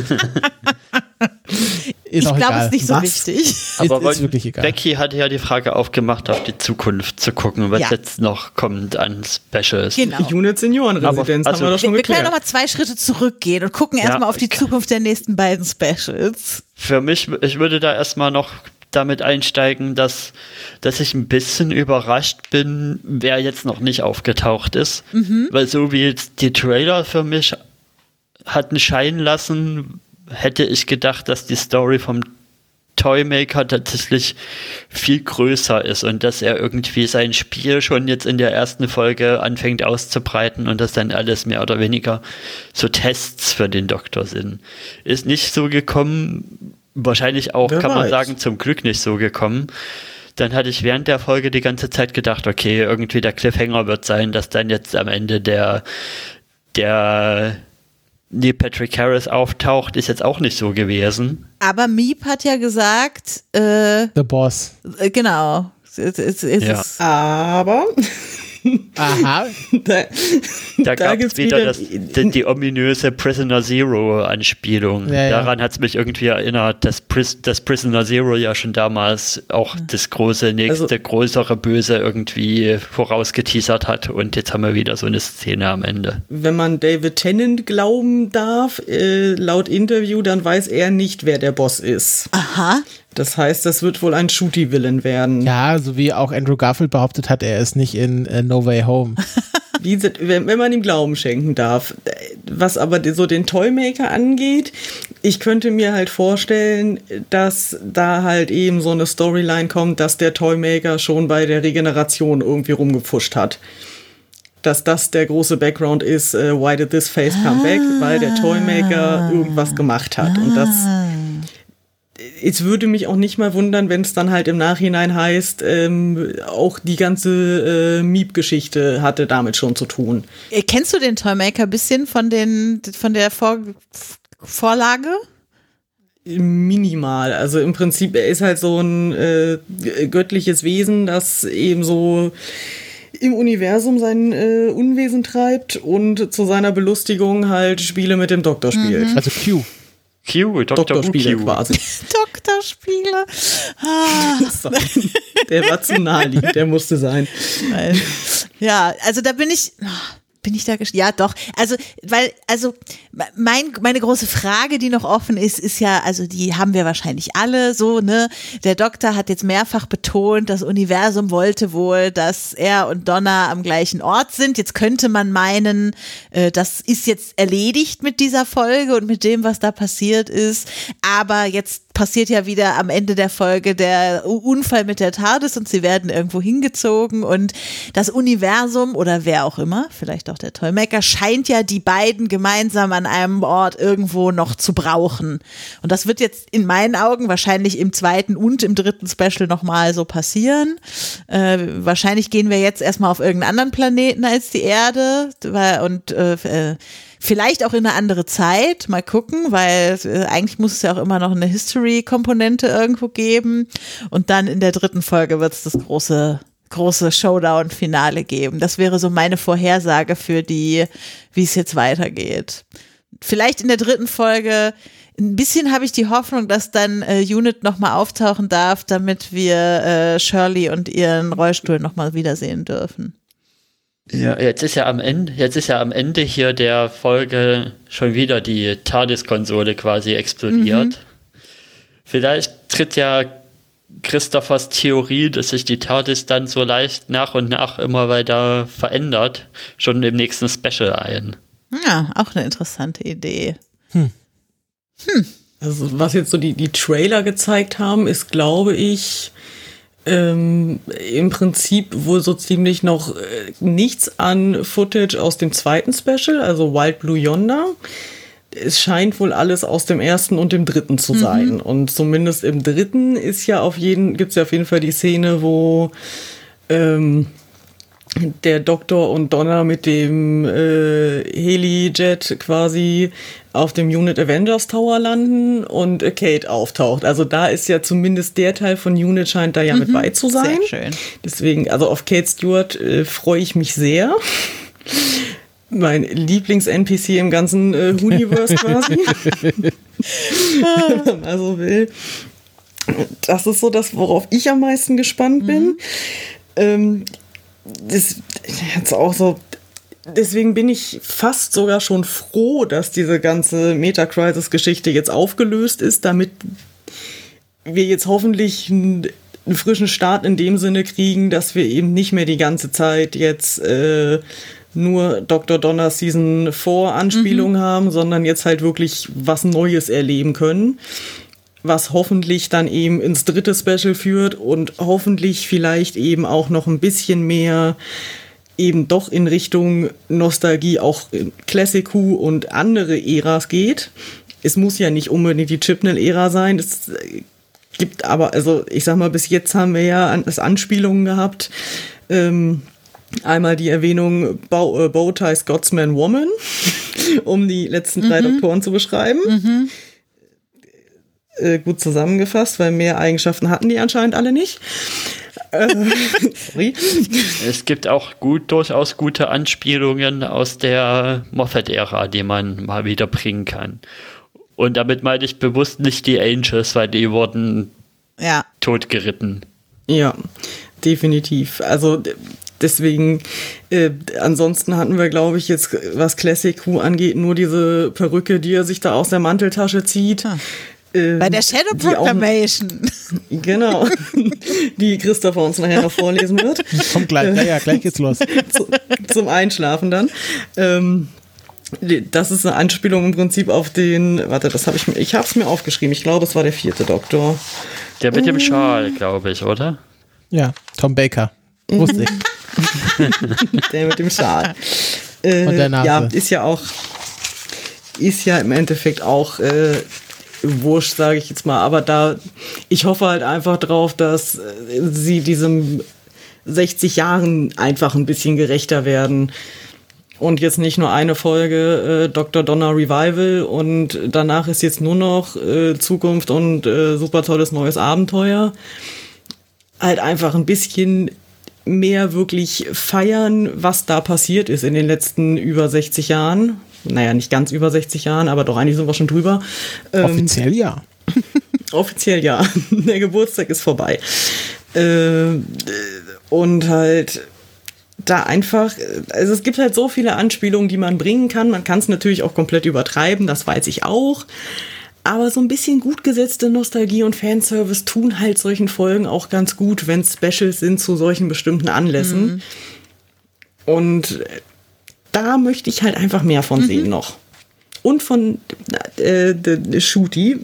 [2.04, 3.02] ist ich glaube, es ist nicht so Was?
[3.26, 3.56] wichtig.
[3.78, 4.62] Aber ist wollen- wirklich egal.
[4.62, 7.88] Becky hatte ja die Frage aufgemacht, auf die Zukunft zu gucken, was Ja.
[7.90, 9.96] jetzt noch kommt an Specials.
[9.96, 10.18] Genau.
[10.30, 12.24] Unit Seniorenresidenz Aber- haben wir also- doch schon Wir können ja geklärt.
[12.24, 14.06] noch mal zwei Schritte zurückgehen und gucken Ja.
[14.06, 16.64] erstmal auf die Zukunft der nächsten beiden Specials.
[16.74, 18.50] Für mich, ich würde da erstmal noch
[18.90, 20.32] damit einsteigen, dass,
[20.80, 25.04] dass ich ein bisschen überrascht bin, wer jetzt noch nicht aufgetaucht ist.
[25.52, 27.54] Weil so wie jetzt die Trailer für mich
[28.46, 30.00] hatten scheinen lassen,
[30.30, 32.22] hätte ich gedacht, dass die Story vom
[32.96, 34.34] Toymaker tatsächlich
[34.88, 39.40] viel größer ist und dass er irgendwie sein Spiel schon jetzt in der ersten Folge
[39.42, 42.22] anfängt auszubreiten und dass dann alles mehr oder weniger
[42.72, 44.60] so Tests für den Doktor sind.
[45.04, 48.10] Ist nicht so gekommen, wahrscheinlich auch, Wer kann man weiß.
[48.10, 49.68] sagen, zum Glück nicht so gekommen.
[50.34, 54.04] Dann hatte ich während der Folge die ganze Zeit gedacht, okay, irgendwie der Cliffhanger wird
[54.04, 55.82] sein, dass dann jetzt am Ende der,
[56.74, 57.56] der
[58.30, 61.46] Neil Patrick Harris auftaucht, ist jetzt auch nicht so gewesen.
[61.60, 64.74] Aber Miep hat ja gesagt, äh, The Boss.
[64.98, 65.70] äh, genau.
[65.84, 67.04] Es, es, es Ja.
[67.06, 67.86] Aber
[68.96, 69.46] Aha.
[69.84, 70.04] da,
[70.78, 75.08] Da, gab es wieder, das, die, die ominöse Prisoner Zero Anspielung.
[75.08, 75.30] Ja, ja.
[75.30, 79.76] Daran hat es mich irgendwie erinnert, dass, Pris, dass Prisoner Zero ja schon damals auch
[79.90, 84.08] das große, nächste, Also- größere Böse irgendwie vorausgeteasert hat.
[84.10, 86.22] Und jetzt haben wir wieder so eine Szene am Ende.
[86.28, 91.52] wenn man David Tennant glauben darf, äh, laut Interview, dann weiß er nicht, wer der
[91.52, 92.28] Boss ist.
[92.32, 92.80] aha.
[93.16, 95.40] Das heißt, das wird wohl ein Shooty-Villain werden.
[95.40, 98.82] Ja, so wie auch Andrew Garfield behauptet hat, er ist nicht in äh, No Way
[98.82, 99.16] Home.
[99.82, 101.94] Wenn, wenn man ihm Glauben schenken darf.
[102.50, 104.72] Was aber so den Toymaker angeht,
[105.22, 106.98] ich könnte mir halt vorstellen,
[107.30, 112.40] dass da halt eben so eine Storyline kommt, dass der Toymaker schon bei der Regeneration
[112.40, 113.60] irgendwie rumgepfuscht hat.
[114.62, 117.80] Dass das der große Background ist, äh, why did this face come back?
[118.00, 120.36] Weil der Toymaker irgendwas gemacht hat.
[120.36, 120.70] Und das
[122.42, 126.32] es würde mich auch nicht mal wundern, wenn es dann halt im Nachhinein heißt, ähm,
[126.46, 130.24] auch die ganze äh, Miep-Geschichte hatte damit schon zu tun.
[130.50, 133.58] Äh, Kennst du den Toymaker ein bisschen von, den, von der Vor
[134.40, 135.08] Vorlage?
[136.24, 137.32] Minimal.
[137.32, 139.58] Also im Prinzip, er ist halt so ein äh,
[140.10, 142.32] göttliches Wesen, das eben so
[143.20, 148.72] im Universum sein äh, Unwesen treibt und zu seiner Belustigung halt Spiele mit dem Doktor
[148.72, 149.16] spielt.
[149.16, 149.62] Also Q.
[150.26, 150.74] Q, Dr.
[150.74, 151.44] Doktorspiele Q.
[151.44, 151.74] quasi.
[152.12, 153.26] Doktorspiele.
[153.78, 154.38] Ah.
[155.48, 157.28] Der war zu naheliegend, der musste sein.
[158.58, 159.72] Ja, also da bin ich.
[160.46, 161.34] Bin ich da Ja, doch.
[161.56, 161.74] Also,
[162.04, 162.72] weil, also,
[163.34, 167.34] mein, meine große Frage, die noch offen ist, ist ja, also, die haben wir wahrscheinlich
[167.34, 168.28] alle so, ne?
[168.62, 173.64] Der Doktor hat jetzt mehrfach betont, das Universum wollte wohl, dass er und Donna am
[173.64, 174.56] gleichen Ort sind.
[174.56, 175.96] Jetzt könnte man meinen,
[176.30, 180.68] äh, das ist jetzt erledigt mit dieser Folge und mit dem, was da passiert ist.
[181.02, 185.66] Aber jetzt passiert ja wieder am Ende der Folge der Unfall mit der TARDIS und
[185.66, 187.54] sie werden irgendwo hingezogen und
[187.94, 192.92] das Universum oder wer auch immer, vielleicht auch der Toymaker, scheint ja die beiden gemeinsam
[192.92, 195.38] an einem Ort irgendwo noch zu brauchen.
[195.80, 199.94] Und das wird jetzt in meinen Augen wahrscheinlich im zweiten und im dritten Special nochmal
[199.94, 200.78] so passieren.
[201.28, 205.30] Äh, wahrscheinlich gehen wir jetzt erstmal auf irgendeinen anderen Planeten als die Erde
[205.82, 206.34] und äh,
[206.72, 206.76] äh,
[207.20, 210.98] Vielleicht auch in eine andere Zeit, mal gucken, weil äh, eigentlich muss es ja auch
[210.98, 213.68] immer noch eine History-Komponente irgendwo geben.
[214.10, 216.40] Und dann in der dritten Folge wird es das große,
[216.70, 218.58] große Showdown-Finale geben.
[218.58, 220.84] Das wäre so meine Vorhersage für die,
[221.32, 222.64] wie es jetzt weitergeht.
[223.22, 224.74] Vielleicht in der dritten Folge.
[225.18, 229.56] Ein bisschen habe ich die Hoffnung, dass dann äh, Unit nochmal auftauchen darf, damit wir
[229.56, 233.14] äh, Shirley und ihren Rollstuhl nochmal wiedersehen dürfen.
[234.12, 238.14] Ja, jetzt ist ja am Ende, jetzt ist ja am Ende hier der Folge schon
[238.14, 241.00] wieder die TARDIS-Konsole quasi explodiert.
[242.04, 243.24] Vielleicht tritt ja
[244.02, 249.48] Christophers Theorie, dass sich die TARDIS dann so leicht nach und nach immer weiter verändert,
[249.76, 251.36] schon im nächsten Special ein.
[251.84, 253.56] Ja, auch eine interessante Idee.
[255.60, 259.32] Also was jetzt so die, die Trailer gezeigt haben, ist, glaube ich,
[260.06, 260.78] ähm,
[261.10, 266.72] im Prinzip wohl so ziemlich noch äh, nichts an Footage aus dem zweiten Special, also
[266.72, 267.66] Wild Blue Yonder.
[268.50, 271.60] Es scheint wohl alles aus dem ersten und dem dritten zu sein.
[271.60, 275.42] Und zumindest im dritten ist ja auf jeden, gibt's ja auf jeden Fall die Szene,
[275.42, 275.90] wo
[276.70, 277.26] ähm,
[278.44, 283.10] der Doktor und Donna mit dem äh, Heli-Jet quasi
[283.52, 287.04] auf dem Unit Avengers Tower landen und Kate auftaucht.
[287.04, 290.28] Also da ist ja zumindest der Teil von Unit scheint da ja mit bei zu
[290.28, 290.58] sein.
[290.68, 290.96] Sehr schön.
[291.24, 294.14] Deswegen, also auf Kate Stewart äh, freue ich mich sehr.
[295.70, 298.98] Mein Lieblings-NPC im ganzen äh, Universe quasi.
[299.40, 301.90] wenn man mal so will.
[303.26, 305.64] Das ist so das, worauf ich am meisten gespannt bin.
[305.64, 305.76] Mhm.
[306.56, 307.04] Ähm,
[307.88, 308.16] das
[308.74, 309.38] jetzt auch so.
[310.14, 316.30] Deswegen bin ich fast sogar schon froh, dass diese ganze Meta-Crisis-Geschichte jetzt aufgelöst ist, damit
[317.64, 319.08] wir jetzt hoffentlich einen,
[319.44, 323.16] einen, frischen Start in dem Sinne kriegen, dass wir eben nicht mehr die ganze Zeit
[323.16, 324.20] jetzt äh,
[324.74, 325.58] nur Dr.
[325.58, 327.58] Donner Season 4 Anspielung mhm.
[327.58, 330.78] haben, sondern jetzt halt wirklich was Neues erleben können.
[331.68, 336.78] Was hoffentlich dann eben ins dritte Special führt und hoffentlich vielleicht eben auch noch ein
[336.78, 337.76] bisschen mehr
[338.58, 341.02] eben doch in Richtung Nostalgie auch
[341.46, 343.90] Classic Who und andere Äras geht.
[344.42, 346.58] Es muss ja nicht unbedingt die Chipnell-Ära sein.
[346.58, 346.90] Es
[347.76, 351.50] gibt aber, also ich sag mal, bis jetzt haben wir ja das Anspielungen gehabt.
[352.08, 352.62] Ähm,
[353.22, 356.28] Einmal die Erwähnung Bow, äh, Bowtie Scotsman Woman,
[357.24, 358.32] um die letzten drei mhm.
[358.32, 359.20] Doktoren zu beschreiben.
[359.26, 359.68] Mhm.
[361.38, 364.58] Äh, gut zusammengefasst, weil mehr Eigenschaften hatten die anscheinend alle nicht.
[365.50, 365.68] Äh,
[366.34, 366.72] sorry.
[367.46, 373.44] Es gibt auch gut, durchaus gute Anspielungen aus der Moffat-Ära, die man mal wieder bringen
[373.44, 373.80] kann.
[374.54, 377.70] Und damit meine ich bewusst nicht die Angels, weil die wurden
[378.18, 378.46] ja.
[378.60, 379.44] totgeritten.
[379.86, 380.14] Ja,
[380.84, 381.60] definitiv.
[381.60, 382.02] Also
[382.62, 383.20] deswegen,
[383.68, 388.54] äh, ansonsten hatten wir, glaube ich, jetzt, was Classic Who angeht, nur diese Perücke, die
[388.54, 390.24] er sich da aus der Manteltasche zieht.
[390.24, 390.38] Ah.
[390.94, 392.80] Ähm, Bei der Shadow Proclamation.
[392.82, 393.88] Auch, genau.
[394.76, 396.64] Die Christopher uns nachher noch vorlesen wird.
[396.92, 398.18] Kommt gleich, ja, ja, gleich geht's los.
[398.52, 398.68] Zu,
[399.12, 400.10] zum Einschlafen dann.
[400.56, 401.08] Ähm,
[402.10, 405.24] das ist eine Anspielung im Prinzip auf den, warte, das habe ich mir, ich habe
[405.24, 405.92] es mir aufgeschrieben.
[405.92, 407.38] Ich glaube, es war der vierte Doktor.
[408.02, 409.78] Der mit dem Schal, glaube ich, oder?
[410.30, 411.32] Ja, Tom Baker.
[411.68, 412.10] Wusste ich.
[413.72, 414.54] der mit dem Schal.
[415.22, 415.86] Äh, Und der Nase.
[415.86, 416.60] Ja, ist ja auch,
[417.98, 419.76] ist ja im Endeffekt auch äh,
[420.62, 421.60] wurscht, sage ich jetzt mal.
[421.60, 422.16] Aber da,
[422.68, 424.38] ich hoffe halt einfach drauf, dass
[424.80, 425.80] sie diesem
[426.46, 429.32] 60 Jahren einfach ein bisschen gerechter werden.
[430.18, 432.42] Und jetzt nicht nur eine Folge äh, Dr.
[432.42, 437.76] Donner Revival und danach ist jetzt nur noch äh, Zukunft und äh, super tolles neues
[437.76, 438.54] Abenteuer.
[439.78, 441.10] Halt einfach ein bisschen
[441.66, 446.60] mehr wirklich feiern, was da passiert ist in den letzten über 60 Jahren.
[446.88, 449.42] Naja, nicht ganz über 60 Jahren, aber doch eigentlich sind wir schon drüber.
[449.92, 450.82] Ähm, offiziell ja.
[451.72, 452.46] offiziell ja.
[452.70, 453.98] Der Geburtstag ist vorbei.
[454.74, 455.38] Äh,
[456.30, 457.22] und halt
[457.98, 458.74] da einfach,
[459.10, 461.50] also es gibt halt so viele Anspielungen, die man bringen kann.
[461.50, 464.26] Man kann es natürlich auch komplett übertreiben, das weiß ich auch.
[465.02, 469.56] Aber so ein bisschen gut gesetzte Nostalgie und Fanservice tun halt solchen Folgen auch ganz
[469.56, 472.26] gut, wenn Specials sind zu solchen bestimmten Anlässen.
[472.26, 472.42] Mhm.
[473.66, 474.24] Und
[475.16, 476.66] da möchte ich halt einfach mehr von mhm.
[476.66, 477.16] sehen noch.
[477.82, 478.38] Und von
[478.96, 480.38] äh, Shooty.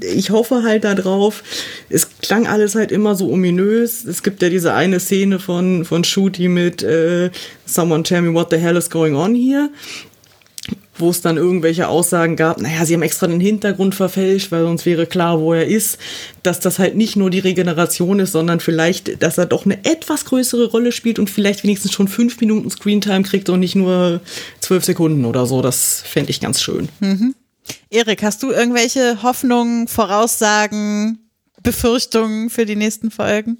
[0.00, 1.42] Ich hoffe halt darauf.
[1.90, 4.04] Es klang alles halt immer so ominös.
[4.04, 7.30] Es gibt ja diese eine Szene von, von Shooty mit äh,
[7.66, 9.68] Someone tell me what the hell is going on here
[10.98, 14.86] wo es dann irgendwelche Aussagen gab, naja, sie haben extra den Hintergrund verfälscht, weil sonst
[14.86, 15.98] wäre klar, wo er ist,
[16.42, 20.24] dass das halt nicht nur die Regeneration ist, sondern vielleicht, dass er doch eine etwas
[20.24, 24.20] größere Rolle spielt und vielleicht wenigstens schon fünf Minuten Screentime kriegt und nicht nur
[24.60, 25.62] zwölf Sekunden oder so.
[25.62, 26.88] Das fände ich ganz schön.
[27.00, 27.34] Mhm.
[27.90, 31.18] Erik, hast du irgendwelche Hoffnungen, Voraussagen,
[31.62, 33.58] Befürchtungen für die nächsten Folgen?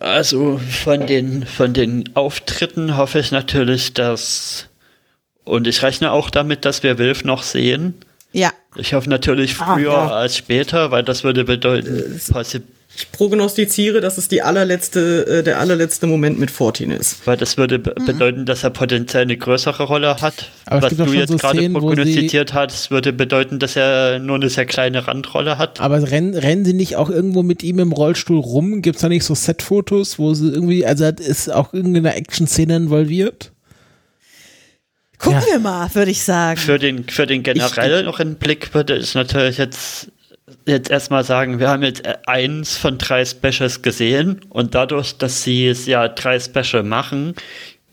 [0.00, 4.68] Also von den, von den Auftritten hoffe ich natürlich, dass
[5.44, 7.94] und ich rechne auch damit, dass wir Wilf noch sehen.
[8.32, 8.50] Ja.
[8.76, 10.14] Ich hoffe natürlich ah, früher ah, ja.
[10.16, 12.20] als später, weil das würde bedeuten,
[12.96, 17.26] ich prognostiziere, dass es die allerletzte, äh, der allerletzte Moment mit Fortin ist.
[17.26, 18.06] Weil das würde mhm.
[18.06, 20.50] bedeuten, dass er potenziell eine größere Rolle hat.
[20.66, 24.48] Aber Was du jetzt so gerade Szenen, prognostiziert hast, würde bedeuten, dass er nur eine
[24.48, 25.80] sehr kleine Randrolle hat.
[25.80, 28.82] Aber rennen, rennen sie nicht auch irgendwo mit ihm im Rollstuhl rum?
[28.82, 33.50] Gibt es da nicht so Set-Fotos, wo sie irgendwie, also ist auch irgendeine Action-Szene involviert?
[35.24, 35.54] Gucken ja.
[35.54, 36.60] wir mal, würde ich sagen.
[36.60, 40.12] Für den, für den generell ich, noch einen Blick würde ich natürlich jetzt,
[40.66, 45.66] jetzt erstmal sagen, wir haben jetzt eins von drei Specials gesehen und dadurch, dass sie
[45.66, 47.34] es ja drei Special machen,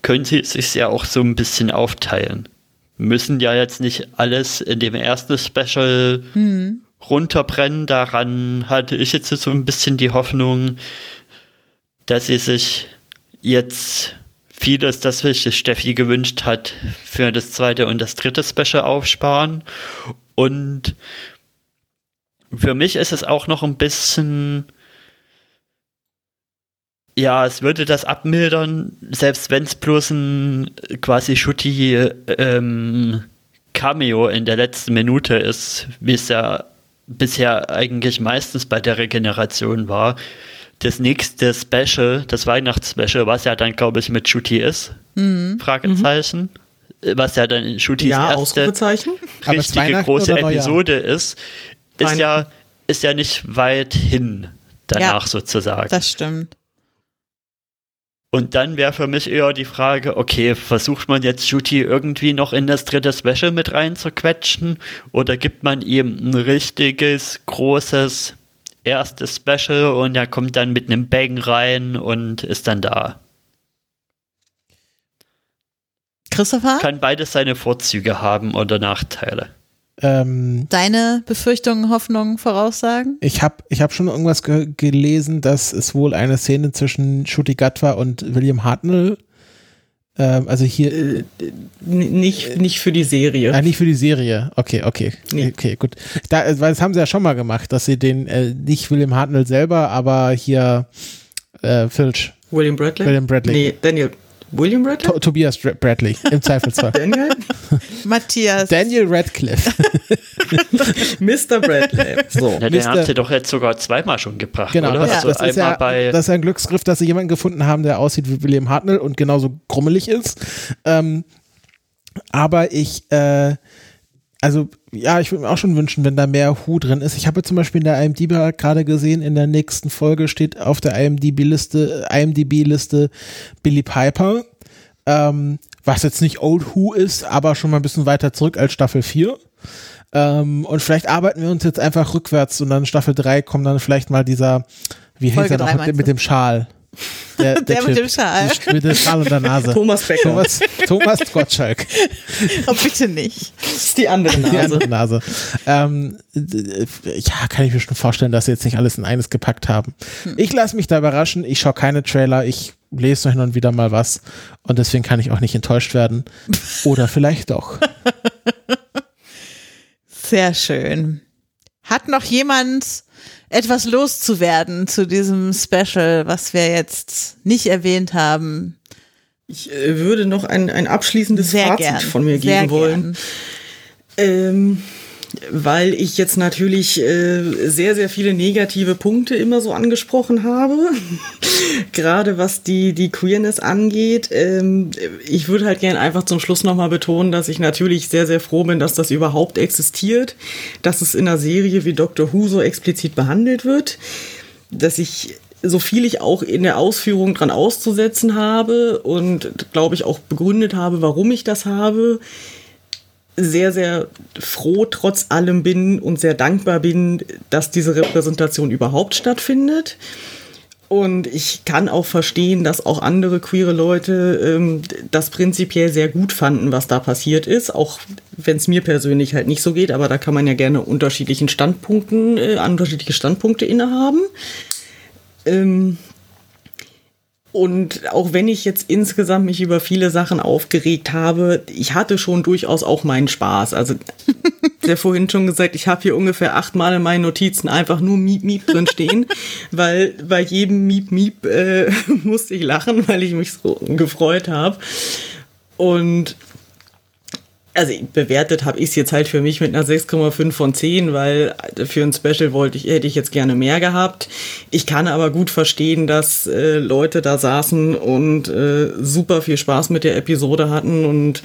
[0.02, 2.50] können sie es sich ja auch so ein bisschen aufteilen.
[2.98, 6.82] Müssen ja jetzt nicht alles in dem ersten Special hm.
[7.10, 7.88] runterbrennen.
[7.88, 10.78] Daran hatte ich jetzt so ein bisschen die Hoffnung,
[12.08, 12.88] dass sie sich
[13.42, 14.16] jetzt
[14.62, 16.74] vieles, das sich Steffi gewünscht hat,
[17.04, 19.64] für das zweite und das dritte Special aufsparen.
[20.36, 20.96] Und
[22.56, 24.66] für mich ist es auch noch ein bisschen,
[27.18, 30.72] ja, es würde das abmildern, selbst wenn es bloß ein
[31.02, 31.96] quasi Schutti
[32.38, 33.24] ähm,
[33.74, 36.66] Cameo in der letzten Minute ist, wie es ja
[37.08, 40.18] bisher eigentlich meistens bei der Regeneration war.
[40.82, 45.60] Das nächste Special, das Weihnachtsspecial, was ja dann, glaube ich, mit Shooty ist, Mhm.
[45.60, 46.50] Fragezeichen,
[47.16, 48.68] was ja dann Shootys Ja, erste
[49.48, 50.38] richtige große?
[50.40, 51.38] Episode ist,
[51.98, 52.48] ist ja,
[52.88, 54.48] ist ja nicht weit hin
[54.88, 55.28] danach Ja.
[55.28, 55.90] sozusagen.
[55.90, 56.56] Das stimmt.
[58.34, 62.54] Und dann wäre für mich eher die Frage, okay, versucht man jetzt Shooty irgendwie noch
[62.54, 64.80] in das dritte Special mit reinzuquetschen
[65.12, 68.36] oder gibt man ihm ein richtiges, großes
[68.84, 73.20] erstes Special und er kommt dann mit einem Bang rein und ist dann da.
[76.32, 79.50] Christopher, Kann beides seine Vorzüge haben oder Nachteile.
[80.02, 83.18] Ähm, deine Befürchtungen, Hoffnungen, Voraussagen?
[83.22, 87.54] ich habe ich hab schon irgendwas ge gelesen, dass es wohl eine Szene zwischen Shuti
[87.56, 89.18] Gatwa und William Hartnell,
[90.18, 91.24] also hier, Äh,
[91.82, 93.54] nicht, nicht für die Serie.
[93.54, 94.52] Ah, nicht für die Serie.
[94.56, 95.14] Okay, okay.
[95.34, 95.48] Nee.
[95.48, 95.96] Okay, gut.
[96.30, 98.92] Da, äh, weil das haben sie ja schon mal gemacht, dass sie den, äh, nicht
[98.92, 100.86] William Hartnell selber, aber hier
[101.62, 103.06] äh, Filch, William Bradley?
[103.08, 103.54] William Bradley.
[103.54, 104.12] Nee, Daniel.
[104.52, 105.12] William Bradley?
[105.12, 106.92] To Tobias Bradley, im Zweifelsfall.
[106.94, 107.30] Daniel?
[108.04, 108.70] Matthias.
[108.70, 109.72] Daniel Radcliffe.
[111.20, 111.60] Mr.
[111.60, 112.18] Bradley.
[112.30, 112.58] So.
[112.60, 115.00] Ja, den habt ihr doch jetzt sogar zweimal schon gebracht, Genau, oder?
[115.00, 117.30] das, also das, ist einmal ja, bei das ist ja ein Glücksgriff, dass sie jemanden
[117.30, 120.40] gefunden haben, der aussieht wie William Hartnell und genauso grummelig ist.
[120.86, 121.24] Ähm,
[122.32, 123.56] aber ich, äh,
[124.42, 127.16] also ja, ich würde mir auch schon wünschen, wenn da mehr Hu drin ist.
[127.16, 130.82] Ich habe zum Beispiel in der IMDb gerade gesehen, in der nächsten Folge steht auf
[130.82, 133.12] der IMDb-Liste, IMDb-Liste
[133.62, 134.44] Billy Piper,
[135.06, 138.74] ähm, was jetzt nicht Old Who ist, aber schon mal ein bisschen weiter zurück als
[138.74, 139.38] Staffel 4.
[140.14, 143.80] Ähm, und vielleicht arbeiten wir uns jetzt einfach rückwärts und dann Staffel 3 kommt dann
[143.80, 144.66] vielleicht mal dieser,
[145.20, 146.68] wie Folge er noch, mit, mit dem Schal.
[147.40, 148.04] Der, Der mit Typ.
[148.04, 148.52] dem Schal.
[148.72, 149.74] Mit dem Schal und der Nase.
[149.74, 150.22] Thomas Becker.
[150.24, 151.88] Thomas, Thomas Gottschalk.
[152.68, 153.54] Oh, bitte nicht.
[153.62, 154.60] Das ist die andere Die Nase.
[154.60, 155.20] andere Nase.
[155.66, 159.70] Ähm, ja, kann ich mir schon vorstellen, dass sie jetzt nicht alles in eines gepackt
[159.70, 159.94] haben.
[160.38, 161.44] Ich lasse mich da überraschen.
[161.44, 162.46] Ich schaue keine Trailer.
[162.46, 164.22] Ich lese noch hin und wieder mal was.
[164.64, 166.26] Und deswegen kann ich auch nicht enttäuscht werden.
[166.84, 167.80] Oder vielleicht doch.
[170.08, 171.22] Sehr schön.
[171.84, 172.86] Hat noch jemand
[173.52, 178.78] etwas loszuwerden zu diesem Special, was wir jetzt nicht erwähnt haben?
[179.48, 182.00] Ich äh, würde noch ein, ein abschließendes Sehr Fazit gern.
[182.00, 183.18] von mir Sehr geben wollen.
[184.16, 184.30] gern.
[184.30, 184.84] Ähm,
[185.50, 190.78] weil ich jetzt natürlich äh, sehr, sehr viele negative Punkte immer so angesprochen habe.
[191.94, 194.30] Gerade was die, die Queerness angeht.
[194.32, 194.92] Ähm,
[195.28, 198.64] ich würde halt gern einfach zum Schluss nochmal betonen, dass ich natürlich sehr, sehr froh
[198.64, 200.36] bin, dass das überhaupt existiert.
[200.82, 203.98] Dass es in einer Serie wie Doctor Who so explizit behandelt wird.
[204.70, 210.04] Dass ich so viel ich auch in der Ausführung dran auszusetzen habe und glaube ich
[210.04, 212.20] auch begründet habe, warum ich das habe,
[213.38, 214.08] sehr, sehr
[214.40, 219.98] froh trotz allem bin und sehr dankbar bin, dass diese Repräsentation überhaupt stattfindet.
[220.92, 226.34] Und ich kann auch verstehen, dass auch andere queere Leute ähm, das prinzipiell sehr gut
[226.34, 228.02] fanden, was da passiert ist, auch
[228.36, 231.48] wenn es mir persönlich halt nicht so geht, aber da kann man ja gerne unterschiedlichen
[231.48, 234.20] Standpunkten, äh, unterschiedliche Standpunkte innehaben.
[235.46, 235.98] Ähm,
[237.52, 242.44] und auch wenn ich jetzt insgesamt mich über viele Sachen aufgeregt habe, ich hatte schon
[242.44, 243.74] durchaus auch meinen Spaß.
[243.74, 243.96] Also,
[244.86, 248.44] der vorhin schon gesagt, ich habe hier ungefähr achtmal in meinen Notizen einfach nur Miep
[248.44, 249.26] Miep drin stehen,
[249.72, 251.92] weil bei jedem Miep Miep äh,
[252.24, 254.78] musste ich lachen, weil ich mich so gefreut habe.
[255.76, 256.38] Und
[257.74, 261.56] also bewertet habe ich es jetzt halt für mich mit einer 6,5 von 10, weil
[261.86, 264.28] für ein Special wollte ich, hätte ich jetzt gerne mehr gehabt.
[264.72, 269.90] Ich kann aber gut verstehen, dass äh, Leute da saßen und äh, super viel Spaß
[269.90, 271.44] mit der Episode hatten und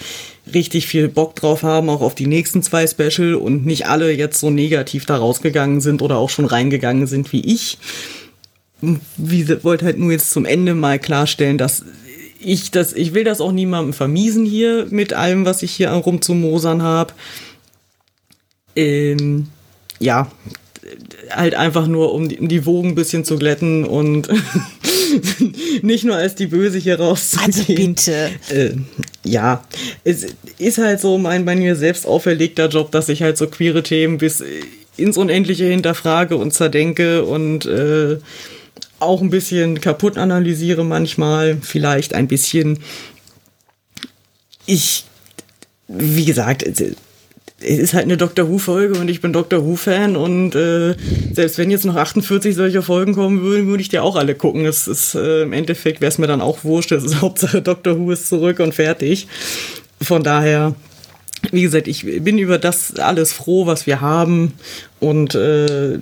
[0.53, 4.41] richtig viel Bock drauf haben, auch auf die nächsten zwei Special und nicht alle jetzt
[4.41, 7.79] so negativ da rausgegangen sind oder auch schon reingegangen sind wie ich.
[9.17, 11.85] Wie sie- wollte halt nur jetzt zum Ende mal klarstellen, dass
[12.41, 16.83] ich das, ich will das auch niemandem vermiesen hier mit allem, was ich hier rumzumosern
[16.83, 17.13] habe.
[18.75, 19.49] Ähm,
[19.99, 20.31] ja,
[21.31, 24.29] halt einfach nur, um die, um die Wogen ein bisschen zu glätten und
[25.83, 27.95] nicht nur als die Böse hier Also rauszugehen.
[27.95, 28.31] bitte.
[28.51, 28.73] Äh,
[29.25, 29.65] ja,
[30.05, 30.27] es
[30.59, 34.19] ist halt so mein bei mir selbst auferlegter Job, dass ich halt so queere Themen
[34.19, 34.43] bis
[34.97, 38.19] ins Unendliche hinterfrage und zerdenke und äh,
[38.99, 42.79] auch ein bisschen kaputt analysiere manchmal, vielleicht ein bisschen.
[44.67, 45.05] Ich,
[45.89, 46.63] wie gesagt,
[47.61, 50.95] es ist halt eine Doctor Who-Folge und ich bin Doctor Who-Fan und äh,
[51.33, 54.65] selbst wenn jetzt noch 48 solcher Folgen kommen würden, würde ich die auch alle gucken.
[54.65, 56.91] Das ist äh, im Endeffekt wäre es mir dann auch wurscht.
[56.91, 59.29] Das ist Hauptsache Doctor Who ist zurück und fertig.
[60.01, 60.75] Von daher
[61.53, 64.55] wie gesagt, ich bin über das alles froh, was wir haben
[64.99, 65.99] und äh,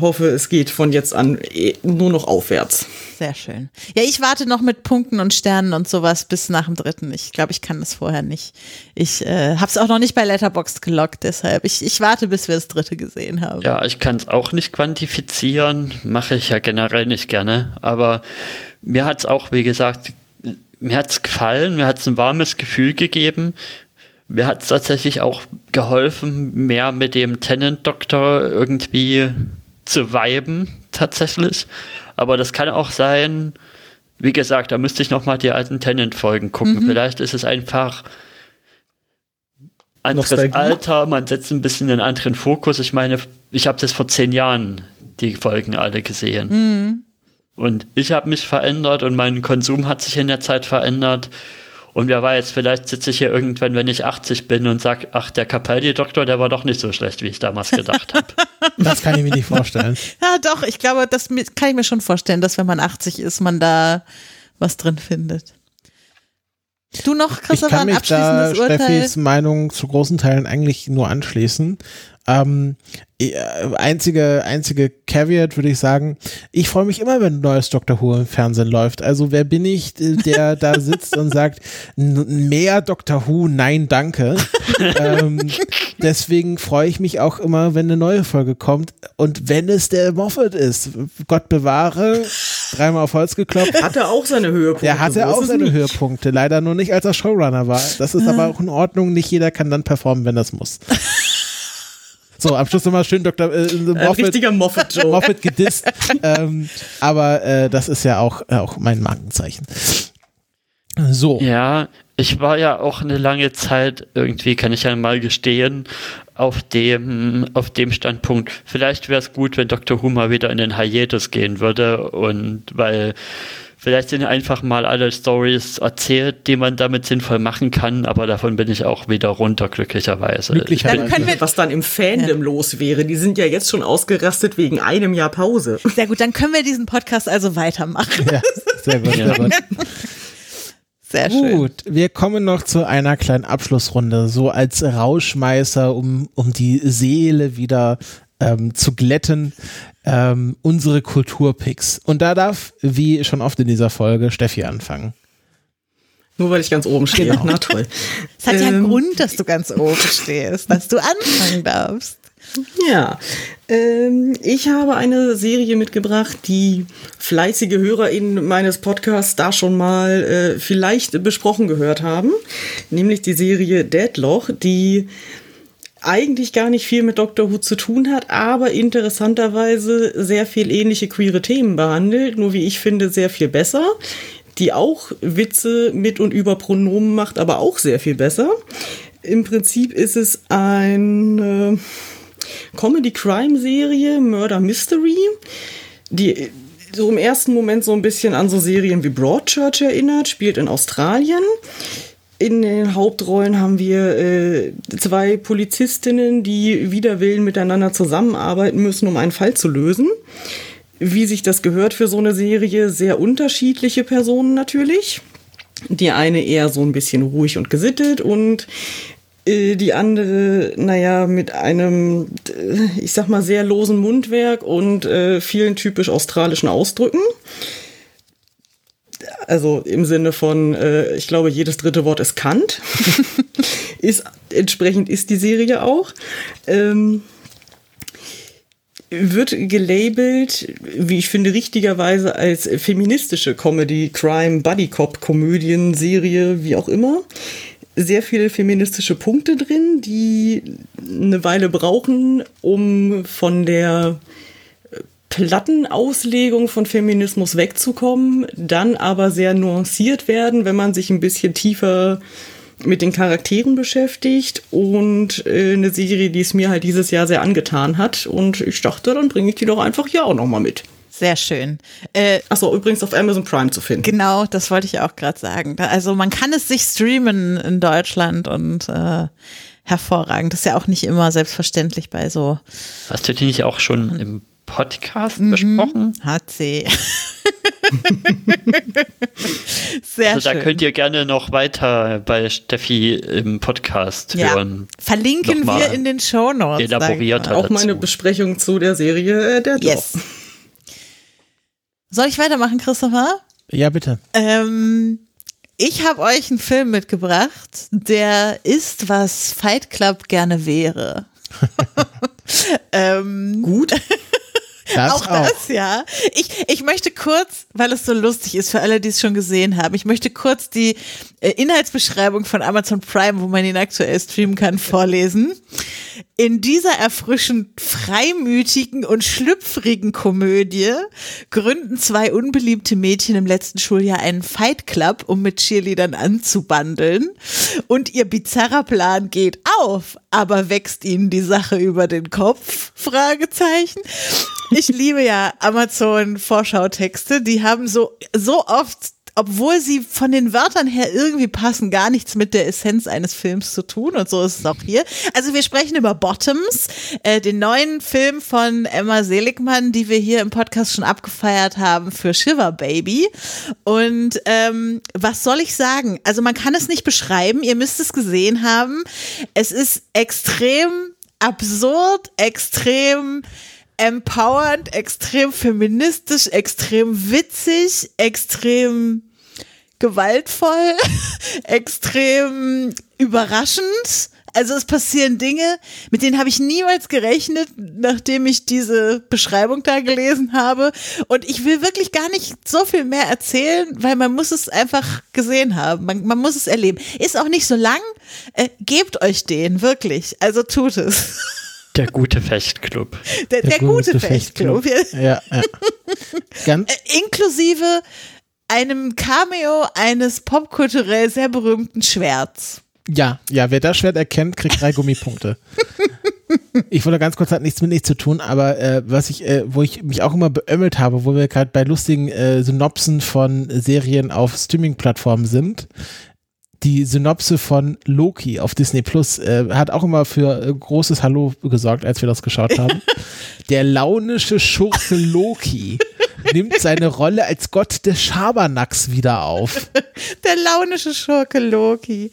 [0.00, 2.86] hoffe, es geht von jetzt an eh nur noch aufwärts.
[3.18, 3.70] Sehr schön.
[3.96, 7.12] Ja, ich warte noch mit Punkten und Sternen und sowas bis nach dem dritten.
[7.12, 8.54] Ich glaube, ich kann das vorher nicht.
[8.94, 11.64] Ich äh, habe es auch noch nicht bei Letterboxd gelockt, deshalb.
[11.64, 13.62] Ich, ich warte, bis wir das dritte gesehen haben.
[13.62, 18.22] Ja, ich kann es auch nicht quantifizieren, mache ich ja generell nicht gerne, aber
[18.82, 20.12] mir hat es auch, wie gesagt,
[20.80, 23.54] mir hat es gefallen, mir hat es ein warmes Gefühl gegeben
[24.28, 25.42] mir hat es tatsächlich auch
[25.72, 29.30] geholfen, mehr mit dem Tenant-Doktor irgendwie
[29.86, 31.66] zu viben, tatsächlich.
[32.16, 33.54] Aber das kann auch sein,
[34.18, 36.80] wie gesagt, da müsste ich nochmal die alten Tenant-Folgen gucken.
[36.80, 36.86] Mhm.
[36.86, 38.04] Vielleicht ist es einfach
[40.02, 42.78] anderes Alter, man setzt ein bisschen einen anderen Fokus.
[42.78, 43.18] Ich meine,
[43.50, 44.82] ich habe das vor zehn Jahren
[45.20, 46.48] die Folgen alle gesehen.
[46.48, 47.04] Mhm.
[47.56, 51.28] Und ich habe mich verändert und mein Konsum hat sich in der Zeit verändert.
[51.98, 55.32] Und wer weiß, vielleicht sitze ich hier irgendwann, wenn ich 80 bin und sage, ach,
[55.32, 58.26] der Capaldi-Doktor, der war doch nicht so schlecht, wie ich damals gedacht habe.
[58.76, 59.96] Das kann ich mir nicht vorstellen.
[60.22, 63.40] ja, doch, ich glaube, das kann ich mir schon vorstellen, dass wenn man 80 ist,
[63.40, 64.04] man da
[64.60, 65.54] was drin findet.
[67.04, 71.78] Du noch, Christopher, ich kann mich da Steffis Meinung zu großen Teilen eigentlich nur anschließen.
[72.28, 72.76] Ähm,
[73.20, 73.32] äh,
[73.76, 76.18] einzige, einzige Caveat würde ich sagen,
[76.52, 78.00] ich freue mich immer, wenn ein neues Dr.
[78.00, 79.02] Who im Fernsehen läuft.
[79.02, 81.60] Also wer bin ich, äh, der da sitzt und sagt,
[81.96, 83.26] mehr Dr.
[83.26, 84.36] Who, nein, danke.
[85.00, 85.50] ähm,
[86.00, 88.92] deswegen freue ich mich auch immer, wenn eine neue Folge kommt.
[89.16, 90.90] Und wenn es der Moffat ist,
[91.26, 92.22] Gott bewahre,
[92.72, 93.82] dreimal auf Holz geklopft.
[93.82, 94.84] Hatte auch seine Höhepunkte.
[94.84, 95.72] Der hatte auch seine nicht.
[95.72, 97.80] Höhepunkte, leider nur nicht, als er Showrunner war.
[97.98, 99.12] Das ist aber auch in Ordnung.
[99.12, 100.78] Nicht jeder kann dann performen, wenn das muss.
[102.40, 103.52] So, am Schluss nochmal schön Dr.
[103.52, 105.08] Äh, Moffat, richtiger Moffat-Joke.
[105.08, 105.84] Moffat gedisst.
[106.22, 106.70] ähm,
[107.00, 109.66] aber äh, das ist ja auch, äh, auch mein Markenzeichen.
[111.10, 111.40] So.
[111.40, 115.84] Ja, ich war ja auch eine lange Zeit, irgendwie kann ich ja mal gestehen,
[116.34, 120.08] auf dem, auf dem Standpunkt, vielleicht wäre es gut, wenn Dr.
[120.08, 123.14] Mal wieder in den Hiatus gehen würde und weil
[123.80, 128.56] Vielleicht sind einfach mal alle Stories erzählt, die man damit sinnvoll machen kann, aber davon
[128.56, 130.52] bin ich auch wieder runter, glücklicherweise.
[130.82, 132.44] Dann können wir, was dann im Fandom ja.
[132.44, 133.04] los wäre.
[133.04, 135.78] Die sind ja jetzt schon ausgerastet wegen einem Jahr Pause.
[135.94, 138.26] Sehr gut, dann können wir diesen Podcast also weitermachen.
[138.28, 138.42] Ja,
[138.82, 139.54] sehr gut, sehr gut.
[141.10, 141.56] Sehr schön.
[141.56, 147.56] Gut, wir kommen noch zu einer kleinen Abschlussrunde, so als Rauschmeißer, um, um die Seele
[147.56, 147.96] wieder
[148.40, 149.52] ähm, zu glätten
[150.04, 152.00] ähm, unsere Kulturpicks.
[152.04, 155.12] Und da darf, wie schon oft in dieser Folge, Steffi anfangen.
[156.38, 157.30] Nur weil ich ganz oben stehe.
[157.30, 157.42] Genau.
[157.44, 157.86] Na toll.
[158.38, 162.18] Es hat ähm, ja einen Grund, dass du ganz oben stehst, dass du anfangen darfst.
[162.88, 163.18] Ja,
[163.68, 166.86] ähm, ich habe eine Serie mitgebracht, die
[167.18, 172.30] fleißige HörerInnen meines Podcasts da schon mal äh, vielleicht besprochen gehört haben,
[172.90, 175.08] nämlich die Serie Deadloch, die
[176.00, 181.08] eigentlich gar nicht viel mit Doctor Who zu tun hat, aber interessanterweise sehr viel ähnliche
[181.08, 183.84] queere Themen behandelt, nur wie ich finde, sehr viel besser,
[184.58, 188.50] die auch Witze mit und über Pronomen macht, aber auch sehr viel besser.
[189.22, 191.78] Im Prinzip ist es eine
[192.76, 195.16] Comedy-Crime-Serie, Murder Mystery,
[196.10, 196.50] die
[196.94, 200.68] so im ersten Moment so ein bisschen an so Serien wie Broadchurch erinnert, spielt in
[200.68, 201.42] Australien
[202.38, 209.16] in den Hauptrollen haben wir äh, zwei Polizistinnen, die wider Willen miteinander zusammenarbeiten müssen, um
[209.16, 210.08] einen Fall zu lösen.
[211.00, 215.20] Wie sich das gehört für so eine Serie, sehr unterschiedliche Personen natürlich.
[215.88, 218.66] Die eine eher so ein bisschen ruhig und gesittet und
[219.44, 225.40] äh, die andere, naja, mit einem, äh, ich sag mal, sehr losen Mundwerk und äh,
[225.40, 227.20] vielen typisch australischen Ausdrücken
[229.46, 232.80] also im Sinne von, äh, ich glaube, jedes dritte Wort ist Kant.
[234.00, 236.12] ist, entsprechend ist die Serie auch.
[236.66, 237.22] Ähm,
[239.10, 246.76] wird gelabelt, wie ich finde, richtigerweise als feministische Comedy, Crime, Buddy Cop, Komödien, Serie, wie
[246.76, 247.22] auch immer.
[247.96, 250.62] Sehr viele feministische Punkte drin, die
[250.98, 254.20] eine Weile brauchen, um von der
[255.28, 262.20] Plattenauslegung von Feminismus wegzukommen, dann aber sehr nuanciert werden, wenn man sich ein bisschen tiefer
[262.84, 267.42] mit den Charakteren beschäftigt und äh, eine Serie, die es mir halt dieses Jahr sehr
[267.42, 268.26] angetan hat.
[268.26, 270.84] Und ich dachte, dann bringe ich die doch einfach hier auch nochmal mit.
[271.10, 271.78] Sehr schön.
[272.12, 274.04] Äh, Achso, übrigens auf Amazon Prime zu finden.
[274.04, 275.76] Genau, das wollte ich auch gerade sagen.
[275.78, 279.26] Also man kann es sich streamen in Deutschland und äh,
[279.82, 280.52] hervorragend.
[280.52, 282.60] Das ist ja auch nicht immer selbstverständlich bei so.
[283.10, 286.12] Hast du die nicht auch schon im Podcast mhm, besprochen?
[286.22, 286.84] Hat sie.
[290.02, 290.62] Sehr also da schön.
[290.62, 294.54] könnt ihr gerne noch weiter bei Steffi im Podcast ja.
[294.54, 294.88] hören.
[294.98, 296.86] Verlinken Nochmal wir in den Shownotes.
[296.86, 297.56] elaborierter.
[297.56, 298.00] Auch meine dazu.
[298.00, 300.12] Besprechung zu der Serie äh, Der Yes.
[300.12, 300.24] Dorf.
[302.10, 303.40] Soll ich weitermachen, Christopher?
[303.70, 304.18] Ja, bitte.
[304.34, 305.18] Ähm,
[305.78, 311.24] ich habe euch einen Film mitgebracht, der ist, was Fight Club gerne wäre.
[312.92, 313.94] ähm, Gut.
[314.94, 316.04] Das auch, das, ja.
[316.34, 319.76] Ich, ich möchte kurz, weil es so lustig ist für alle, die es schon gesehen
[319.76, 320.96] haben, ich möchte kurz die
[321.40, 325.52] äh, Inhaltsbeschreibung von Amazon Prime, wo man ihn aktuell streamen kann, vorlesen.
[326.36, 330.92] In dieser erfrischend freimütigen und schlüpfrigen Komödie
[331.50, 337.28] gründen zwei unbeliebte Mädchen im letzten Schuljahr einen Fight Club, um mit Cheerleadern anzubandeln.
[337.86, 342.92] Und ihr bizarrer Plan geht auf, aber wächst ihnen die Sache über den Kopf?
[342.94, 344.00] Fragezeichen.
[344.70, 350.88] Ich liebe ja Amazon Vorschautexte, die haben so, so oft obwohl sie von den Wörtern
[350.88, 354.16] her irgendwie passen, gar nichts mit der Essenz eines Films zu tun.
[354.16, 355.04] Und so ist es auch hier.
[355.32, 356.88] Also wir sprechen über Bottoms,
[357.22, 362.10] äh, den neuen Film von Emma Seligmann, die wir hier im Podcast schon abgefeiert haben
[362.10, 363.28] für Shiver Baby.
[363.84, 366.18] Und ähm, was soll ich sagen?
[366.24, 369.04] Also man kann es nicht beschreiben, ihr müsst es gesehen haben.
[369.54, 370.90] Es ist extrem
[371.38, 373.44] absurd, extrem
[373.98, 379.22] empowernd, extrem feministisch, extrem witzig, extrem
[379.98, 380.94] gewaltvoll,
[381.64, 384.30] extrem überraschend.
[384.54, 385.78] Also es passieren Dinge,
[386.10, 390.90] mit denen habe ich niemals gerechnet, nachdem ich diese Beschreibung da gelesen habe.
[391.28, 395.22] Und ich will wirklich gar nicht so viel mehr erzählen, weil man muss es einfach
[395.32, 396.06] gesehen haben.
[396.06, 396.98] Man, man muss es erleben.
[397.18, 398.00] Ist auch nicht so lang.
[398.54, 400.36] Äh, gebt euch den, wirklich.
[400.40, 401.38] Also tut es.
[401.98, 403.18] Der gute Fechtclub.
[403.50, 404.84] Der, der, gute Fechtclub.
[405.12, 405.62] Ja, ja.
[406.64, 408.02] Ganz, Äh, Inklusive
[408.68, 412.82] einem Cameo eines popkulturell sehr berühmten Schwerts.
[413.08, 415.58] ja, ja, wer das Schwert erkennt, kriegt drei Gummipunkte.
[416.90, 419.64] Ich wollte ganz kurz, hat nichts mit nichts zu tun, aber äh, was ich, äh,
[419.66, 423.68] wo ich mich auch immer beömmelt habe, wo wir gerade bei lustigen äh, Synopsen von
[423.68, 425.88] Serien auf Streaming-Plattformen sind,
[426.82, 431.52] die Synopse von Loki auf Disney Plus äh, hat auch immer für äh, großes Hallo
[431.62, 433.02] gesorgt, als wir das geschaut haben.
[433.68, 435.98] Der launische Schurke Loki
[436.52, 439.90] nimmt seine Rolle als Gott des Schabernacks wieder auf.
[440.44, 442.30] Der launische Schurke Loki.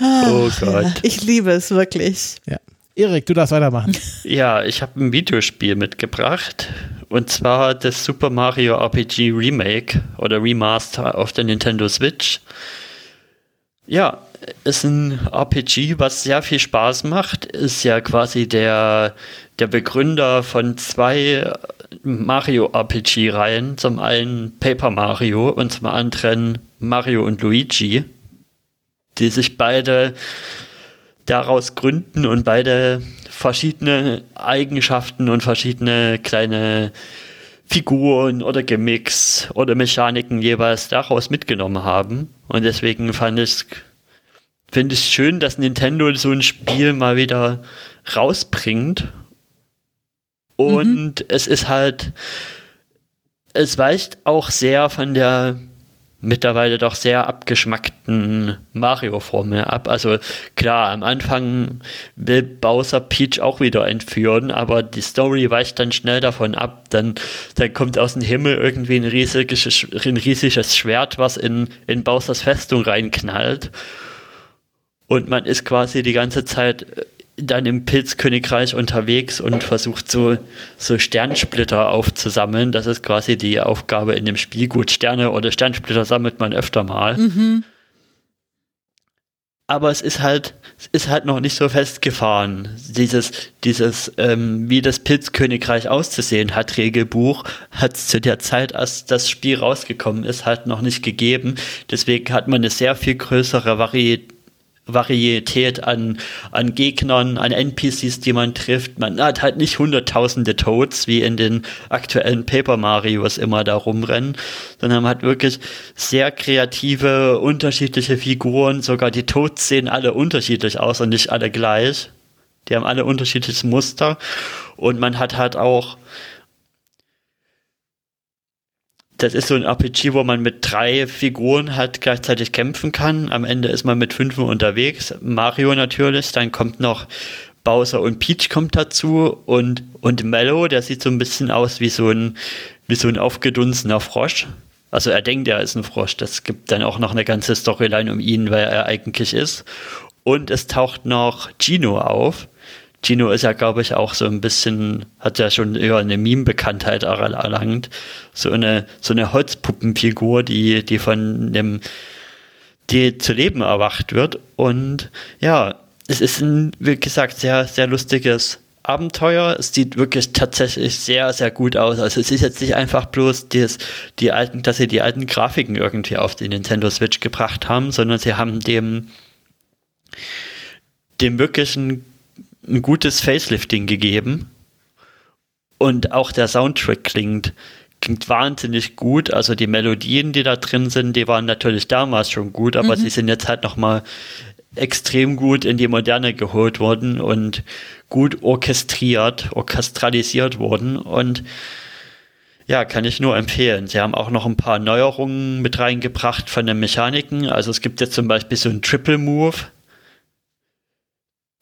[0.00, 0.92] Oh Gott.
[1.02, 2.36] Ich liebe es wirklich.
[2.46, 2.58] Ja.
[2.94, 3.96] Erik, du darfst weitermachen.
[4.24, 6.68] Ja, ich habe ein Videospiel mitgebracht.
[7.08, 12.40] Und zwar das Super Mario RPG Remake oder Remaster auf der Nintendo Switch.
[13.86, 14.18] Ja,
[14.64, 17.46] ist ein RPG, was sehr viel Spaß macht.
[17.46, 19.14] Ist ja quasi der,
[19.58, 21.52] der Begründer von zwei
[22.02, 23.78] Mario RPG-Reihen.
[23.78, 28.04] Zum einen Paper Mario und zum anderen Mario und Luigi.
[29.18, 30.14] Die sich beide
[31.24, 36.92] daraus gründen und beide verschiedene Eigenschaften und verschiedene kleine
[37.66, 42.32] Figuren oder Gimmicks oder Mechaniken jeweils daraus mitgenommen haben.
[42.48, 43.64] Und deswegen fand ich
[44.70, 47.62] finde ich schön, dass Nintendo so ein Spiel mal wieder
[48.14, 49.12] rausbringt.
[50.56, 52.12] Und es ist halt,
[53.52, 55.58] es weicht auch sehr von der
[56.20, 59.88] mittlerweile doch sehr abgeschmackten Mario-Formel ab.
[59.88, 60.18] Also
[60.54, 61.80] klar, am Anfang
[62.16, 66.88] will Bowser Peach auch wieder entführen, aber die Story weicht dann schnell davon ab.
[66.90, 67.14] Dann,
[67.56, 72.42] dann kommt aus dem Himmel irgendwie ein riesiges, ein riesiges Schwert, was in, in Bowsers
[72.42, 73.70] Festung reinknallt.
[75.06, 76.86] Und man ist quasi die ganze Zeit
[77.36, 80.38] dann im Pilzkönigreich unterwegs und versucht so,
[80.78, 82.72] so Sternsplitter aufzusammeln.
[82.72, 84.68] Das ist quasi die Aufgabe in dem Spiel.
[84.68, 87.16] Gut, Sterne oder Sternsplitter sammelt man öfter mal.
[87.18, 87.64] Mhm.
[89.68, 92.68] Aber es ist halt, es ist halt noch nicht so festgefahren.
[92.88, 93.32] Dieses,
[93.64, 97.42] dieses, ähm, wie das Pilzkönigreich auszusehen hat, Regelbuch,
[97.72, 101.56] hat es zu der Zeit, als das Spiel rausgekommen ist, halt noch nicht gegeben.
[101.90, 104.35] Deswegen hat man eine sehr viel größere Varietät
[104.86, 106.18] Varietät an,
[106.52, 108.98] an Gegnern, an NPCs, die man trifft.
[108.98, 114.36] Man hat halt nicht hunderttausende Toads, wie in den aktuellen Paper Marios immer da rumrennen,
[114.80, 115.58] sondern man hat wirklich
[115.96, 118.80] sehr kreative, unterschiedliche Figuren.
[118.82, 122.10] Sogar die Toads sehen alle unterschiedlich aus und nicht alle gleich.
[122.68, 124.18] Die haben alle unterschiedliches Muster.
[124.76, 125.96] Und man hat halt auch
[129.18, 133.32] das ist so ein RPG, wo man mit drei Figuren halt gleichzeitig kämpfen kann.
[133.32, 135.14] Am Ende ist man mit fünf unterwegs.
[135.20, 137.06] Mario natürlich, dann kommt noch
[137.64, 141.88] Bowser und Peach kommt dazu und, und Mello, der sieht so ein bisschen aus wie
[141.88, 142.36] so ein,
[142.86, 144.46] wie so ein aufgedunsener Frosch.
[144.90, 146.16] Also er denkt, er ist ein Frosch.
[146.16, 149.64] Das gibt dann auch noch eine ganze Storyline um ihn, wer er eigentlich ist.
[150.22, 152.48] Und es taucht noch Gino auf.
[153.02, 157.02] Gino ist ja, glaube ich, auch so ein bisschen, hat ja schon eher eine Meme-Bekanntheit
[157.02, 157.90] erlangt.
[158.32, 161.80] So eine, so eine Holzpuppenfigur, die, die von dem,
[162.90, 164.38] die zu Leben erwacht wird.
[164.56, 165.10] Und
[165.40, 165.76] ja,
[166.08, 169.56] es ist ein, wie gesagt, sehr, sehr lustiges Abenteuer.
[169.58, 171.98] Es sieht wirklich tatsächlich sehr, sehr gut aus.
[171.98, 173.78] Also es ist jetzt nicht einfach bloß das,
[174.18, 178.18] die alten, dass sie die alten Grafiken irgendwie auf die Nintendo Switch gebracht haben, sondern
[178.18, 179.08] sie haben dem,
[181.20, 181.78] dem wirklich
[182.68, 184.50] ein, gutes Facelifting gegeben.
[185.78, 187.52] Und auch der Soundtrack klingt,
[188.00, 189.32] klingt wahnsinnig gut.
[189.32, 193.00] Also die Melodien, die da drin sind, die waren natürlich damals schon gut, aber mhm.
[193.00, 194.02] sie sind jetzt halt nochmal
[194.74, 197.62] extrem gut in die Moderne geholt worden und
[198.08, 201.42] gut orchestriert, orchestralisiert worden und
[202.66, 203.86] ja, kann ich nur empfehlen.
[203.86, 207.48] Sie haben auch noch ein paar Neuerungen mit reingebracht von den Mechaniken.
[207.48, 209.56] Also es gibt jetzt zum Beispiel so einen Triple Move.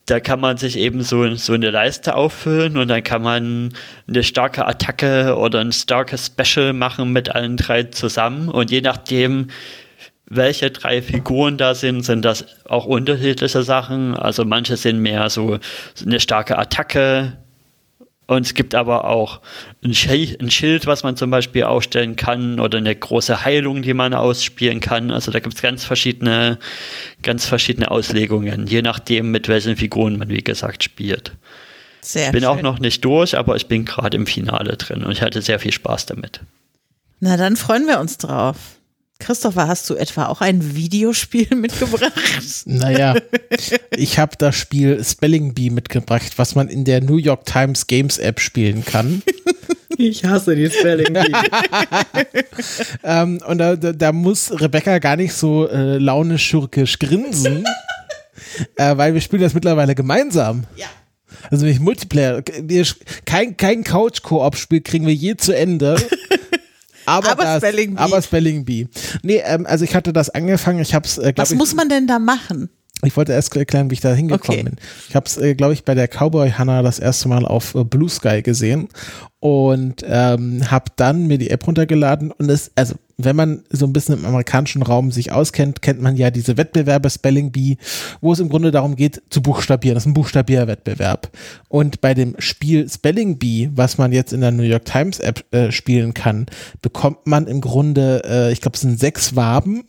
[0.06, 3.72] Da kann man sich eben so, so eine Leiste auffüllen und dann kann man
[4.06, 8.50] eine starke Attacke oder ein starkes Special machen mit allen drei zusammen.
[8.50, 9.48] Und je nachdem,
[10.26, 14.14] welche drei Figuren da sind, sind das auch unterschiedliche Sachen.
[14.14, 15.58] Also manche sind mehr so
[16.04, 17.38] eine starke Attacke.
[18.26, 19.40] Und es gibt aber auch
[19.82, 24.80] ein, Schild, was man zum Beispiel aufstellen kann oder eine große Heilung, die man ausspielen
[24.80, 25.10] kann.
[25.10, 26.58] Also da gibt es ganz verschiedene,
[27.22, 31.32] ganz verschiedene Auslegungen, je nachdem, mit welchen Figuren man, wie gesagt, spielt.
[32.00, 32.50] Sehr ich bin schön.
[32.50, 35.58] auch noch nicht durch, aber ich bin gerade im Finale drin und ich hatte sehr
[35.58, 36.40] viel Spaß damit.
[37.20, 38.73] Na, dann freuen wir uns drauf.
[39.20, 42.12] Christopher, hast du etwa auch ein Videospiel mitgebracht?
[42.66, 43.16] Naja,
[43.96, 48.18] ich habe das Spiel Spelling Bee mitgebracht, was man in der New York Times Games
[48.18, 49.22] App spielen kann.
[49.96, 51.32] Ich hasse die Spelling Bee.
[53.04, 57.64] ähm, und da, da, muss Rebecca gar nicht so äh, launisch-schurkisch grinsen,
[58.76, 60.64] äh, weil wir spielen das mittlerweile gemeinsam.
[60.76, 60.86] Ja.
[61.50, 62.42] Also nicht Multiplayer,
[63.24, 65.96] kein, kein Couch-Koop-Spiel kriegen wir je zu Ende.
[67.06, 68.00] Aber, aber das, Spelling Bee.
[68.00, 68.88] Aber Spelling Bee.
[69.22, 70.80] Nee, ähm, also ich hatte das angefangen.
[70.80, 72.70] Ich hab's, äh, Was ich, muss man denn da machen?
[73.02, 74.70] Ich wollte erst erklären, wie ich da hingekommen okay.
[74.70, 74.76] bin.
[75.08, 77.84] Ich habe es, äh, glaube ich, bei der Cowboy Hannah das erste Mal auf äh,
[77.84, 78.88] Blue Sky gesehen
[79.40, 83.92] und ähm, habe dann mir die App runtergeladen und es, also wenn man so ein
[83.92, 87.76] bisschen im amerikanischen Raum sich auskennt, kennt man ja diese Wettbewerbe Spelling Bee,
[88.20, 89.94] wo es im Grunde darum geht, zu buchstabieren.
[89.94, 91.30] Das ist ein Buchstabierwettbewerb.
[91.68, 95.44] Und bei dem Spiel Spelling Bee, was man jetzt in der New York Times App
[95.52, 96.46] äh, spielen kann,
[96.82, 99.84] bekommt man im Grunde, äh, ich glaube, es sind sechs Waben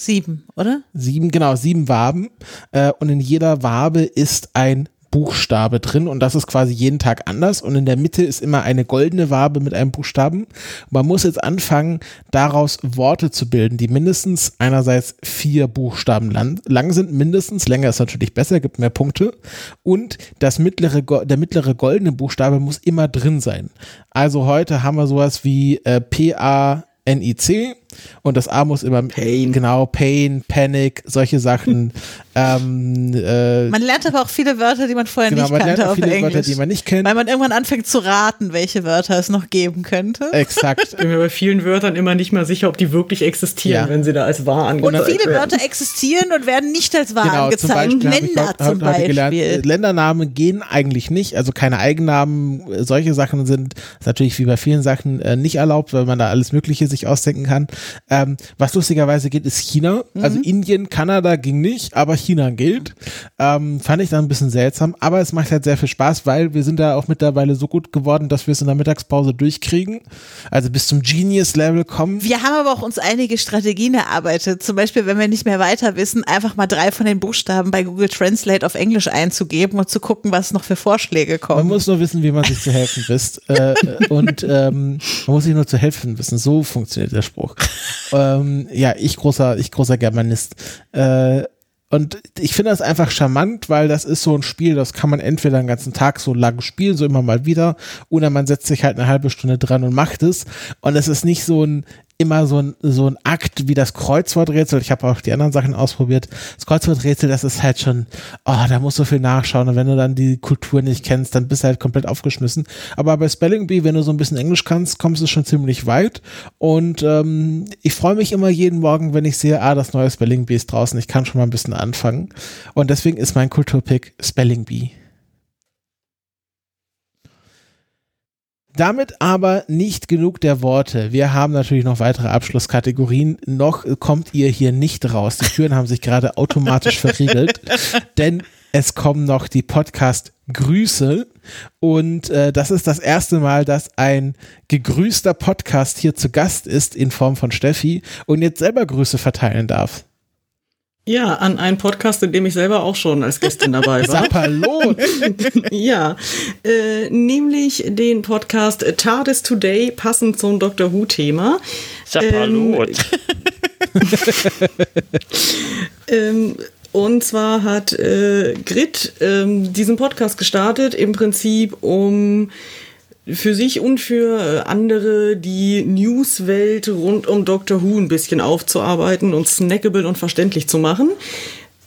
[0.00, 0.82] Sieben, oder?
[0.94, 2.30] Sieben, genau, sieben Waben.
[2.70, 7.22] Äh, und in jeder Wabe ist ein Buchstabe drin und das ist quasi jeden Tag
[7.26, 10.46] anders und in der Mitte ist immer eine goldene Wabe mit einem Buchstaben.
[10.90, 16.92] Man muss jetzt anfangen, daraus Worte zu bilden, die mindestens einerseits vier Buchstaben lang, lang
[16.92, 19.32] sind, mindestens, länger ist natürlich besser, gibt mehr Punkte
[19.82, 23.70] und das mittlere, der mittlere goldene Buchstabe muss immer drin sein.
[24.10, 27.76] Also heute haben wir sowas wie äh, PA NIC
[28.22, 29.52] und das A muss immer Pain.
[29.52, 31.92] genau Pain, Panic, solche Sachen.
[32.34, 35.76] ähm, äh, man lernt aber auch viele Wörter, die man vorher genau, nicht man kannte
[35.76, 38.52] lernt auch viele Englisch, Wörter, die man nicht kennt, weil man irgendwann anfängt zu raten,
[38.52, 40.32] welche Wörter es noch geben könnte.
[40.32, 40.88] Exakt.
[40.90, 43.88] Ich bin mir bei vielen Wörtern immer nicht mal sicher, ob die wirklich existieren, ja.
[43.88, 45.00] wenn sie da als wahr angezeigt werden.
[45.00, 45.50] Und viele werden.
[45.50, 47.90] Wörter existieren und werden nicht als wahr genau, angezeigt.
[47.90, 49.06] Zum Länder ich, zum Beispiel.
[49.08, 52.84] Gelernt, Ländernamen gehen eigentlich nicht, also keine Eigennamen.
[52.84, 56.52] Solche Sachen sind natürlich wie bei vielen Sachen äh, nicht erlaubt, weil man da alles
[56.52, 57.66] Mögliche sich ausdenken kann.
[58.10, 60.04] Ähm, was lustigerweise geht, ist China.
[60.14, 60.24] Mhm.
[60.24, 62.94] Also Indien, Kanada ging nicht, aber China gilt.
[63.38, 66.54] Ähm, fand ich dann ein bisschen seltsam, aber es macht halt sehr viel Spaß, weil
[66.54, 70.00] wir sind da auch mittlerweile so gut geworden, dass wir es in der Mittagspause durchkriegen.
[70.50, 72.22] Also bis zum Genius-Level kommen.
[72.22, 74.62] Wir haben aber auch uns einige Strategien erarbeitet.
[74.62, 77.82] Zum Beispiel, wenn wir nicht mehr weiter wissen, einfach mal drei von den Buchstaben bei
[77.82, 81.60] Google Translate auf Englisch einzugeben und zu gucken, was noch für Vorschläge kommen.
[81.60, 83.42] Man muss nur wissen, wie man sich zu helfen wisst.
[83.48, 83.74] äh,
[84.08, 86.38] und ähm, man muss sich nur zu helfen wissen.
[86.38, 87.54] So funktioniert der Spruch.
[88.12, 90.54] ähm, ja, ich großer, ich großer Germanist.
[90.92, 91.44] Äh,
[91.90, 95.20] und ich finde das einfach charmant, weil das ist so ein Spiel, das kann man
[95.20, 97.76] entweder den ganzen Tag so lang spielen, so immer mal wieder,
[98.10, 100.44] oder man setzt sich halt eine halbe Stunde dran und macht es.
[100.82, 101.86] Und es ist nicht so ein,
[102.20, 104.80] immer so ein, so ein Akt wie das Kreuzworträtsel.
[104.80, 106.28] Ich habe auch die anderen Sachen ausprobiert.
[106.56, 108.06] Das Kreuzworträtsel, das ist halt schon,
[108.44, 109.68] oh, da musst du viel nachschauen.
[109.68, 112.64] Und wenn du dann die Kultur nicht kennst, dann bist du halt komplett aufgeschmissen.
[112.96, 115.86] Aber bei Spelling Bee, wenn du so ein bisschen Englisch kannst, kommst du schon ziemlich
[115.86, 116.20] weit.
[116.58, 120.44] Und ähm, ich freue mich immer jeden Morgen, wenn ich sehe, ah, das neue Spelling
[120.44, 120.98] Bee ist draußen.
[120.98, 122.30] Ich kann schon mal ein bisschen anfangen.
[122.74, 124.90] Und deswegen ist mein Kulturpick Spelling Bee.
[128.78, 131.10] Damit aber nicht genug der Worte.
[131.10, 133.36] Wir haben natürlich noch weitere Abschlusskategorien.
[133.44, 135.38] Noch kommt ihr hier nicht raus.
[135.38, 137.60] Die Türen haben sich gerade automatisch verriegelt,
[138.18, 141.26] denn es kommen noch die Podcast Grüße
[141.80, 144.34] und äh, das ist das erste Mal, dass ein
[144.68, 149.66] gegrüßter Podcast hier zu Gast ist in Form von Steffi und jetzt selber Grüße verteilen
[149.66, 150.04] darf.
[151.08, 154.24] Ja, an einen Podcast, in dem ich selber auch schon als Gästin dabei war.
[154.24, 154.98] Sapperlot!
[155.70, 156.16] ja,
[156.62, 161.60] äh, nämlich den Podcast TARDIS Today, passend zum Doctor Who-Thema.
[162.04, 162.90] Sapperlot.
[166.08, 166.56] Ähm, ähm,
[166.92, 172.50] und zwar hat äh, Grit ähm, diesen Podcast gestartet, im Prinzip um
[173.32, 179.48] für sich und für andere die Newswelt rund um Doctor Who ein bisschen aufzuarbeiten und
[179.48, 181.10] snackable und verständlich zu machen.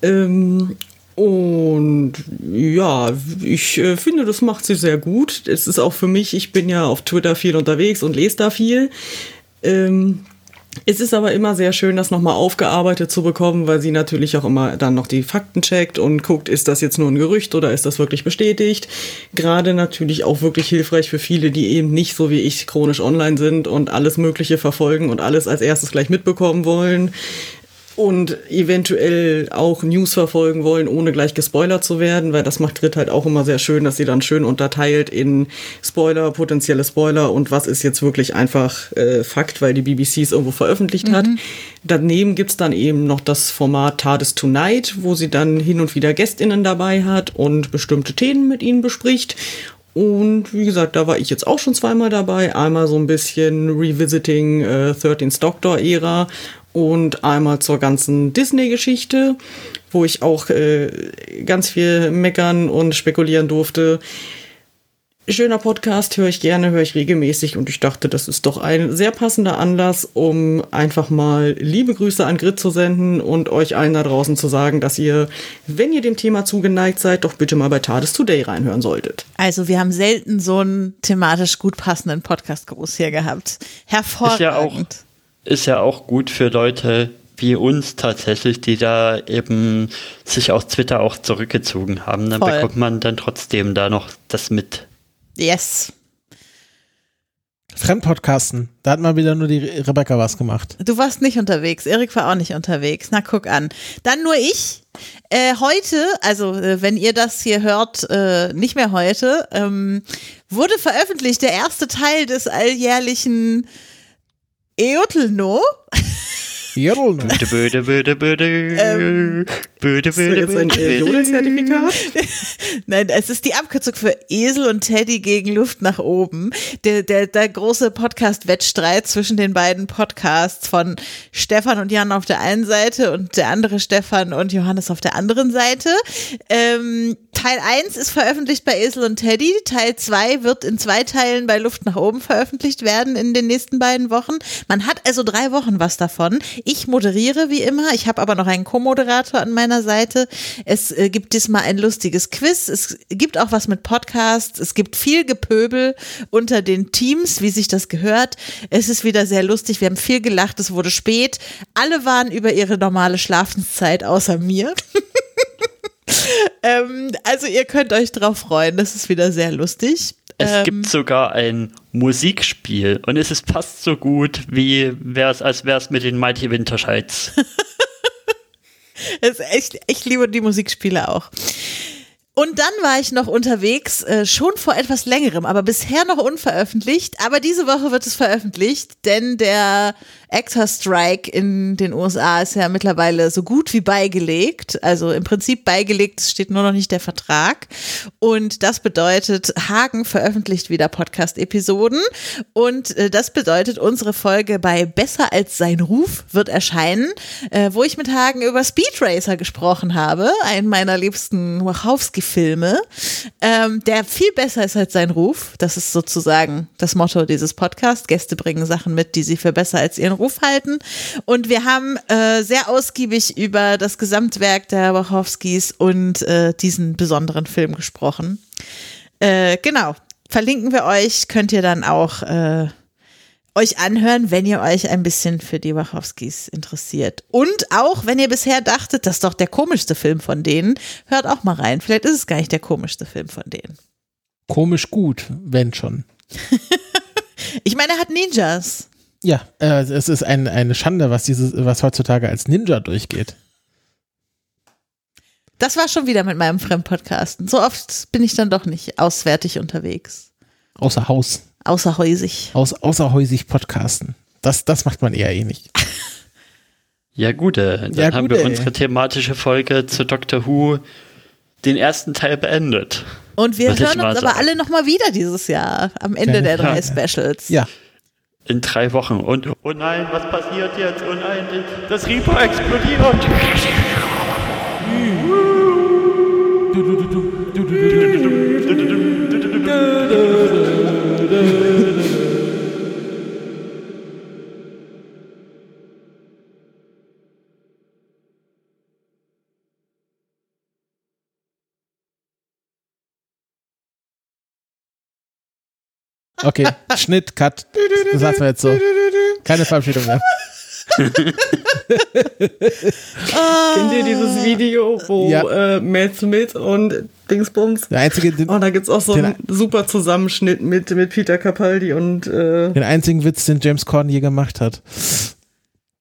[0.02, 0.78] Ähm,
[1.16, 2.14] und
[2.52, 3.12] ja,
[3.44, 5.44] ich äh, finde, das macht sie sehr gut.
[5.48, 8.50] Es ist auch für mich, ich bin ja auf Twitter viel unterwegs und lese da
[8.50, 8.90] viel.
[9.62, 10.26] Ähm,
[10.86, 14.46] es ist aber immer sehr schön, das nochmal aufgearbeitet zu bekommen, weil sie natürlich auch
[14.46, 17.72] immer dann noch die Fakten checkt und guckt, ist das jetzt nur ein Gerücht oder
[17.72, 18.88] ist das wirklich bestätigt.
[19.36, 23.38] Gerade natürlich auch wirklich hilfreich für viele, die eben nicht so wie ich chronisch online
[23.38, 27.12] sind und alles Mögliche verfolgen und alles als erstes gleich mitbekommen wollen
[27.96, 32.96] und eventuell auch News verfolgen wollen, ohne gleich gespoilert zu werden, weil das macht Grit
[32.96, 35.48] halt auch immer sehr schön, dass sie dann schön unterteilt in
[35.82, 40.32] Spoiler, potenzielle Spoiler und was ist jetzt wirklich einfach äh, Fakt, weil die BBC es
[40.32, 41.16] irgendwo veröffentlicht mhm.
[41.16, 41.26] hat.
[41.84, 46.14] Daneben gibt's dann eben noch das Format TARDIS Tonight, wo sie dann hin und wieder
[46.14, 49.36] GästInnen dabei hat und bestimmte Themen mit ihnen bespricht.
[49.94, 52.56] Und wie gesagt, da war ich jetzt auch schon zweimal dabei.
[52.56, 56.28] Einmal so ein bisschen Revisiting äh, 13th Doctor Ära
[56.74, 59.36] und einmal zur ganzen Disney-Geschichte,
[59.92, 60.90] wo ich auch äh,
[61.46, 64.00] ganz viel meckern und spekulieren durfte.
[65.28, 68.96] Schöner Podcast, höre ich gerne, höre ich regelmäßig und ich dachte, das ist doch ein
[68.96, 73.94] sehr passender Anlass, um einfach mal liebe Grüße an Grit zu senden und euch allen
[73.94, 75.30] da draußen zu sagen, dass ihr,
[75.68, 79.26] wenn ihr dem Thema zugeneigt seid, doch bitte mal bei TARDIS Today reinhören solltet.
[79.38, 83.60] Also wir haben selten so einen thematisch gut passenden Podcast-Gruß hier gehabt.
[83.86, 84.34] Hervorragend.
[84.34, 84.76] Ist ja auch
[85.44, 89.90] ist ja auch gut für Leute wie uns tatsächlich, die da eben
[90.24, 92.30] sich aus Twitter auch zurückgezogen haben.
[92.30, 92.52] Dann Voll.
[92.52, 94.88] bekommt man dann trotzdem da noch das mit.
[95.36, 95.92] Yes.
[97.76, 98.70] Fremdpodcasten.
[98.84, 100.78] Da hat mal wieder nur die Rebecca was gemacht.
[100.84, 101.86] Du warst nicht unterwegs.
[101.86, 103.08] Erik war auch nicht unterwegs.
[103.12, 103.70] Na, guck an.
[104.04, 104.84] Dann nur ich.
[105.30, 110.04] Äh, heute, also äh, wenn ihr das hier hört, äh, nicht mehr heute, ähm,
[110.50, 113.68] wurde veröffentlicht der erste Teil des alljährlichen
[114.82, 115.62] Eotelno.
[116.76, 117.28] Jodeln.
[117.50, 119.46] Böde, böde, böde, ähm,
[119.80, 120.98] böde, böde, böde, böde.
[121.00, 121.94] Jodelzertifikat?
[122.86, 126.52] Nein, es ist die Abkürzung für Esel und Teddy gegen Luft nach oben.
[126.86, 130.96] Der, der, der große Podcast-Wettstreit zwischen den beiden Podcasts von
[131.32, 135.16] Stefan und Jan auf der einen Seite und der andere Stefan und Johannes auf der
[135.16, 135.90] anderen Seite.
[136.50, 139.54] Ähm, Teil 1 ist veröffentlicht bei Esel und Teddy.
[139.66, 143.80] Teil 2 wird in zwei Teilen bei Luft nach oben veröffentlicht werden in den nächsten
[143.80, 144.36] beiden Wochen.
[144.68, 146.40] Man hat also drei Wochen was davon.
[146.66, 147.94] Ich moderiere wie immer.
[147.94, 150.28] Ich habe aber noch einen Co-Moderator an meiner Seite.
[150.66, 152.68] Es äh, gibt diesmal ein lustiges Quiz.
[152.68, 154.60] Es gibt auch was mit Podcasts.
[154.60, 155.96] Es gibt viel Gepöbel
[156.30, 158.36] unter den Teams, wie sich das gehört.
[158.70, 159.82] Es ist wieder sehr lustig.
[159.82, 160.60] Wir haben viel gelacht.
[160.60, 161.40] Es wurde spät.
[161.74, 164.74] Alle waren über ihre normale Schlafenszeit außer mir.
[166.64, 168.78] ähm, also ihr könnt euch drauf freuen.
[168.78, 170.16] Das ist wieder sehr lustig.
[170.42, 175.66] Es ähm, gibt sogar ein Musikspiel und es ist fast so gut, wie wär's, als
[175.66, 177.34] wäre es mit den Mighty Winterscheids.
[179.22, 181.30] echt, ich liebe die Musikspiele auch.
[182.34, 187.16] Und dann war ich noch unterwegs, äh, schon vor etwas längerem, aber bisher noch unveröffentlicht.
[187.26, 189.94] Aber diese Woche wird es veröffentlicht, denn der
[190.30, 194.82] Actor Strike in den USA ist ja mittlerweile so gut wie beigelegt.
[194.82, 197.68] Also im Prinzip beigelegt, es steht nur noch nicht der Vertrag.
[198.20, 202.02] Und das bedeutet, Hagen veröffentlicht wieder Podcast-Episoden.
[202.54, 207.12] Und äh, das bedeutet, unsere Folge bei Besser als sein Ruf wird erscheinen,
[207.50, 211.60] äh, wo ich mit Hagen über Speed Racer gesprochen habe, einen meiner liebsten
[212.22, 212.82] Wachowski-Filme,
[213.42, 215.54] ähm, der viel besser ist als sein Ruf.
[215.58, 218.08] Das ist sozusagen das Motto dieses Podcasts.
[218.08, 220.80] Gäste bringen Sachen mit, die sie für besser als ihren Ruf halten.
[221.26, 227.46] Und wir haben äh, sehr ausgiebig über das Gesamtwerk der Wachowskis und äh, diesen besonderen
[227.46, 228.42] Film gesprochen.
[229.20, 229.96] Äh, genau.
[230.30, 232.68] Verlinken wir euch, könnt ihr dann auch äh,
[233.56, 237.24] euch anhören, wenn ihr euch ein bisschen für die Wachowskis interessiert.
[237.30, 241.28] Und auch, wenn ihr bisher dachtet, das ist doch der komischste Film von denen, hört
[241.28, 241.82] auch mal rein.
[241.82, 243.78] Vielleicht ist es gar nicht der komischste Film von denen.
[244.48, 246.06] Komisch gut, wenn schon.
[247.64, 248.88] Ich meine, er hat Ninjas.
[249.24, 253.36] Ja, äh, es ist ein, eine Schande, was dieses, was heutzutage als Ninja durchgeht.
[255.60, 257.48] Das war schon wieder mit meinem Fremdpodcasten.
[257.48, 260.32] So oft bin ich dann doch nicht auswärtig unterwegs.
[260.76, 261.44] Außer Haus.
[261.64, 262.52] Außerhäusig.
[262.54, 264.16] Aus, außerhäusig podcasten.
[264.42, 265.70] Das, das macht man eher eh nicht.
[267.14, 268.46] Ja, gut, äh, dann Ja, haben gut, wir ey.
[268.46, 270.80] unsere thematische Folge zu Doctor Who
[271.66, 273.06] den ersten Teil beendet.
[273.36, 275.92] Und wir hören uns aber alle nochmal wieder dieses Jahr.
[276.00, 277.08] Am Ende Keine der drei Frage.
[277.10, 277.50] Specials.
[277.50, 277.68] Ja.
[278.46, 279.20] In drei Wochen.
[279.20, 281.04] Und oh nein, was passiert jetzt?
[281.08, 283.16] Oh nein, das Reaper explodiert.
[306.44, 307.66] Okay, Schnitt, Cut.
[308.14, 308.78] Das lassen wir jetzt so.
[309.44, 310.22] Keine Verabschiedung mehr.
[310.98, 311.18] Kennt
[313.94, 315.78] ihr dieses Video, wo Ja.
[315.78, 316.94] äh, Matt Smith und
[317.30, 317.88] Dingsbums?
[317.90, 321.94] Der einzige, den, Oh, da gibt's auch so einen super Zusammenschnitt mit, mit Peter Capaldi
[321.94, 324.82] und äh, den einzigen Witz, den James Corden je gemacht hat.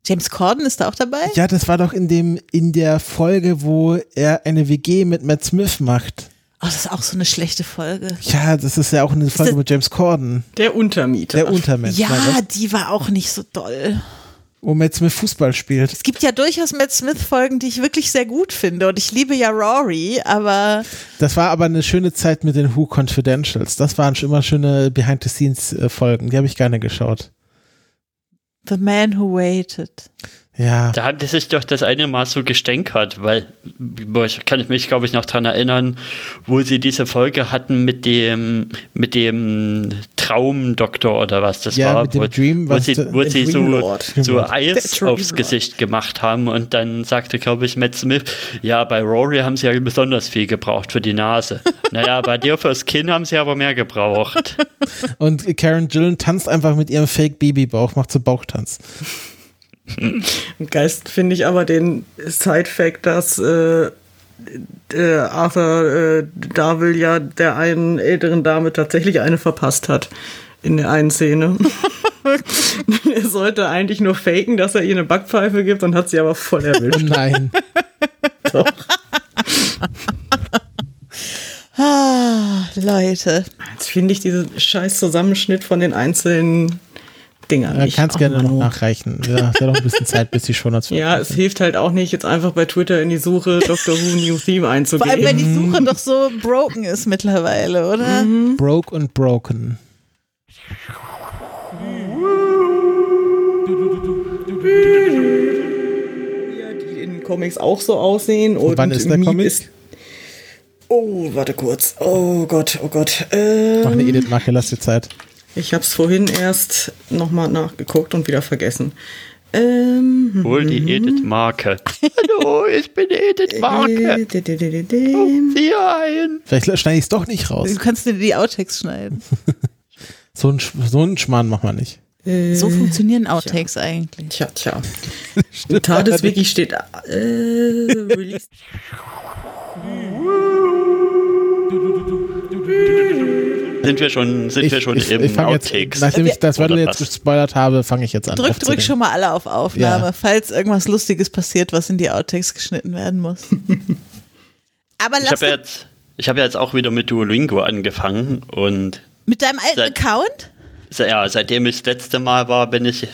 [0.07, 1.19] James Corden ist da auch dabei?
[1.35, 5.44] Ja, das war doch in dem, in der Folge, wo er eine WG mit Matt
[5.44, 6.31] Smith macht.
[6.63, 8.09] Oh, das ist auch so eine schlechte Folge.
[8.23, 10.45] Ja, das ist ja auch eine Folge mit James Corden.
[10.59, 11.39] der Untermieter.
[11.39, 11.97] Der Untermensch.
[11.97, 12.11] Ja,
[12.55, 14.01] die war auch nicht so doll.
[14.61, 15.91] wo Matt Smith Fußball spielt.
[15.91, 18.89] Es gibt ja durchaus Matt Smith-Folgen, die ich wirklich sehr gut finde.
[18.89, 20.85] Und ich liebe ja Rory, aber
[21.19, 23.77] Das war aber eine schöne Zeit mit den Who Confidentials.
[23.77, 26.29] Das waren schon immer schöne Behind-the-Scenes-Folgen.
[26.29, 27.31] Die habe ich gerne geschaut.
[28.69, 30.11] The Man Who Waited.
[30.57, 30.93] Ja.
[30.93, 33.47] Da haben die sich doch das eine Mal so gestänkert, weil,
[34.27, 35.97] ich kann mich, glaube ich, noch dran erinnern,
[36.45, 42.03] wo sie diese Folge hatten mit dem, mit dem Traumdoktor oder was das Ja, war.
[42.03, 44.51] mit dem wo, Dream, wo was sie, wo sie so, so Dreamlord.
[44.51, 45.35] Eis aufs.
[45.35, 48.25] Gesicht gemacht haben und dann sagte, glaube ich, Matt Smith,
[48.61, 51.61] ja, bei Rory haben sie ja besonders viel gebraucht für die Nase.
[51.93, 54.57] naja, bei dir fürs Kinn haben sie aber mehr gebraucht.
[55.19, 58.79] Und Karen Gillen tanzt einfach mit ihrem Fake-Babybauch, macht so Bauchtanz.
[59.99, 63.91] Am Geist finde ich aber den Side-Fact, dass äh,
[64.93, 70.09] äh, Arthur äh, Darvill ja der einen älteren Dame tatsächlich eine verpasst hat.
[70.62, 71.57] In der einen Szene.
[73.15, 76.35] er sollte eigentlich nur faken, dass er ihr eine Backpfeife gibt und hat sie aber
[76.35, 77.09] voll erwischt.
[77.09, 77.51] nein.
[78.52, 78.67] Doch.
[81.78, 83.44] Ah, Leute.
[83.73, 86.78] Jetzt finde ich diesen scheiß Zusammenschnitt von den einzelnen
[87.51, 87.97] Dingern Ja, nicht.
[87.97, 89.20] kannst gerne noch nachreichen.
[89.29, 90.95] Ja, hat ja noch ein bisschen Zeit, bis die schon dazu.
[90.95, 94.17] Ja, es hilft halt auch nicht, jetzt einfach bei Twitter in die Suche Doctor Who
[94.17, 95.39] New Theme Vor allem, wenn einzugeben.
[95.39, 98.25] die Suche doch so broken ist mittlerweile, oder?
[98.57, 99.79] Broke und Broken.
[106.59, 108.57] Ja, die in Comics auch so aussehen.
[108.57, 109.47] Und wann ist der Comic?
[109.47, 109.69] Ist
[110.89, 111.95] oh, warte kurz.
[112.01, 113.27] Oh Gott, oh Gott.
[113.33, 115.09] Ähm, Mach eine Edith-Marke, lass dir Zeit.
[115.55, 118.93] Ich habe es vorhin erst nochmal nachgeguckt und wieder vergessen.
[119.53, 121.77] Ähm, Hol die Edith Marke.
[122.03, 124.20] Hallo, ich bin Edith Marke.
[124.23, 124.85] äh, d-
[125.57, 126.41] Sieh ein.
[126.45, 127.73] Vielleicht schneide ich es doch nicht raus.
[127.73, 129.23] Du kannst dir die Outtakes schneiden.
[130.35, 131.99] So ein, Sch- so ein Schmarrn macht man nicht.
[132.25, 134.29] So funktionieren Outtakes eigentlich.
[134.29, 134.81] Tja, tja.
[135.69, 138.47] Im TARDIS-Wiki steht äh, Release.
[143.83, 146.00] Sind wir schon, sind wir schon ich, im ich fang jetzt, Outtakes?
[146.00, 146.70] nachdem ich das was?
[146.70, 148.36] jetzt gespoilert habe, fange ich jetzt an.
[148.36, 150.12] Drück, drück schon mal alle auf Aufnahme, Ja.
[150.12, 153.47] falls irgendwas Lustiges passiert, was in die Outtakes geschnitten werden muss.
[154.99, 155.86] Aber Ich lass habe ja jetzt,
[156.17, 160.50] ich habe ja jetzt auch wieder mit Duolingo angefangen und mit deinem alten Seit- Account?
[160.91, 163.09] se- ja, seitdem ich das letzte Mal war, bin ich,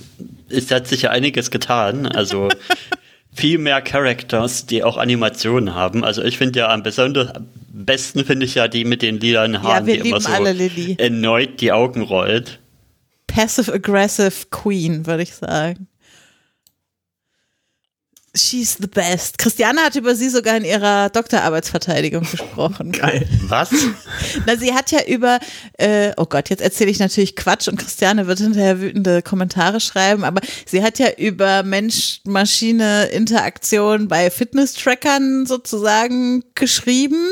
[0.48, 2.06] ist hat sich ja einiges getan.
[2.06, 2.48] Also
[3.36, 6.04] viel mehr Characters, die auch Animationen haben.
[6.04, 7.46] Also ich finde ja am besonders am
[7.84, 11.72] besten finde ich ja die mit den lilanen Haaren, wir die immer so erneut die
[11.72, 12.58] Augen rollt.
[13.26, 15.86] Passive-aggressive Queen, würde ich sagen.
[18.36, 19.38] She's the best.
[19.38, 22.92] Christiane hat über sie sogar in ihrer Doktorarbeitsverteidigung gesprochen.
[22.92, 23.26] Geil.
[23.48, 23.70] Was?
[24.46, 25.38] Na, sie hat ja über,
[25.78, 30.24] äh, oh Gott, jetzt erzähle ich natürlich Quatsch und Christiane wird hinterher wütende Kommentare schreiben,
[30.24, 37.24] aber sie hat ja über Mensch-Maschine-Interaktion bei Fitness-Trackern sozusagen geschrieben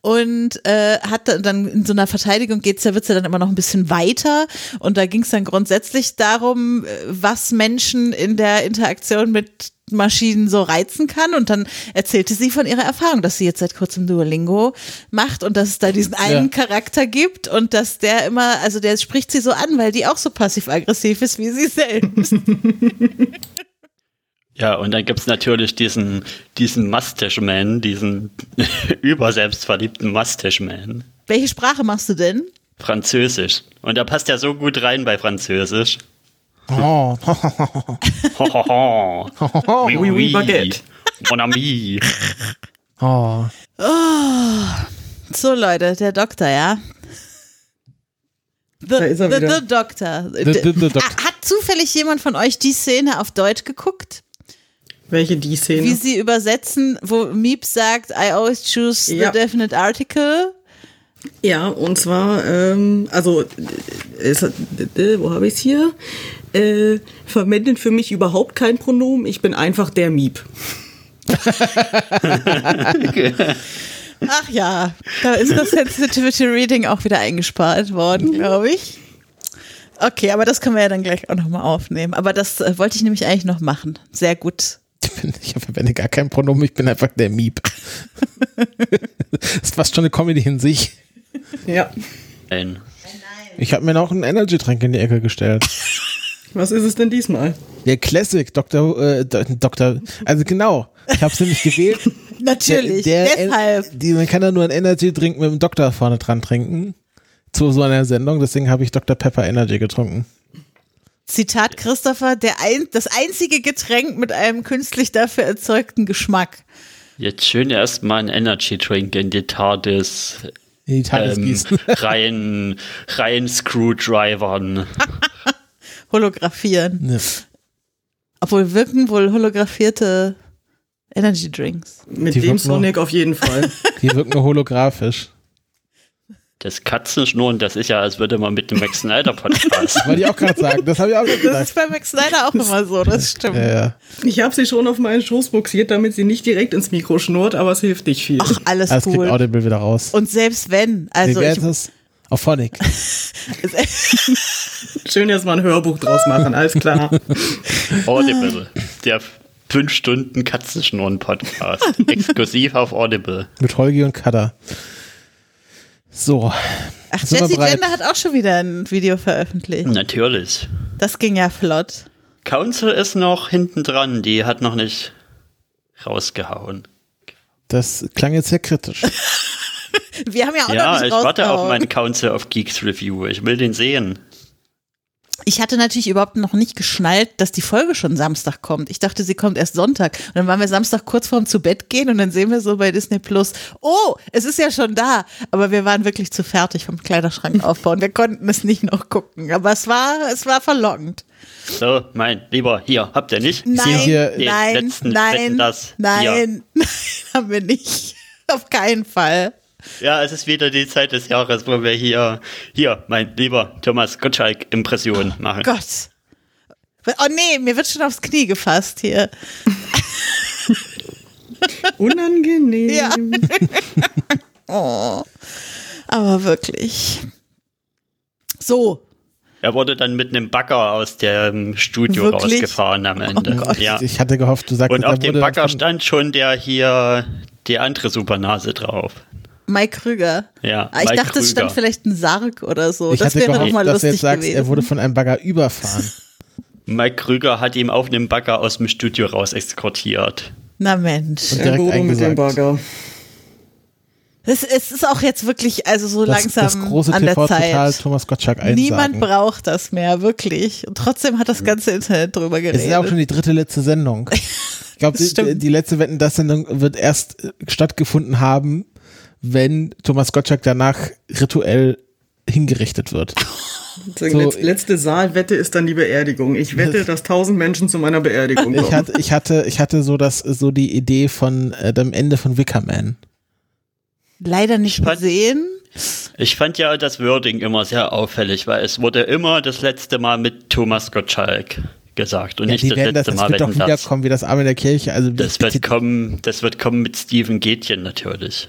[0.00, 3.48] und äh, hat dann- in so einer Verteidigung geht's ja, wird's ja dann immer noch
[3.48, 4.46] ein bisschen weiter
[4.78, 10.48] und da ging es dann grundsätzlich darum, äh, was Menschen in der Interaktion mit Maschinen
[10.48, 11.34] so reizen kann.
[11.34, 14.74] Und dann erzählte sie von ihrer Erfahrung, dass sie jetzt seit kurzem Duolingo
[15.10, 16.64] macht und dass es da diesen einen Ja.
[16.66, 20.16] Charakter gibt und dass der immer, also der spricht sie so an, weil die auch
[20.16, 22.34] so passiv-aggressiv ist wie sie selbst.
[24.54, 26.22] Ja, und dann gibt's natürlich diesen,
[26.58, 28.30] diesen Mustache-Man, diesen
[29.00, 31.04] überselbstverliebten Mustache-Man.
[31.26, 32.42] Welche Sprache machst du denn?
[32.78, 33.62] Französisch.
[33.80, 35.96] Und der passt ja so gut rein bei Französisch.
[36.70, 37.16] Oh.
[39.86, 40.82] Oui, Oui, oui, Baguette.
[41.30, 41.98] Mon ami.
[43.00, 43.44] oh.
[45.32, 46.78] So Leute, der Doktor, ja.
[48.82, 50.30] The, ist the, the Doctor.
[50.32, 51.02] The- the- the Doctor.
[51.02, 54.22] Ah, Hat zufällig jemand von euch die Szene auf Deutsch geguckt?
[55.08, 55.82] Welche die Szene?
[55.82, 59.30] Wie sie übersetzen, wo Miep sagt, I always choose Ja.
[59.32, 60.54] the definite article.
[61.42, 63.46] Ja, und zwar, ähm, also, äh,
[64.18, 64.52] es, hat-
[64.96, 65.92] äh, wo habe ich es hier?
[66.52, 69.26] Äh, verwendet für mich überhaupt kein Pronomen.
[69.26, 70.44] Ich bin einfach der Miep.
[74.28, 78.98] Ach ja, da ist das Sensitivity Reading auch wieder eingespart worden, glaube ich.
[79.98, 82.14] Okay, aber das können wir ja dann gleich auch nochmal aufnehmen.
[82.14, 83.98] Aber das äh, wollte ich nämlich eigentlich noch machen.
[84.12, 84.78] Sehr gut.
[85.04, 87.60] Ich, bin, ich verwende gar kein Pronomen, ich bin einfach der Miep.
[89.30, 90.92] das ist fast schon eine Comedy in sich.
[91.66, 91.90] Ja.
[92.48, 92.80] Nein.
[93.58, 95.66] Ich habe mir noch einen Energy-Trank in die Ecke gestellt.
[96.54, 97.54] Was ist es denn diesmal?
[97.86, 99.00] Der Classic, Dr.
[99.00, 100.00] Äh, Dr.
[100.24, 102.00] Also genau, ich habe es nämlich gewählt.
[102.40, 103.90] Natürlich, Der, der, deshalb.
[103.92, 106.94] Die, man kann ja nur einen Energy-Drink mit dem Doktor vorne dran trinken.
[107.52, 109.16] Zu so einer Sendung, deswegen habe ich Dr.
[109.16, 110.24] Pepper Energy getrunken.
[111.26, 116.58] Zitat Christopher, der ein, das einzige Getränk mit einem künstlich dafür erzeugten Geschmack.
[117.18, 120.38] Jetzt schön erstmal einen Energy Drink in die TARDIS
[120.86, 122.76] In die Tages ähm, rein,
[123.08, 124.86] rein Screwdrivern.
[126.12, 127.10] Holographieren.
[127.10, 127.18] Ja.
[128.40, 130.34] Obwohl wirken wohl holographierte
[131.14, 132.02] Energy Drinks.
[132.08, 133.70] Mit Die dem Sonic auf jeden Fall.
[134.02, 135.28] Die wirken nur holographisch.
[136.62, 140.06] Das Katzenschnurren, das ist ja, als würde man mit dem Max Snyder Podcast.
[140.06, 142.48] Wollte ich auch gerade sagen, das habe ich auch gerade Das ist bei Max Snyder
[142.48, 143.56] auch immer so, das stimmt.
[143.56, 143.96] Ja, ja.
[144.24, 147.54] Ich habe sie schon auf meinen Schoß buxiert, damit sie nicht direkt ins Mikro schnurrt,
[147.54, 148.40] aber es hilft nicht viel.
[148.42, 149.30] Ach, alles Das cool.
[149.30, 150.10] Audible wieder raus.
[150.12, 151.90] Und selbst wenn, also wäre ich, das?
[152.28, 152.78] Auf Phonic.
[155.08, 157.10] Schön, dass wir ein Hörbuch draus machen, alles klar.
[158.06, 158.68] Audible.
[159.04, 159.20] Der
[159.68, 161.84] 5 Stunden Katzenschnurren Podcast.
[162.06, 163.48] Exklusiv auf Audible.
[163.60, 164.54] Mit Holgi und Kada.
[166.10, 166.52] So.
[167.10, 167.70] ach, bereit?
[167.72, 169.86] Gender hat auch schon wieder ein Video veröffentlicht.
[169.86, 170.68] Natürlich.
[170.98, 172.06] Das ging ja flott.
[172.44, 175.12] Council ist noch hinten dran, die hat noch nicht
[176.04, 176.88] rausgehauen.
[177.68, 179.02] Das klang jetzt sehr kritisch.
[180.26, 183.26] Wir haben ja auch noch Ja, nicht ich warte auf meinen Council of Geeks Review.
[183.26, 184.18] Ich will den sehen.
[185.50, 188.88] Ich hatte natürlich überhaupt noch nicht geschnallt, dass die Folge schon Samstag kommt.
[188.88, 190.16] Ich dachte, sie kommt erst Sonntag.
[190.28, 192.76] Und dann waren wir Samstag kurz vorm zu Bett gehen und dann sehen wir so
[192.76, 195.24] bei Disney Plus, oh, es ist ja schon da.
[195.50, 198.00] Aber wir waren wirklich zu fertig vom Kleiderschrank aufbauen.
[198.00, 199.50] Wir konnten es nicht noch gucken.
[199.50, 201.24] Aber es war, es war verlockend.
[201.64, 203.66] So, mein Lieber, hier, habt ihr nicht?
[203.66, 206.62] Nein, hier nein, letzten nein, nein, nein,
[207.34, 208.14] haben wir nicht.
[208.46, 209.52] Auf keinen Fall.
[210.00, 212.40] Ja, es ist wieder die Zeit des Jahres, wo wir hier,
[212.74, 215.62] hier, mein lieber Thomas Gottschalk Impression machen.
[215.62, 216.10] Gott.
[217.06, 219.30] Oh nee, mir wird schon aufs Knie gefasst hier.
[221.98, 222.90] Unangenehm.
[222.90, 223.10] Ja.
[224.68, 225.22] oh.
[226.08, 227.20] Aber wirklich.
[228.58, 229.06] So.
[229.62, 232.54] Er wurde dann mit einem Bagger aus dem Studio Wirklich?
[232.54, 233.56] rausgefahren am Ende.
[233.56, 233.78] Gott.
[233.78, 234.00] ja.
[234.00, 237.26] Ich hatte gehofft, du sagst, Und auf dem Bagger stand schon der hier,
[237.66, 239.12] die andere Supernase drauf.
[239.70, 240.44] Mike Krüger.
[240.62, 241.74] Ja, Ah, ich Mike dachte, es stand Krüger.
[241.80, 243.12] vielleicht ein Sarg oder so.
[243.12, 244.56] Ich das hatte wäre doch gehofft, mal dass du lustig jetzt sagst, gewesen.
[244.56, 246.10] er wurde von einem Bagger überfahren.
[246.86, 250.52] Mike Krüger hat ihm auf einem Bagger aus dem Studio raus eskortiert.
[250.78, 251.52] Na Mensch.
[251.52, 252.34] Und Der direkt Bodo mit dem.
[252.34, 252.78] Bagger.
[254.42, 257.92] Es, es ist auch jetzt wirklich, also so Das, langsam das große an der TV-Total
[257.92, 258.02] Zeit.
[258.02, 258.74] Thomas Gottschalk einsagen.
[258.82, 260.88] Niemand braucht das mehr, wirklich.
[260.88, 262.80] Und trotzdem hat das ganze Internet drüber Es geredet.
[262.80, 264.28] ist ja auch schon die dritte letzte Sendung.
[264.92, 268.84] Ich glaube, die, die letzte Wetten, das Sendung wird erst äh, stattgefunden haben,
[269.42, 270.98] wenn Thomas Gottschalk danach
[271.40, 271.98] rituell
[272.48, 273.34] hingerichtet wird.
[274.20, 276.54] Die So, letz, letzte Saalwette ist dann die Beerdigung.
[276.54, 278.92] Ich wette, dass tausend Menschen zu meiner Beerdigung Ich kommen.
[278.94, 282.56] hatte, ich hatte, ich hatte so das, so die Idee von äh, dem Ende von
[282.56, 283.16] Wickerman.
[284.38, 285.66] Leider nicht gesehen.
[286.38, 290.38] Ich fand ja das Wording immer sehr auffällig, weil es wurde immer das letzte Mal
[290.38, 291.82] mit Thomas Gottschalk
[292.14, 293.76] gesagt und Ja, nicht die das werden das, letzte das Mal wird doch das.
[293.88, 295.12] wiederkommen wie das Arm in der Kirche.
[295.12, 298.68] Also Das wird kommen, das wird kommen mit Steven Gätchen natürlich.